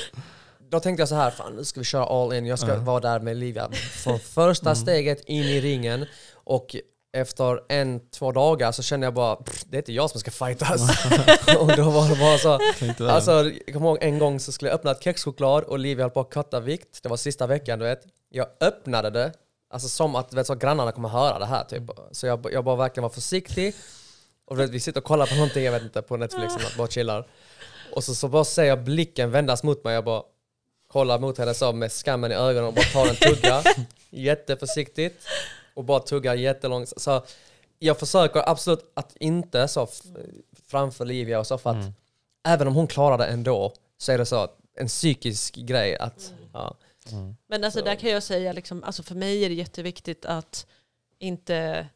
[0.76, 2.80] då tänkte jag så här, fan nu ska vi köra all in, jag ska Ja.
[2.80, 3.70] vara där med Livia
[4.04, 6.76] från första steget in i ringen och
[7.18, 10.32] efter en, två dagar så kände jag bara, "Pff, det är inte jag som ska
[10.32, 10.82] fightas.
[11.60, 12.60] och då var det bara så,
[13.06, 13.32] alltså
[13.66, 16.20] jag kommer ihåg en gång så skulle jag öppna ett kexchoklad och Livia höll på
[16.20, 18.02] att katta vikt, det var sista veckan du vet.
[18.30, 19.32] Jag öppnade det,
[19.74, 21.84] alltså som att vet, så grannarna kommer höra det här typ.
[22.12, 23.76] Så jag, jag bara verkligen var försiktig.
[24.48, 26.88] Och vet, vi sitter och kollar på någonting, jag vet inte, på Netflix något, bara
[26.88, 27.28] chillar.
[27.94, 30.22] Och så, så bara ser jag blicken vändas mot mig, jag bara
[30.96, 33.64] kollar mot henne så med skammen i ögonen och bara tar en tugga.
[34.10, 35.28] jätteförsiktigt.
[35.74, 37.02] Och bara tuggar jättelångsamt.
[37.02, 37.24] Så
[37.80, 39.88] jag försöker absolut att inte så
[40.68, 41.86] framför Livia och så för att
[42.48, 46.34] även om hon klarar det ändå så är det så att en psykisk grej att
[46.54, 46.76] ja.
[47.48, 50.66] Men alltså där kan jag säga, liksom, alltså för mig är det jätteviktigt att
[51.20, 51.88] inte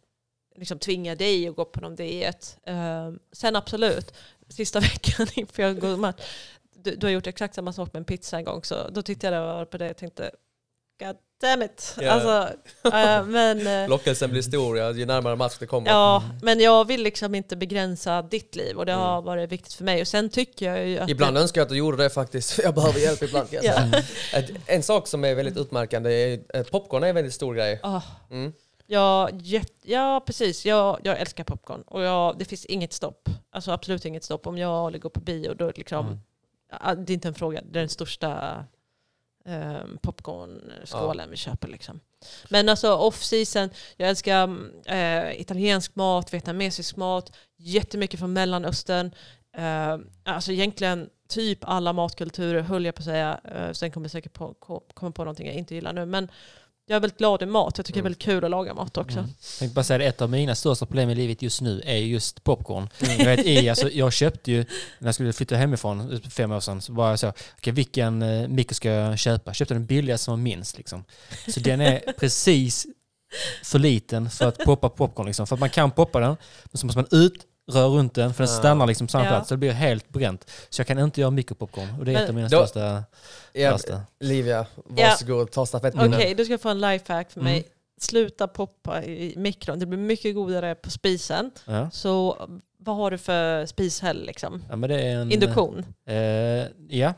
[0.56, 2.58] liksom, tvinga dig att gå på någon diet.
[2.66, 4.14] Ehm, sen absolut,
[4.50, 6.22] sista veckan inför jag går match,
[6.84, 9.36] du, du har gjort exakt samma sak med en pizza en gång, så då tittade
[9.36, 10.32] jag på det och tänkte
[11.00, 11.96] God damn it.
[12.02, 12.12] Ja.
[12.12, 12.54] Alltså,
[12.94, 15.90] eh, men, eh, Lockelsen blir stor ja, ju närmare match det kommer.
[15.90, 19.84] ja, men jag vill liksom inte begränsa ditt liv och det har varit viktigt för
[19.84, 20.02] mig.
[20.02, 21.00] Och sen tycker jag ju att...
[21.02, 21.10] Mm.
[21.12, 23.48] Ibland önskar jag att du gjorde det faktiskt, för jag behöver hjälp ibland.
[24.34, 27.80] Ett- En sak som är väldigt utmärkande är eh, popcorn är en väldigt stor grej.
[27.84, 28.02] Ah,
[28.32, 28.54] Mm.
[28.92, 29.30] Ja,
[29.84, 30.66] ja precis.
[30.66, 31.82] Jag, jag älskar popcorn.
[31.82, 33.30] Och jag, det finns inget stopp.
[33.52, 34.48] Alltså absolut inget stopp.
[34.48, 36.22] Om jag går på bio då det liksom...
[36.72, 37.62] Ja, det är inte en fråga.
[37.62, 38.64] Det är den största
[39.46, 41.68] um, popcornskålen vi köper.
[41.68, 42.00] Liksom.
[42.50, 49.12] Men alltså off-season, jag älskar eh, italiensk mat, vietnamesisk mat, jättemycket från Mellanöstern.
[49.58, 53.40] Eh, alltså egentligen typ alla matkulturer höll jag på att säga.
[53.44, 56.06] Eh, sen kommer jag säkert på, ko- komma på någonting jag inte gillar nu.
[56.06, 56.32] Men
[56.90, 57.78] jag är väldigt glad i mat.
[57.78, 59.20] Jag tycker det är väldigt kul att laga mat också.
[59.20, 59.30] Mm.
[59.30, 61.98] Jag tänkte bara säga det, ett av mina största problem i livet just nu är
[61.98, 62.90] just popcorn.
[63.18, 64.66] Jag, vet, i, alltså, jag köpte ju,
[65.00, 68.22] när jag skulle flytta hemifrån för fem år sedan, så var jag så, okej vilken
[68.22, 69.50] eh, mikro ska jag köpa?
[69.50, 70.78] Jag köpte den billigaste som var minst.
[70.78, 71.04] Liksom.
[71.48, 72.86] Så den är precis
[73.64, 75.26] för liten för att poppa popcorn.
[75.26, 75.48] Liksom.
[75.48, 78.44] För att man kan poppa den, men så måste man ut, röra runt den, för
[78.44, 78.60] den Ja.
[78.60, 79.30] stannar liksom på samma Ja.
[79.30, 79.48] plats.
[79.50, 80.52] Så det blir helt bränt.
[80.70, 81.88] Så jag kan inte göra mikropopcorn.
[82.00, 83.04] Och det är ett Men- av mina Då- största...
[83.54, 84.02] Ja, värsta.
[84.20, 86.14] Livia, varsågod, ta stafettpinnen.
[86.14, 87.58] Okej, du ska få en lifehack för mig.
[87.58, 87.70] Mm.
[88.02, 89.80] Sluta poppa i mikron.
[89.80, 91.52] Det blir mycket godare på spisen.
[91.66, 91.90] Ja.
[91.92, 92.38] Så
[92.78, 94.64] vad har du för spishäll liksom?
[94.70, 95.32] ja, men det är en...
[95.32, 95.86] Induktion?
[96.06, 96.16] Eh,
[96.90, 97.14] ja.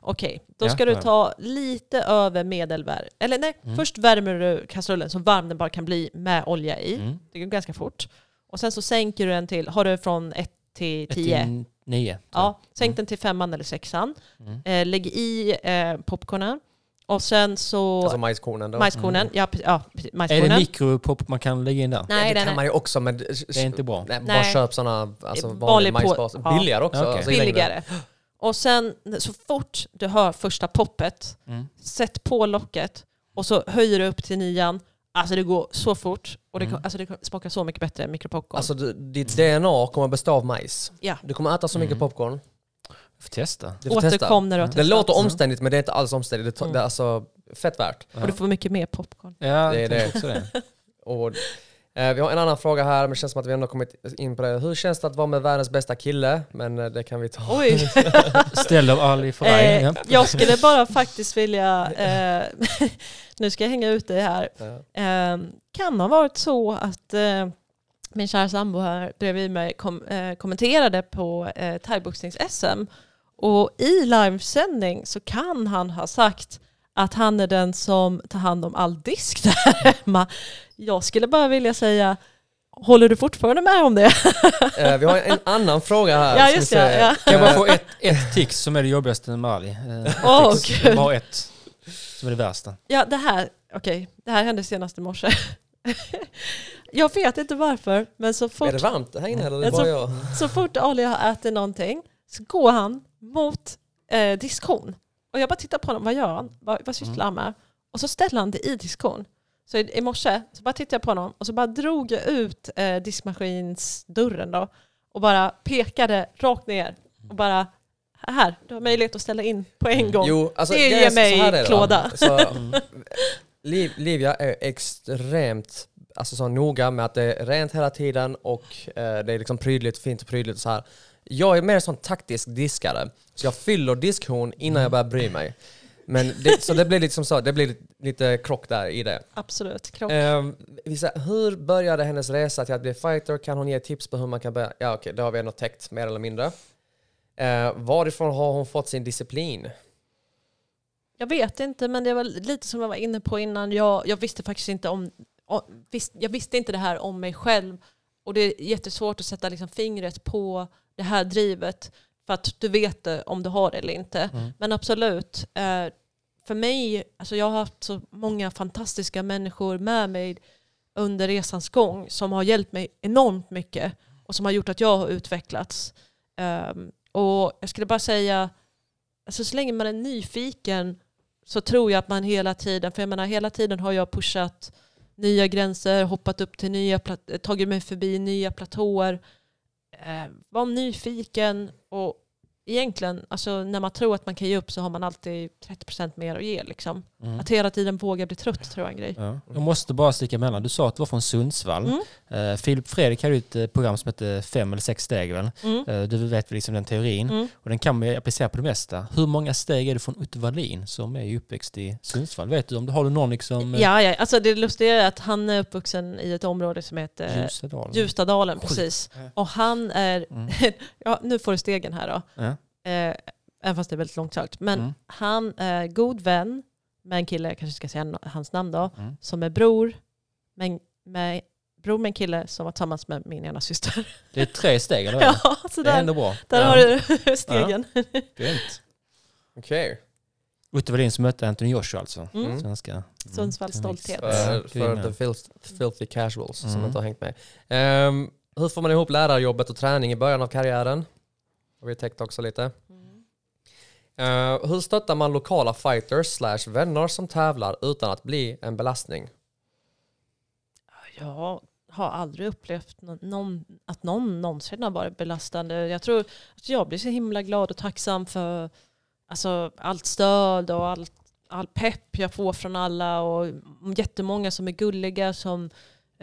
[0.00, 1.02] Okej, då Ja, ska du ja.
[1.02, 3.08] ta lite över medelvärme.
[3.18, 3.76] Eller nej, Mm.
[3.76, 6.94] först värmer du kastrullen så varm den bara kan bli med olja i.
[6.94, 7.18] Mm.
[7.32, 8.08] Det går ganska fort.
[8.54, 11.36] Och sen så sänker du den till, har du från 1 till 10?
[11.38, 11.48] 1
[11.86, 12.18] 9.
[12.32, 12.96] Ja, sänk Mm.
[12.96, 14.14] den till femman eller sexan.
[14.40, 14.62] Mm.
[14.64, 16.60] Eh, lägg i eh, popcornen.
[17.06, 18.78] Och sen så Alltså majskornen då.
[18.78, 19.28] majskornen.
[19.32, 20.58] Ja, pre- ja, precis, Är det majskornen.
[20.58, 22.06] mikropop man kan lägga in där?
[22.08, 24.04] Nej, det den kan är man ju också men Det är inte bra.
[24.08, 24.52] Nej, bara Nej.
[24.52, 26.34] köp sådana alltså, Vanlig vanlig på- majsbas.
[26.44, 26.58] ja.
[26.58, 27.00] Billigare också.
[27.02, 27.12] Okej.
[27.12, 27.82] alltså, billigare.
[28.38, 31.68] Och sen så fort du hör första poppet, Mm.
[31.80, 34.80] sätt på locket och så höjer du upp till nian.
[35.14, 36.80] Alltså det går så fort och det, Mm.
[36.84, 38.56] alltså det smakar så mycket bättre än mikropopcorn.
[38.58, 40.92] Alltså du, ditt DNA kommer bestå av majs.
[41.00, 41.16] Ja.
[41.22, 42.08] Du kommer äta så mycket Mm.
[42.08, 42.40] popcorn.
[42.88, 43.72] Jag får testa.
[43.82, 44.16] Du får testa.
[44.16, 44.86] Återkom när du har Det testat.
[44.90, 46.56] låter omständigt men det är inte alls omständigt.
[46.58, 46.72] Det, Mm.
[46.72, 48.06] det är alltså fett värt.
[48.14, 49.34] Och du får mycket mer popcorn.
[49.38, 50.06] Ja, Det är det.
[50.14, 50.42] också det.
[51.06, 51.32] Och,
[51.94, 54.36] vi har en annan fråga här, men det känns som att vi ändå kommit in
[54.36, 54.58] på det.
[54.58, 56.40] Hur känns det att vara med världens bästa kille?
[56.50, 57.42] Men eh, det kan vi ta.
[57.50, 57.78] Oj!
[58.52, 59.64] Ställ av Ali Faraj.
[59.76, 59.94] eh, ja.
[60.08, 62.42] jag skulle bara faktiskt vilja, eh,
[63.38, 64.48] nu ska jag hänga ut dig här.
[64.94, 65.38] Eh,
[65.72, 67.48] kan ha varit så att eh,
[68.12, 72.86] min kära sambo här bredvid mig kom, eh, kommenterade på eh, thaiboxnings-SM
[73.36, 76.60] och i livesändning så kan han ha sagt
[76.94, 80.26] att han är den som tar hand om all disk där hemma.
[80.76, 82.16] Jag skulle bara vilja säga,
[82.70, 84.12] håller du fortfarande med om det?
[84.78, 86.38] Eh, vi har en annan fråga här.
[86.38, 86.98] Ja just det.
[86.98, 87.14] Ja.
[87.24, 89.76] Kan jag bara få ett, ett tics som är det jobbigaste med Ali?
[90.24, 90.82] Eh, tics.
[90.82, 90.96] Gud.
[90.96, 91.50] Bara ett.
[92.20, 92.74] Som är det värsta.
[92.86, 95.28] Ja, det här, okej, det här hände senast i morse.
[96.92, 99.70] jag vet inte varför, men så Är fort, det varmt här inne eller är det
[99.70, 100.10] bara jag?
[100.38, 103.78] så fort Ali har ätit någonting så går han mot
[104.10, 104.94] eh, diskhon.
[105.34, 106.50] Och jag bara tittar på honom, vad gör han?
[106.60, 107.54] Vad, vad sysslar han med?
[107.92, 109.24] Och så ställer han det i diskhon.
[109.70, 112.26] Så i, i morse så bara tittade jag på honom och så bara drog jag
[112.26, 114.68] ut eh, diskmaskinsdörren då
[115.14, 116.96] och bara pekade rakt ner
[117.30, 117.66] och bara
[118.20, 120.26] här, du har möjlighet att ställa in på en gång.
[120.28, 122.10] Jo, alltså, Det ger mig klåda.
[122.14, 122.40] Så,
[123.62, 128.64] Liv, Livia är extremt alltså, så noga med att det är rent hela tiden och
[128.86, 130.84] eh, det är liksom prydligt, fint och prydligt och så här.
[131.24, 135.54] Jag är mer sån taktisk diskare, så jag fyller diskhon innan jag börjar bry mig.
[136.06, 139.22] Men det, så det blir liksom så, det blir lite, krock där i det.
[139.34, 140.12] Absolut, krock.
[140.12, 140.44] Eh,
[140.84, 143.38] vi säger, hur började hennes resa till att bli fighter?
[143.38, 144.72] Kan hon ge tips på hur man kan börja?
[144.78, 146.44] Ja okej, det har vi ändå täckt mer eller mindre.
[147.36, 149.70] Eh, varifrån har hon fått sin disciplin?
[151.18, 153.72] Jag vet inte, men det var lite som jag var inne på innan.
[153.72, 155.10] Jag, jag visste faktiskt inte om...
[155.48, 157.76] o- Visst, jag visste inte det här om mig själv.
[158.24, 161.92] Och det är jättesvårt att sätta liksom fingret på det här drivet.
[162.26, 164.30] För att du vet om du har det eller inte.
[164.32, 164.52] Mm.
[164.58, 165.46] Men absolut.
[165.54, 165.86] Eh,
[166.46, 170.36] för mig, alltså jag har haft så många fantastiska människor med mig
[170.94, 173.92] under resans gång som har hjälpt mig enormt mycket
[174.26, 175.94] och som har gjort att jag har utvecklats.
[176.36, 178.50] Ehm, och jag skulle bara säga,
[179.26, 181.00] alltså så länge man är nyfiken
[181.46, 184.72] så tror jag att man hela tiden, för jag menar hela tiden har jag pushat
[185.14, 186.98] nya gränser, hoppat upp till nya,
[187.42, 189.20] tagit mig förbi nya platåer.
[190.04, 192.14] Eh, var nyfiken och
[192.66, 196.12] egentligen, alltså när man tror att man kan ge upp så har man alltid 30%
[196.16, 196.62] mer att ge.
[196.62, 197.02] Liksom.
[197.22, 197.40] Mm.
[197.40, 199.14] Att hela tiden våga bli trött tror jag är en grej.
[199.18, 199.40] Ja.
[199.54, 200.62] Jag måste bara sticka emellan.
[200.62, 201.84] Du sa att du var från Sundsvall.
[201.86, 202.50] Mm.
[202.52, 205.50] Eh, Filip Fredrik hade ju ett eh, program som hette Fem eller sex steg väl?
[205.62, 205.84] Mm.
[205.88, 207.30] Eh, du vet väl liksom den teorin.
[207.30, 207.48] Mm.
[207.62, 209.06] Och den kan man ju applicera på det mesta.
[209.16, 212.48] Hur många steg är det från Otto Wallin som är uppväxt i Sundsvall?
[212.48, 213.74] Vet du om du har du någon liksom...
[213.78, 217.48] Ja, ja, alltså det lustiga är att han är uppvuxen i ett område som heter?
[217.92, 218.68] Ljustadalen, Sjukt.
[218.68, 219.10] precis.
[219.34, 220.48] Och han är, Mm.
[221.04, 222.53] ja nu får du stegen här då, Ja.
[222.84, 223.14] Eh,
[223.62, 224.60] även fast det är väldigt långt sagt.
[224.60, 224.94] Men Mm.
[225.06, 226.62] han är god vän
[227.02, 229.16] med en kille, jag kanske ska säga hans namn då, Mm.
[229.20, 229.92] som är bror
[230.56, 231.40] med, med,
[231.82, 234.08] bror med en kille som var tillsammans med min ena syster.
[234.34, 235.18] Det är tre steg eller?
[235.20, 235.36] vad?
[235.44, 236.36] ja, så Det är där, ändå bra.
[236.48, 236.66] där Ja.
[236.66, 237.84] har du stegen.
[238.36, 238.82] Grymt.
[239.56, 240.00] Okej.
[240.72, 242.28] Otto Wallin som mötte Anthony Joshua alltså.
[242.34, 242.60] Mm.
[242.60, 242.90] Svenska.
[242.92, 243.04] Mm.
[243.26, 244.18] Sundsvalls stolthet.
[244.22, 245.40] Ja, För, för the filth,
[245.78, 246.84] filthy casuals som Mm.
[246.84, 247.34] inte har hängt med.
[247.68, 251.04] Ehm, hur får man ihop lärarjobbet och träning i början av karriären?
[251.84, 252.62] Har vi täckt också lite.
[254.16, 259.28] Eh, hur stöttar man lokala fighters slash vänner som tävlar utan att bli en belastning?
[261.18, 265.88] Jag har aldrig upplevt nå- någon, att någon någonsin har varit belastande.
[265.88, 266.20] Jag tror
[266.56, 268.70] att jag blir så himla glad och tacksam för
[269.28, 271.12] alltså, allt stöd och allt,
[271.48, 273.46] all pepp jag får från alla och
[273.96, 275.70] jättemånga som är gulliga som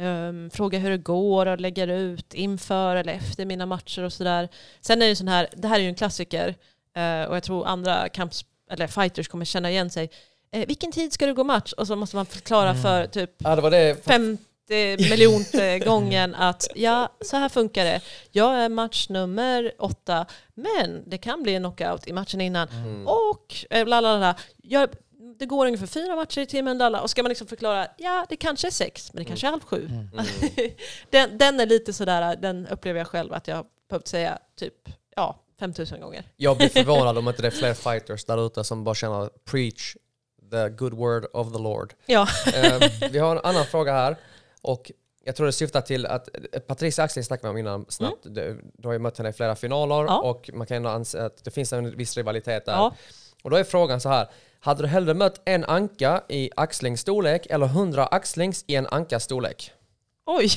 [0.02, 4.50] ehm, frågar hur det går och lägger ut inför eller efter mina matcher och sådär.
[4.82, 6.56] Sen är det sån här, det här är ju en klassiker
[6.96, 10.10] eh, och jag tror andra kamps, eller fighters kommer känna igen sig.
[10.54, 11.74] Eh, vilken tid ska du gå match?
[11.74, 12.82] Och så måste man förklara Mm.
[12.82, 14.06] för typ Ja, det var det.
[14.06, 18.02] 50 miljonte gången att ja, så här funkar det.
[18.32, 20.26] Jag är match nummer åtta,
[20.56, 22.68] men det kan bli en knockout i matchen innan.
[22.70, 23.08] Mm.
[23.08, 24.36] Och eh, bla bla bla.
[24.64, 24.90] Jag,
[25.40, 27.02] det går ungefär fyra matcher i bla.
[27.02, 29.64] Och ska man liksom förklara, ja det kanske är sex, men det kanske är halv
[29.64, 29.86] sju.
[29.86, 30.08] Mm.
[31.10, 34.74] den, den är lite sådär, den upplever jag själv att jag har behövt säga typ
[35.16, 36.24] ja, 5000 gånger.
[36.38, 39.96] Jag blir förvånad om inte det är fler fighters där ute som bara känner preach
[40.52, 41.94] the good word of the Lord.
[42.06, 42.28] Ja.
[42.54, 42.80] Eh,
[43.12, 44.16] vi har en annan fråga här.
[44.62, 44.92] Och
[45.24, 46.30] jag tror det syftar till att
[46.68, 48.24] Patricia Axling snackade vi om innan snabbt.
[48.24, 50.06] Du, du har ju mött henne i flera finaler Mm.
[50.08, 50.22] Ja.
[50.22, 52.74] och man kan ändå anse att det finns en viss rivalitet där.
[52.74, 52.96] Ja.
[53.42, 54.28] Och då är frågan så här.
[54.60, 59.24] Hade du hellre mött en anka i Axlings storlek eller hundra Axlings i en ankas
[59.24, 59.72] storlek?
[60.26, 60.50] Oj,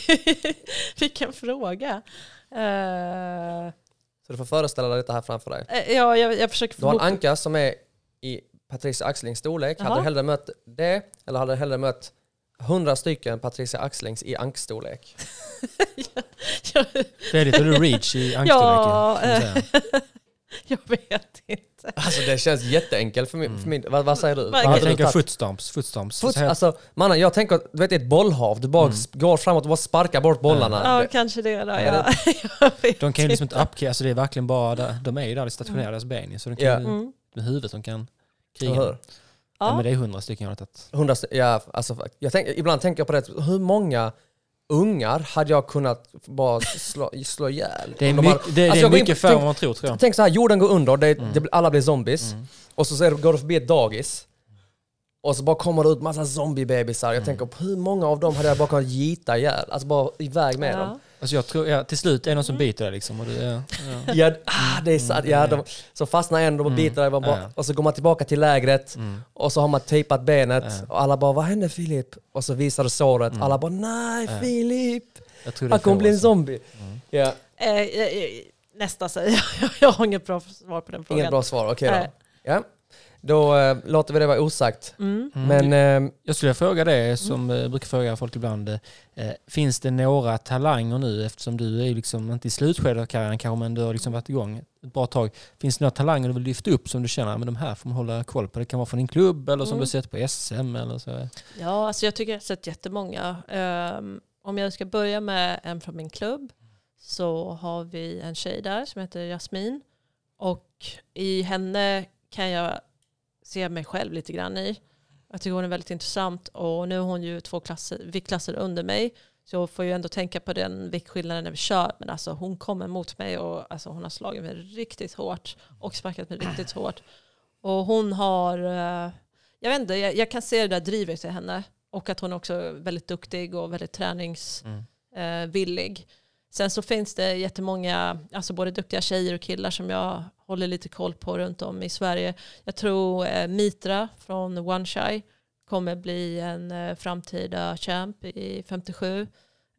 [1.00, 2.02] vilken fråga.
[2.50, 3.72] Eh,
[4.26, 5.64] Så du får föreställa dig detta här framför dig.
[5.68, 7.74] eh, ja, jag, jag försöker Du har en anka som är
[8.20, 8.40] i
[8.70, 9.78] Patricia Axlings storlek.
[9.80, 9.98] Hade Jaha.
[9.98, 12.12] du hellre mött det eller hade du hellre mött
[12.58, 15.16] hundra stycken Patricia Axlings i ankstorlek?
[17.30, 18.88] Fredrik, har du reach i angstorleken?
[18.90, 19.20] Ja,
[20.66, 21.64] jag vet inte.
[21.96, 23.58] Alltså det känns jätteenkelt för min...
[23.58, 24.50] För min vad, vad säger du?
[24.50, 25.70] Vad Jag tänker footstomps.
[25.70, 26.20] footstomps.
[26.20, 28.60] Foot, alltså, mannen, jag tänker att du vet, det är ett bollhav.
[28.60, 30.80] Du bara går framåt och bara sparkar bort bollarna.
[30.84, 31.72] Ja, Det- kanske det då.
[31.72, 32.06] Ja.
[33.00, 35.34] de kan ju liksom inte upkick, alltså det är verkligen bara där, de är ju
[35.34, 36.78] där stationerade, deras ben så de kan Ja.
[36.80, 37.12] ju, Mm.
[37.34, 38.06] med huvudet de kan
[38.58, 38.74] kriga.
[38.74, 38.96] Ja.
[39.58, 39.74] Ja.
[39.76, 40.88] men det är hundra stycken jag har tagit.
[40.92, 44.12] Hundra, st- ja, alltså, jag tänk, ibland tänker jag på det, hur många
[44.68, 47.94] ungar hade jag kunnat bara slå, slå ihjäl?
[47.98, 50.00] Det är, de mycket, det, Alltså, är mycket färre än man tror tror jag.
[50.00, 51.32] Tänk så här, jorden går under, det, Mm.
[51.32, 52.32] det, alla blir zombies.
[52.32, 52.46] Mm.
[52.74, 54.26] Och så, så går du förbi ett dagis.
[55.22, 57.08] Och så bara kommer det ut massa zombiebebisar.
[57.08, 57.14] Mm.
[57.16, 59.64] Jag tänker på hur många av dem hade jag bara kunnat gita ihjäl?
[59.70, 61.00] Alltså bara iväg med dem.
[61.24, 62.44] Alltså jag tror, ja, till slut är det någon Mm.
[62.44, 63.20] som biter dig liksom.
[63.20, 63.62] Och det, ja,
[64.06, 64.14] ja.
[64.14, 65.26] Ja, ah, det är sant.
[65.26, 67.40] Ja, de, så fastnar en, de biter dig, bara, Mm.
[67.42, 67.50] Ja.
[67.54, 68.96] och så går man tillbaka till lägret.
[68.96, 69.20] Mm.
[69.32, 70.64] Och så har man tejpat benet.
[70.88, 72.06] Och alla bara, vad hände Filip?
[72.32, 73.32] Och så visar du såret.
[73.32, 73.42] Mm.
[73.42, 74.28] Alla bara, nej.
[74.40, 75.04] Filip!
[75.70, 76.58] Han kommer bli en zombie.
[77.10, 78.30] Ja, Eh, eh, eh,
[78.76, 79.70] nästa säger jag.
[79.80, 81.18] Jag har inget bra svar på den frågan.
[81.20, 81.72] inget bra svar.
[81.72, 81.94] Okej då.
[81.94, 82.10] Nej.
[82.42, 82.62] Ja.
[83.20, 84.94] Då eh, låter vi det vara osagt.
[84.98, 85.30] Mm.
[85.34, 85.48] Mm.
[85.48, 88.68] Men eh, Jag skulle fråga det som eh, jag brukar fråga folk ibland.
[88.68, 88.78] Eh,
[89.46, 93.58] finns det några talanger nu eftersom du är liksom inte i slutskedet av karriären kanske
[93.58, 95.30] men du har liksom varit igång ett bra tag.
[95.60, 97.88] Finns det några talanger du vill lyfta upp som du känner att de här får
[97.88, 98.58] man hålla koll på?
[98.58, 99.78] Det kan vara från din klubb eller som Mm.
[99.78, 101.28] du har sett på SM eller så.
[101.60, 103.36] Ja, alltså jag tycker jag har sett jättemånga.
[103.98, 106.52] Um, om jag ska börja med en från min klubb
[107.00, 109.80] så har vi en tjej där som heter Jasmin.
[110.38, 110.66] Och
[111.14, 112.04] i henne
[112.34, 112.80] kan jag
[113.42, 114.80] se mig själv lite grann i.
[115.30, 118.82] Jag tycker hon är väldigt intressant och nu är hon ju två klasser, viktklasser under
[118.82, 119.14] mig.
[119.44, 121.92] Så jag får ju ändå tänka på den viktskillnaden när vi kör.
[121.98, 125.94] Men alltså hon kommer mot mig och alltså, hon har slagit mig riktigt hårt och
[125.94, 127.02] sparkat mig riktigt hårt.
[127.60, 129.10] Och hon har, eh,
[129.60, 131.62] jag vet inte, jag, jag kan se det där drivet i henne.
[131.90, 134.56] Och att hon också är väldigt duktig och väldigt träningsvillig.
[135.14, 135.96] Mm.
[136.00, 136.06] Eh.
[136.56, 140.88] Sen så finns det jättemånga, alltså både duktiga tjejer och killar som jag håller lite
[140.88, 142.34] koll på runt om i Sverige.
[142.64, 145.22] Jag tror eh, Mitra från One Shy
[145.68, 149.26] kommer bli en eh, framtida champ i 57.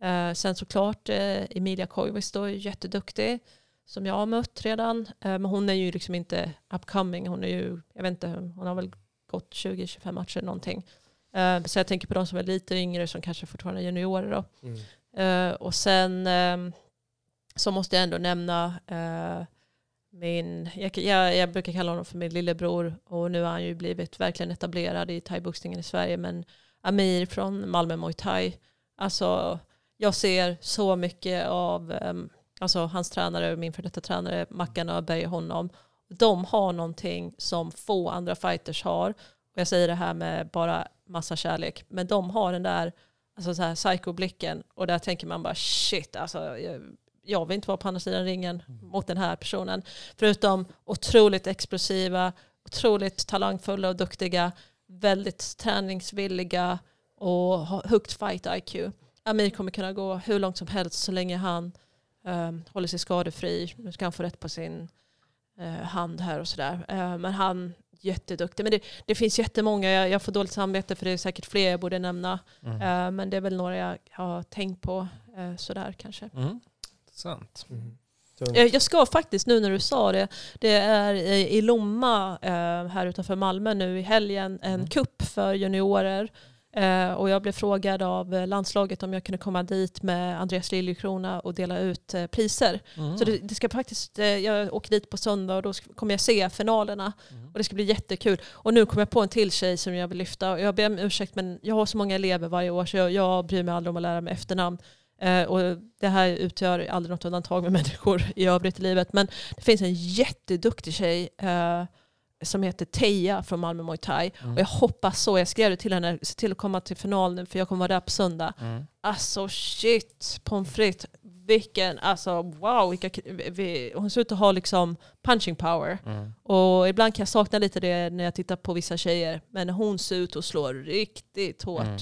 [0.02, 3.40] Eh, sen såklart eh, Emilia Koivisto är jätteduktig.
[3.86, 5.08] som jag har mött redan.
[5.20, 7.28] Eh, men hon är ju liksom inte upcoming.
[7.28, 8.92] Hon är ju, jag vet inte, hon har väl
[9.32, 10.86] gått 20-25 matcher någonting.
[11.34, 14.32] Eh, så jag tänker på de som är lite yngre som kanske fortfarande är juniorer
[14.32, 14.68] då.
[14.68, 14.80] Mm.
[15.18, 16.72] Eh, och sen ehm,
[17.56, 19.46] så måste jag ändå nämna eh,
[20.12, 23.76] min, jag, jag, jag brukar kalla honom för min lillebror och nu har han ju
[23.76, 26.46] blivit verkligen etablerad i thaiboxningen i Sverige men
[26.82, 28.58] Amir från Malmö Muay Thai.
[28.98, 29.60] Alltså
[29.98, 32.30] jag ser så mycket av ehm,
[32.60, 35.70] alltså, hans tränare, min för detta tränare Mackan Öberg och honom.
[36.10, 39.10] De har någonting som få andra fighters har.
[39.54, 41.84] Och jag säger det här med bara massa kärlek.
[41.88, 42.92] Men de har den där
[43.36, 46.82] alltså så här psycho-blicken och där tänker man bara shit, alltså, jag,
[47.24, 49.82] jag vill inte vara på andra sidan ringen mot den här personen.
[50.18, 52.34] Förutom otroligt explosiva,
[52.66, 54.52] otroligt talangfulla och duktiga,
[54.88, 56.80] väldigt träningsvilliga
[57.18, 58.76] och högt fight IQ.
[59.24, 61.72] Amir kommer kunna gå hur långt som helst så länge han
[62.26, 63.74] um, håller sig skadefri.
[63.78, 64.88] Nu ska han få rätt på sin
[65.60, 66.86] uh, hand här och sådär.
[66.92, 67.74] Uh, men han
[68.06, 68.64] jätteduktig.
[68.64, 71.72] Men det, det finns jättemånga, jag, jag får dåligt samvete för det är säkert fler
[71.72, 72.40] jag borde nämna.
[72.64, 72.76] Mm.
[72.76, 75.08] Uh, men det är väl några jag har tänkt på
[75.38, 76.30] uh, sådär kanske.
[76.36, 76.60] Mm.
[77.12, 77.66] Sant.
[77.70, 77.98] Mm.
[78.56, 80.28] Eh, Jag ska faktiskt nu när du sa det,
[80.60, 82.38] det är i Lomma
[82.92, 84.88] här utanför Malmö nu i helgen en Mm.
[84.88, 86.32] kupp för juniorer.
[86.76, 90.72] Eh, och jag blev frågad av eh, landslaget om jag kunde komma dit med Andreas
[90.72, 92.82] Liljekrona och dela ut eh, priser.
[92.98, 93.18] Mm.
[93.18, 96.50] Så det, det ska faktiskt, jag åker dit på söndag och då kommer jag se
[96.50, 97.14] finalerna.
[97.32, 97.48] Mm.
[97.48, 98.42] Och det ska bli jättekul.
[98.48, 100.60] Och nu kommer jag på en till tjej som jag vill lyfta.
[100.60, 103.46] Jag ber om ursäkt men jag har så många elever varje år så jag, jag
[103.46, 104.78] bryr mig aldrig om att lära mig efternamn.
[105.22, 109.14] Eh, och det här utgör aldrig något undantag med människor i övrigt i livet.
[109.14, 111.84] Men det finns en jätteduktig tjej eh,
[112.42, 114.32] som heter Teija från Malmö Muay Thai.
[114.42, 114.54] Mm.
[114.54, 117.36] Och jag hoppas så, jag skrev det till henne, se till att komma till final
[117.36, 118.54] nu för jag kommer vara där på söndag.
[118.62, 118.88] Mm.
[119.02, 121.06] Alltså shit, pommes frites.
[121.48, 122.90] Vilken, alltså wow.
[122.90, 123.10] Vilka,
[123.50, 125.98] vi, hon ser ut att ha liksom punching power.
[126.06, 126.34] Mm.
[126.44, 129.42] Och ibland kan jag sakna lite det när jag tittar på vissa tjejer.
[129.50, 131.82] Men hon ser ut att slå riktigt hårt.
[131.82, 131.98] Mm.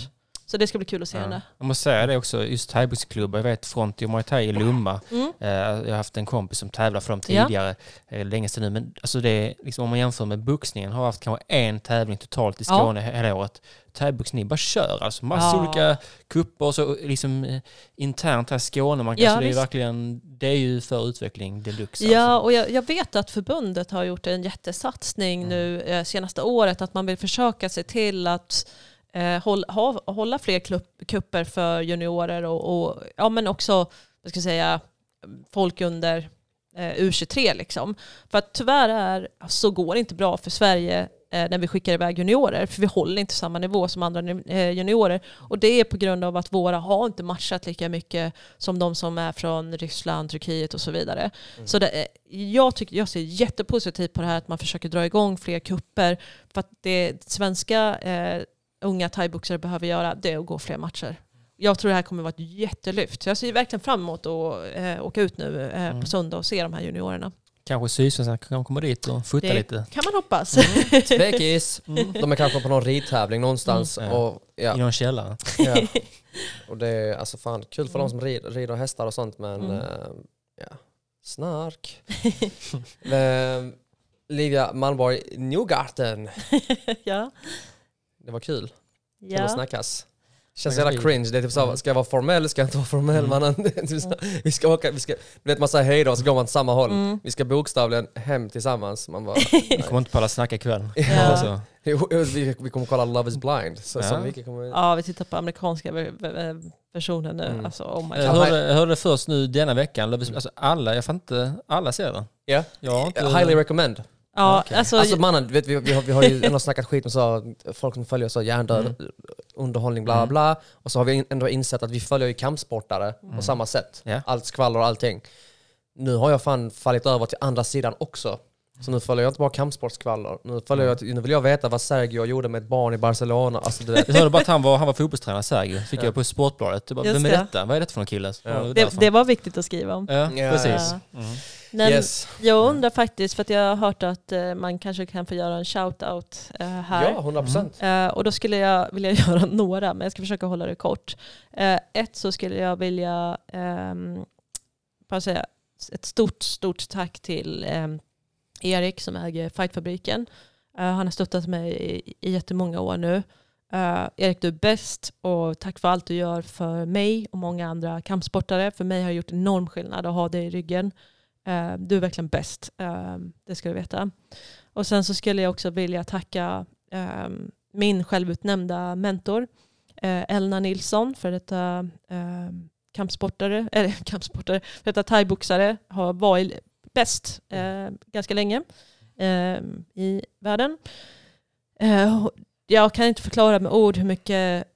[0.45, 1.23] Så det ska bli kul att se Ja.
[1.23, 1.41] henne.
[1.57, 3.39] Jag måste säga det också, just thaiboxklubbar.
[3.39, 5.01] Jag vet Fronti och Muay Thai i Lomma.
[5.11, 5.33] Mm.
[5.39, 7.43] Eh, Jag har haft en kompis som tävlar för dem Ja.
[7.45, 7.75] tidigare,
[8.09, 8.23] ja.
[8.23, 8.69] länge sedan nu.
[8.69, 12.61] Men alltså det liksom, om man jämför med boxningen, har haft kanske en tävling totalt
[12.61, 12.77] i Ja.
[12.77, 13.61] Skåne hela året.
[13.93, 15.25] Thaiboxning bara kör alltså.
[15.25, 15.61] Massa Ja.
[15.63, 15.97] olika
[16.27, 17.61] kupper och så liksom eh,
[17.95, 19.03] internt här i Skåne.
[19.03, 22.05] Man kan, Ja, det är verkligen, det är ju för utveckling deluxe.
[22.05, 22.43] Ja, alltså.
[22.45, 25.49] och jag, jag vet att förbundet har gjort en jättesatsning Mm.
[25.49, 26.81] nu eh, senaste året.
[26.81, 28.67] Att man vill försöka se till att
[29.13, 30.59] eh, hålla, ha, hålla fler
[31.05, 33.73] kupper för juniorer och, och ja, men också
[34.23, 34.79] vad ska jag säga,
[35.51, 36.29] folk under
[36.75, 37.55] eh, U23.
[37.57, 37.95] Liksom.
[38.29, 40.99] För att tyvärr är, så går det inte bra för Sverige
[41.31, 42.65] eh, när vi skickar iväg juniorer.
[42.65, 45.21] För vi håller inte samma nivå som andra eh, juniorer.
[45.49, 48.95] Och det är på grund av att våra har inte matchat lika mycket som de
[48.95, 51.31] som är från Ryssland, Turkiet och så vidare.
[51.65, 55.05] Så det, är- jag, tycker, jag ser jättepositivt på det här att man försöker dra
[55.05, 56.17] igång fler kupper.
[56.53, 58.43] För att det svenska eh,
[58.83, 61.15] unga thaiboxare behöver göra det är att gå fler matcher.
[61.55, 63.23] Jag tror det här kommer vara ett jättelyft.
[63.23, 66.01] Så jag ser verkligen fram emot att eh, åka ut nu eh, Mm.
[66.01, 67.31] på söndag och se de här juniorerna.
[67.65, 69.85] Kanske Sydsvenskan kan komma dit och fota Det lite.
[69.91, 70.51] kan man hoppas.
[71.07, 71.81] Tvekis.
[72.21, 73.97] De är kanske på någon ridtävling någonstans.
[73.97, 74.09] Mm.
[74.09, 74.17] Ja.
[74.17, 75.37] Och, ja, I någon källare.
[75.57, 75.75] ja.
[76.67, 79.61] och det är alltså fan kul för de som rider, rider hästar och sånt men
[79.61, 79.71] Mm.
[79.71, 79.85] eh,
[80.61, 80.75] ja.
[81.23, 82.01] snark.
[83.11, 83.63] Eh,
[84.29, 86.29] Livia Malmborg, Newgarten.
[87.03, 87.31] ja.
[88.25, 88.67] Det var kul.
[89.19, 89.43] Kul Ja.
[89.43, 90.05] att snackas.
[90.55, 91.29] Känns Ja, jävla cringe.
[91.31, 92.49] Det är typ så, ska jag vara formell?
[92.49, 93.17] Ska jag inte vara formell?
[93.25, 93.29] Mm.
[93.29, 93.55] mannen?
[93.87, 94.13] Typ så,
[94.43, 95.13] vi ska åka, vi ska,
[95.43, 96.91] du vet man säger hej då och så går man åt samma håll.
[96.91, 97.19] Mm.
[97.23, 99.09] Vi ska bokstavligen hem tillsammans.
[99.09, 100.89] Man bara, Vi kommer inte palla snacka ikväll.
[100.95, 101.21] Ja.
[101.21, 101.61] Alltså.
[101.83, 103.77] Vi, vi kommer kolla Love is blind.
[103.79, 104.03] Så, Ja.
[104.09, 104.69] så mycket kommer vi...
[104.69, 107.45] ja, vi tittar på amerikanska ver- ver- versionen nu.
[107.45, 107.65] Mm.
[107.65, 111.15] Alltså, oh my Jag hörde, jag hörde först nu denna veckan, alltså alla, jag fan
[111.15, 112.23] inte, alla ser den.
[112.45, 112.63] Ja.
[112.91, 113.25] Har inte...
[113.27, 114.03] Highly recommend.
[114.35, 114.77] Ja, Okej.
[114.77, 117.53] alltså, Alltså mannen, vet, vi, vi, har, vi har ju ändå snackat skit med så,
[117.73, 118.95] folk som följer så hjärndöd,
[119.55, 120.29] underhållning, bla bla Mm.
[120.29, 120.55] bla.
[120.73, 124.01] Och så har vi ändå insett att vi följer ju kampsportare på samma sätt.
[124.03, 124.21] Ja.
[124.25, 125.21] Allt skvaller och allting.
[125.95, 128.39] Nu har jag fan fallit över till andra sidan också.
[128.81, 130.37] Så nu följer jag inte bara kampsportskvaller.
[130.43, 133.59] Nu, följer jag, nu vill jag veta vad Sergio gjorde med ett barn i Barcelona.
[133.59, 134.07] Alltså, du vet.
[134.07, 135.79] Jag hörde bara att han var, han var fotbollstränare, Sergio.
[135.79, 136.03] Fick Ja.
[136.05, 136.83] jag på Sportbladet.
[136.89, 137.37] Jag bara, Just vem är det.
[137.37, 137.65] detta?
[137.65, 138.33] Vad är detta för någon kille?
[138.43, 138.51] Ja.
[138.59, 140.07] Det, det var viktigt att skriva om.
[140.09, 140.93] Ja, Ja, precis.
[141.11, 141.19] ja.
[141.19, 141.35] Mm.
[141.73, 142.27] Men yes.
[142.41, 145.55] jag undrar faktiskt, för att jag har hört att eh, man kanske kan få göra
[145.55, 147.11] en shout-out eh, här.
[147.11, 147.77] Ja, 100 procent.
[147.81, 151.15] Eh, och då skulle jag vilja göra några, men jag ska försöka hålla det kort.
[151.93, 154.25] Ett så skulle jag vilja ehm,
[155.09, 155.45] bara säga
[155.91, 157.99] ett stort, stort tack till ehm,
[158.61, 160.25] Erik som äger Fightfabriken.
[160.77, 163.23] Han har stöttat mig i, i jättemånga år nu.
[163.73, 167.67] Eh, Erik, du är bäst och tack för allt du gör för mig och många
[167.67, 168.71] andra kampsportare.
[168.71, 170.91] För mig har det gjort enorm skillnad att ha dig i ryggen.
[171.45, 173.17] Eh, du är verkligen bäst, eh,
[173.47, 174.11] det ska du veta.
[174.73, 177.29] Och sen så skulle jag också vilja tacka eh,
[177.73, 179.47] min självutnämnda mentor,
[180.01, 186.59] eh, Elna Nilsson, för detta eh, ehm, kampsportare, eller kampsportare, för detta thaiboxare, har varit
[186.93, 188.63] bäst eh, ganska länge
[189.17, 189.57] eh,
[189.93, 190.77] i världen.
[191.79, 192.27] Eh,
[192.67, 194.67] jag kan inte förklara med ord hur mycket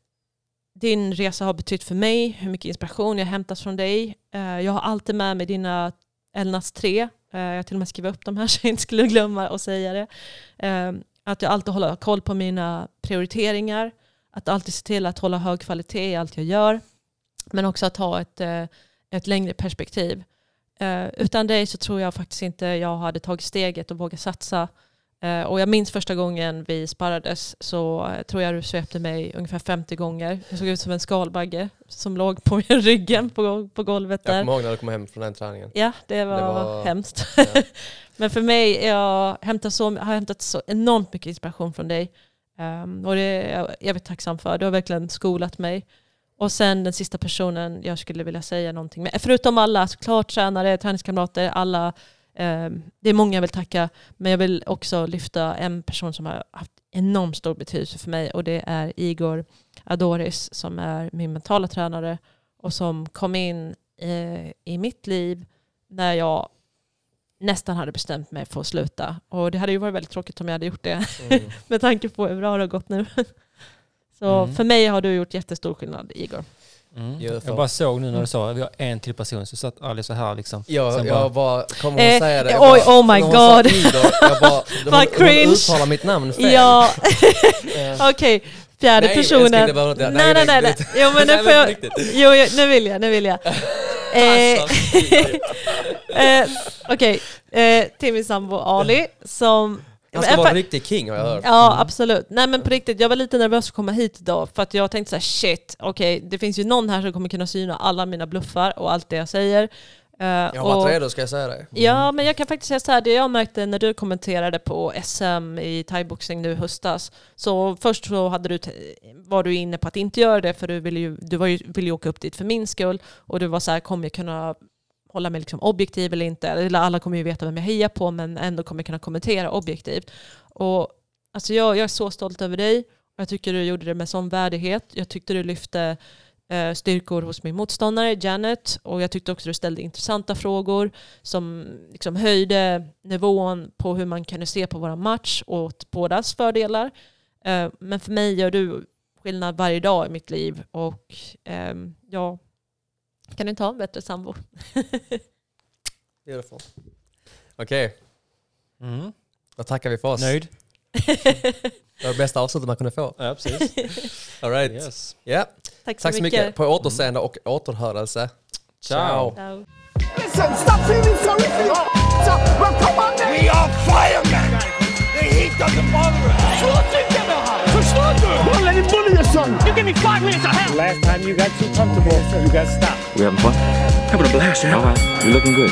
[0.73, 4.15] din resa har betytt för mig, hur mycket inspiration jag hämtat från dig.
[4.33, 5.91] Eh, jag har alltid med mig dina
[6.33, 7.09] Elnas tre.
[7.33, 9.49] Eh, jag har till och med skrivit upp de här så jag inte skulle glömma
[9.49, 10.07] att säga det.
[10.67, 10.93] Eh,
[11.23, 13.91] att jag alltid håller koll på mina prioriteringar.
[14.31, 16.81] Att alltid se till att hålla hög kvalitet i allt jag gör.
[17.45, 18.63] Men också att ha ett, eh,
[19.11, 20.23] ett längre perspektiv.
[21.17, 24.67] Utan dig så tror jag faktiskt inte jag hade tagit steget och vågat satsa.
[25.23, 29.31] Eh, och jag minns första gången vi sparrades så eh, tror jag du svepte mig
[29.35, 30.39] ungefär 50 gånger.
[30.49, 34.35] Jag såg ut som en skalbagge som låg på min ryggen på, på golvet Jag
[34.35, 34.41] där.
[34.41, 35.71] kommer ihåg när du kom hem från den träningen.
[35.73, 37.27] Ja, det var, var- hemskt.
[37.37, 37.45] Ja.
[38.17, 42.11] Men för mig, jag hämtar så, har hämtat så enormt mycket inspiration från dig.
[42.59, 44.57] Ehm, och det är jag evigt tacksam för.
[44.57, 45.85] Du har verkligen skolat mig.
[46.39, 49.21] Och sen den sista personen jag skulle vilja säga någonting med.
[49.21, 51.93] Förutom alla, såklart tränare, träningskamrater, alla.
[52.37, 53.89] Ehm, det är många jag vill tacka.
[54.17, 58.31] Men jag vill också lyfta en person som har haft enormt stor betydelse för mig.
[58.31, 59.45] Och det är Igor
[59.83, 62.17] Adoris som är min mentala tränare.
[62.57, 65.45] Och som kom in eh, i mitt liv
[65.89, 66.49] när jag
[67.39, 69.15] nästan hade bestämt mig för att sluta.
[69.29, 71.43] Och det hade ju varit väldigt tråkigt om jag hade gjort det Mm.
[71.67, 73.05] med tanke på hur bra det har gått nu.
[74.19, 74.55] Så Mm.
[74.55, 76.43] för mig har du gjort jättestor skillnad, Igor.
[76.97, 77.21] Mm.
[77.45, 79.73] Jag bara såg nu när du sa att vi har en till person, så satt
[79.81, 80.63] Ali så här liksom.
[80.67, 82.51] Jag, Sen jag bara, kommer hon Eh, säga det?
[82.51, 83.67] Jag oj, bara, oh my när hon sa God.
[83.67, 85.45] Igor, jag bara, Vad cringe.
[85.45, 86.51] hon uttalar mitt namn fel.
[86.53, 86.89] Ja,
[88.09, 88.43] okej.
[88.81, 89.51] Fjärde Nej, personen.
[89.51, 90.75] behöver inte- nej, nej, nej, nej.
[90.95, 91.75] Jo, men nu Nej, får jag...
[92.13, 93.39] Jo, jo, nu vill jag, nu vill jag.
[94.13, 94.75] Eh, Alltså,
[96.15, 96.47] eh,
[96.89, 97.19] Okej,
[97.51, 99.81] eh, till min sambo Ali som...
[100.13, 101.41] Han ska vara en riktig king har jag hört.
[101.43, 102.25] Ja, absolut.
[102.29, 104.91] Nej men på riktigt, jag var lite nervös att komma hit idag för att jag
[104.91, 108.05] tänkte så här: shit, okej, det finns ju någon här som kommer kunna syna alla
[108.05, 109.63] mina bluffar och allt det jag säger.
[110.19, 111.65] Eh, Jag har varit redo ska jag säga det.
[111.71, 114.93] Ja, men jag kan faktiskt säga så här, det jag märkte när du kommenterade på
[115.03, 118.59] SM i thaiboxning nu i höstas, så först så hade du,
[119.15, 121.59] var du inne på att inte göra det för du ville ju, du var ju,
[121.65, 124.11] ville ju åka upp dit för min skull och du var så här, kommer jag
[124.13, 124.55] kunna
[125.17, 126.47] hålla mig liksom objektiv eller inte?
[126.47, 129.51] Eller alla kommer ju veta vem jag hejar på men ändå kommer jag kunna kommentera
[129.51, 130.11] objektivt.
[130.39, 130.87] Och
[131.31, 134.09] alltså jag, jag är så stolt över dig och jag tycker du gjorde det med
[134.09, 134.85] sån värdighet.
[134.93, 135.97] Jag tyckte du lyfte
[136.49, 140.91] eh, styrkor hos min motståndare Janet och jag tyckte också du ställde intressanta frågor
[141.21, 146.35] som liksom höjde nivån på hur man kunde se på våra match och åt bådas
[146.35, 146.91] fördelar.
[147.45, 148.85] Eh, men för mig gör du
[149.23, 151.75] skillnad varje dag i mitt liv och eh,
[152.09, 152.39] jag
[153.35, 154.33] kan inte ha en bättre sambo.
[156.25, 156.59] Beautiful.
[157.55, 157.97] Okej,
[158.81, 159.11] Mm.
[159.55, 160.21] då tackar vi för oss.
[160.21, 160.47] Nöjd?
[161.99, 163.13] Det var det bästa avslutet man kunde få.
[163.17, 164.39] Ja, precis.
[164.43, 164.71] All right.
[164.71, 165.15] yes.
[165.23, 165.45] Ja,
[165.85, 166.55] Tack så tack så mycket.
[166.55, 168.29] På återseende och återhörelse.
[168.81, 169.35] Ciao.
[169.35, 169.65] Ciao.
[170.17, 172.59] Listen, stop feeling sorry for yourself.
[172.59, 173.31] Well, come on then.
[173.31, 174.59] We are firemen.
[175.19, 177.16] The heat doesn't bother us.
[178.07, 178.51] Förstår du?
[178.51, 179.51] Don't let him bully your son.
[179.65, 180.77] You give me five minutes of hell.
[180.77, 183.15] Last time you got too comfortable, so you got stopped.
[183.15, 183.53] We having fun?
[184.11, 184.75] Having a blast, yeah.
[184.75, 185.23] All right.
[185.23, 185.71] You're looking good.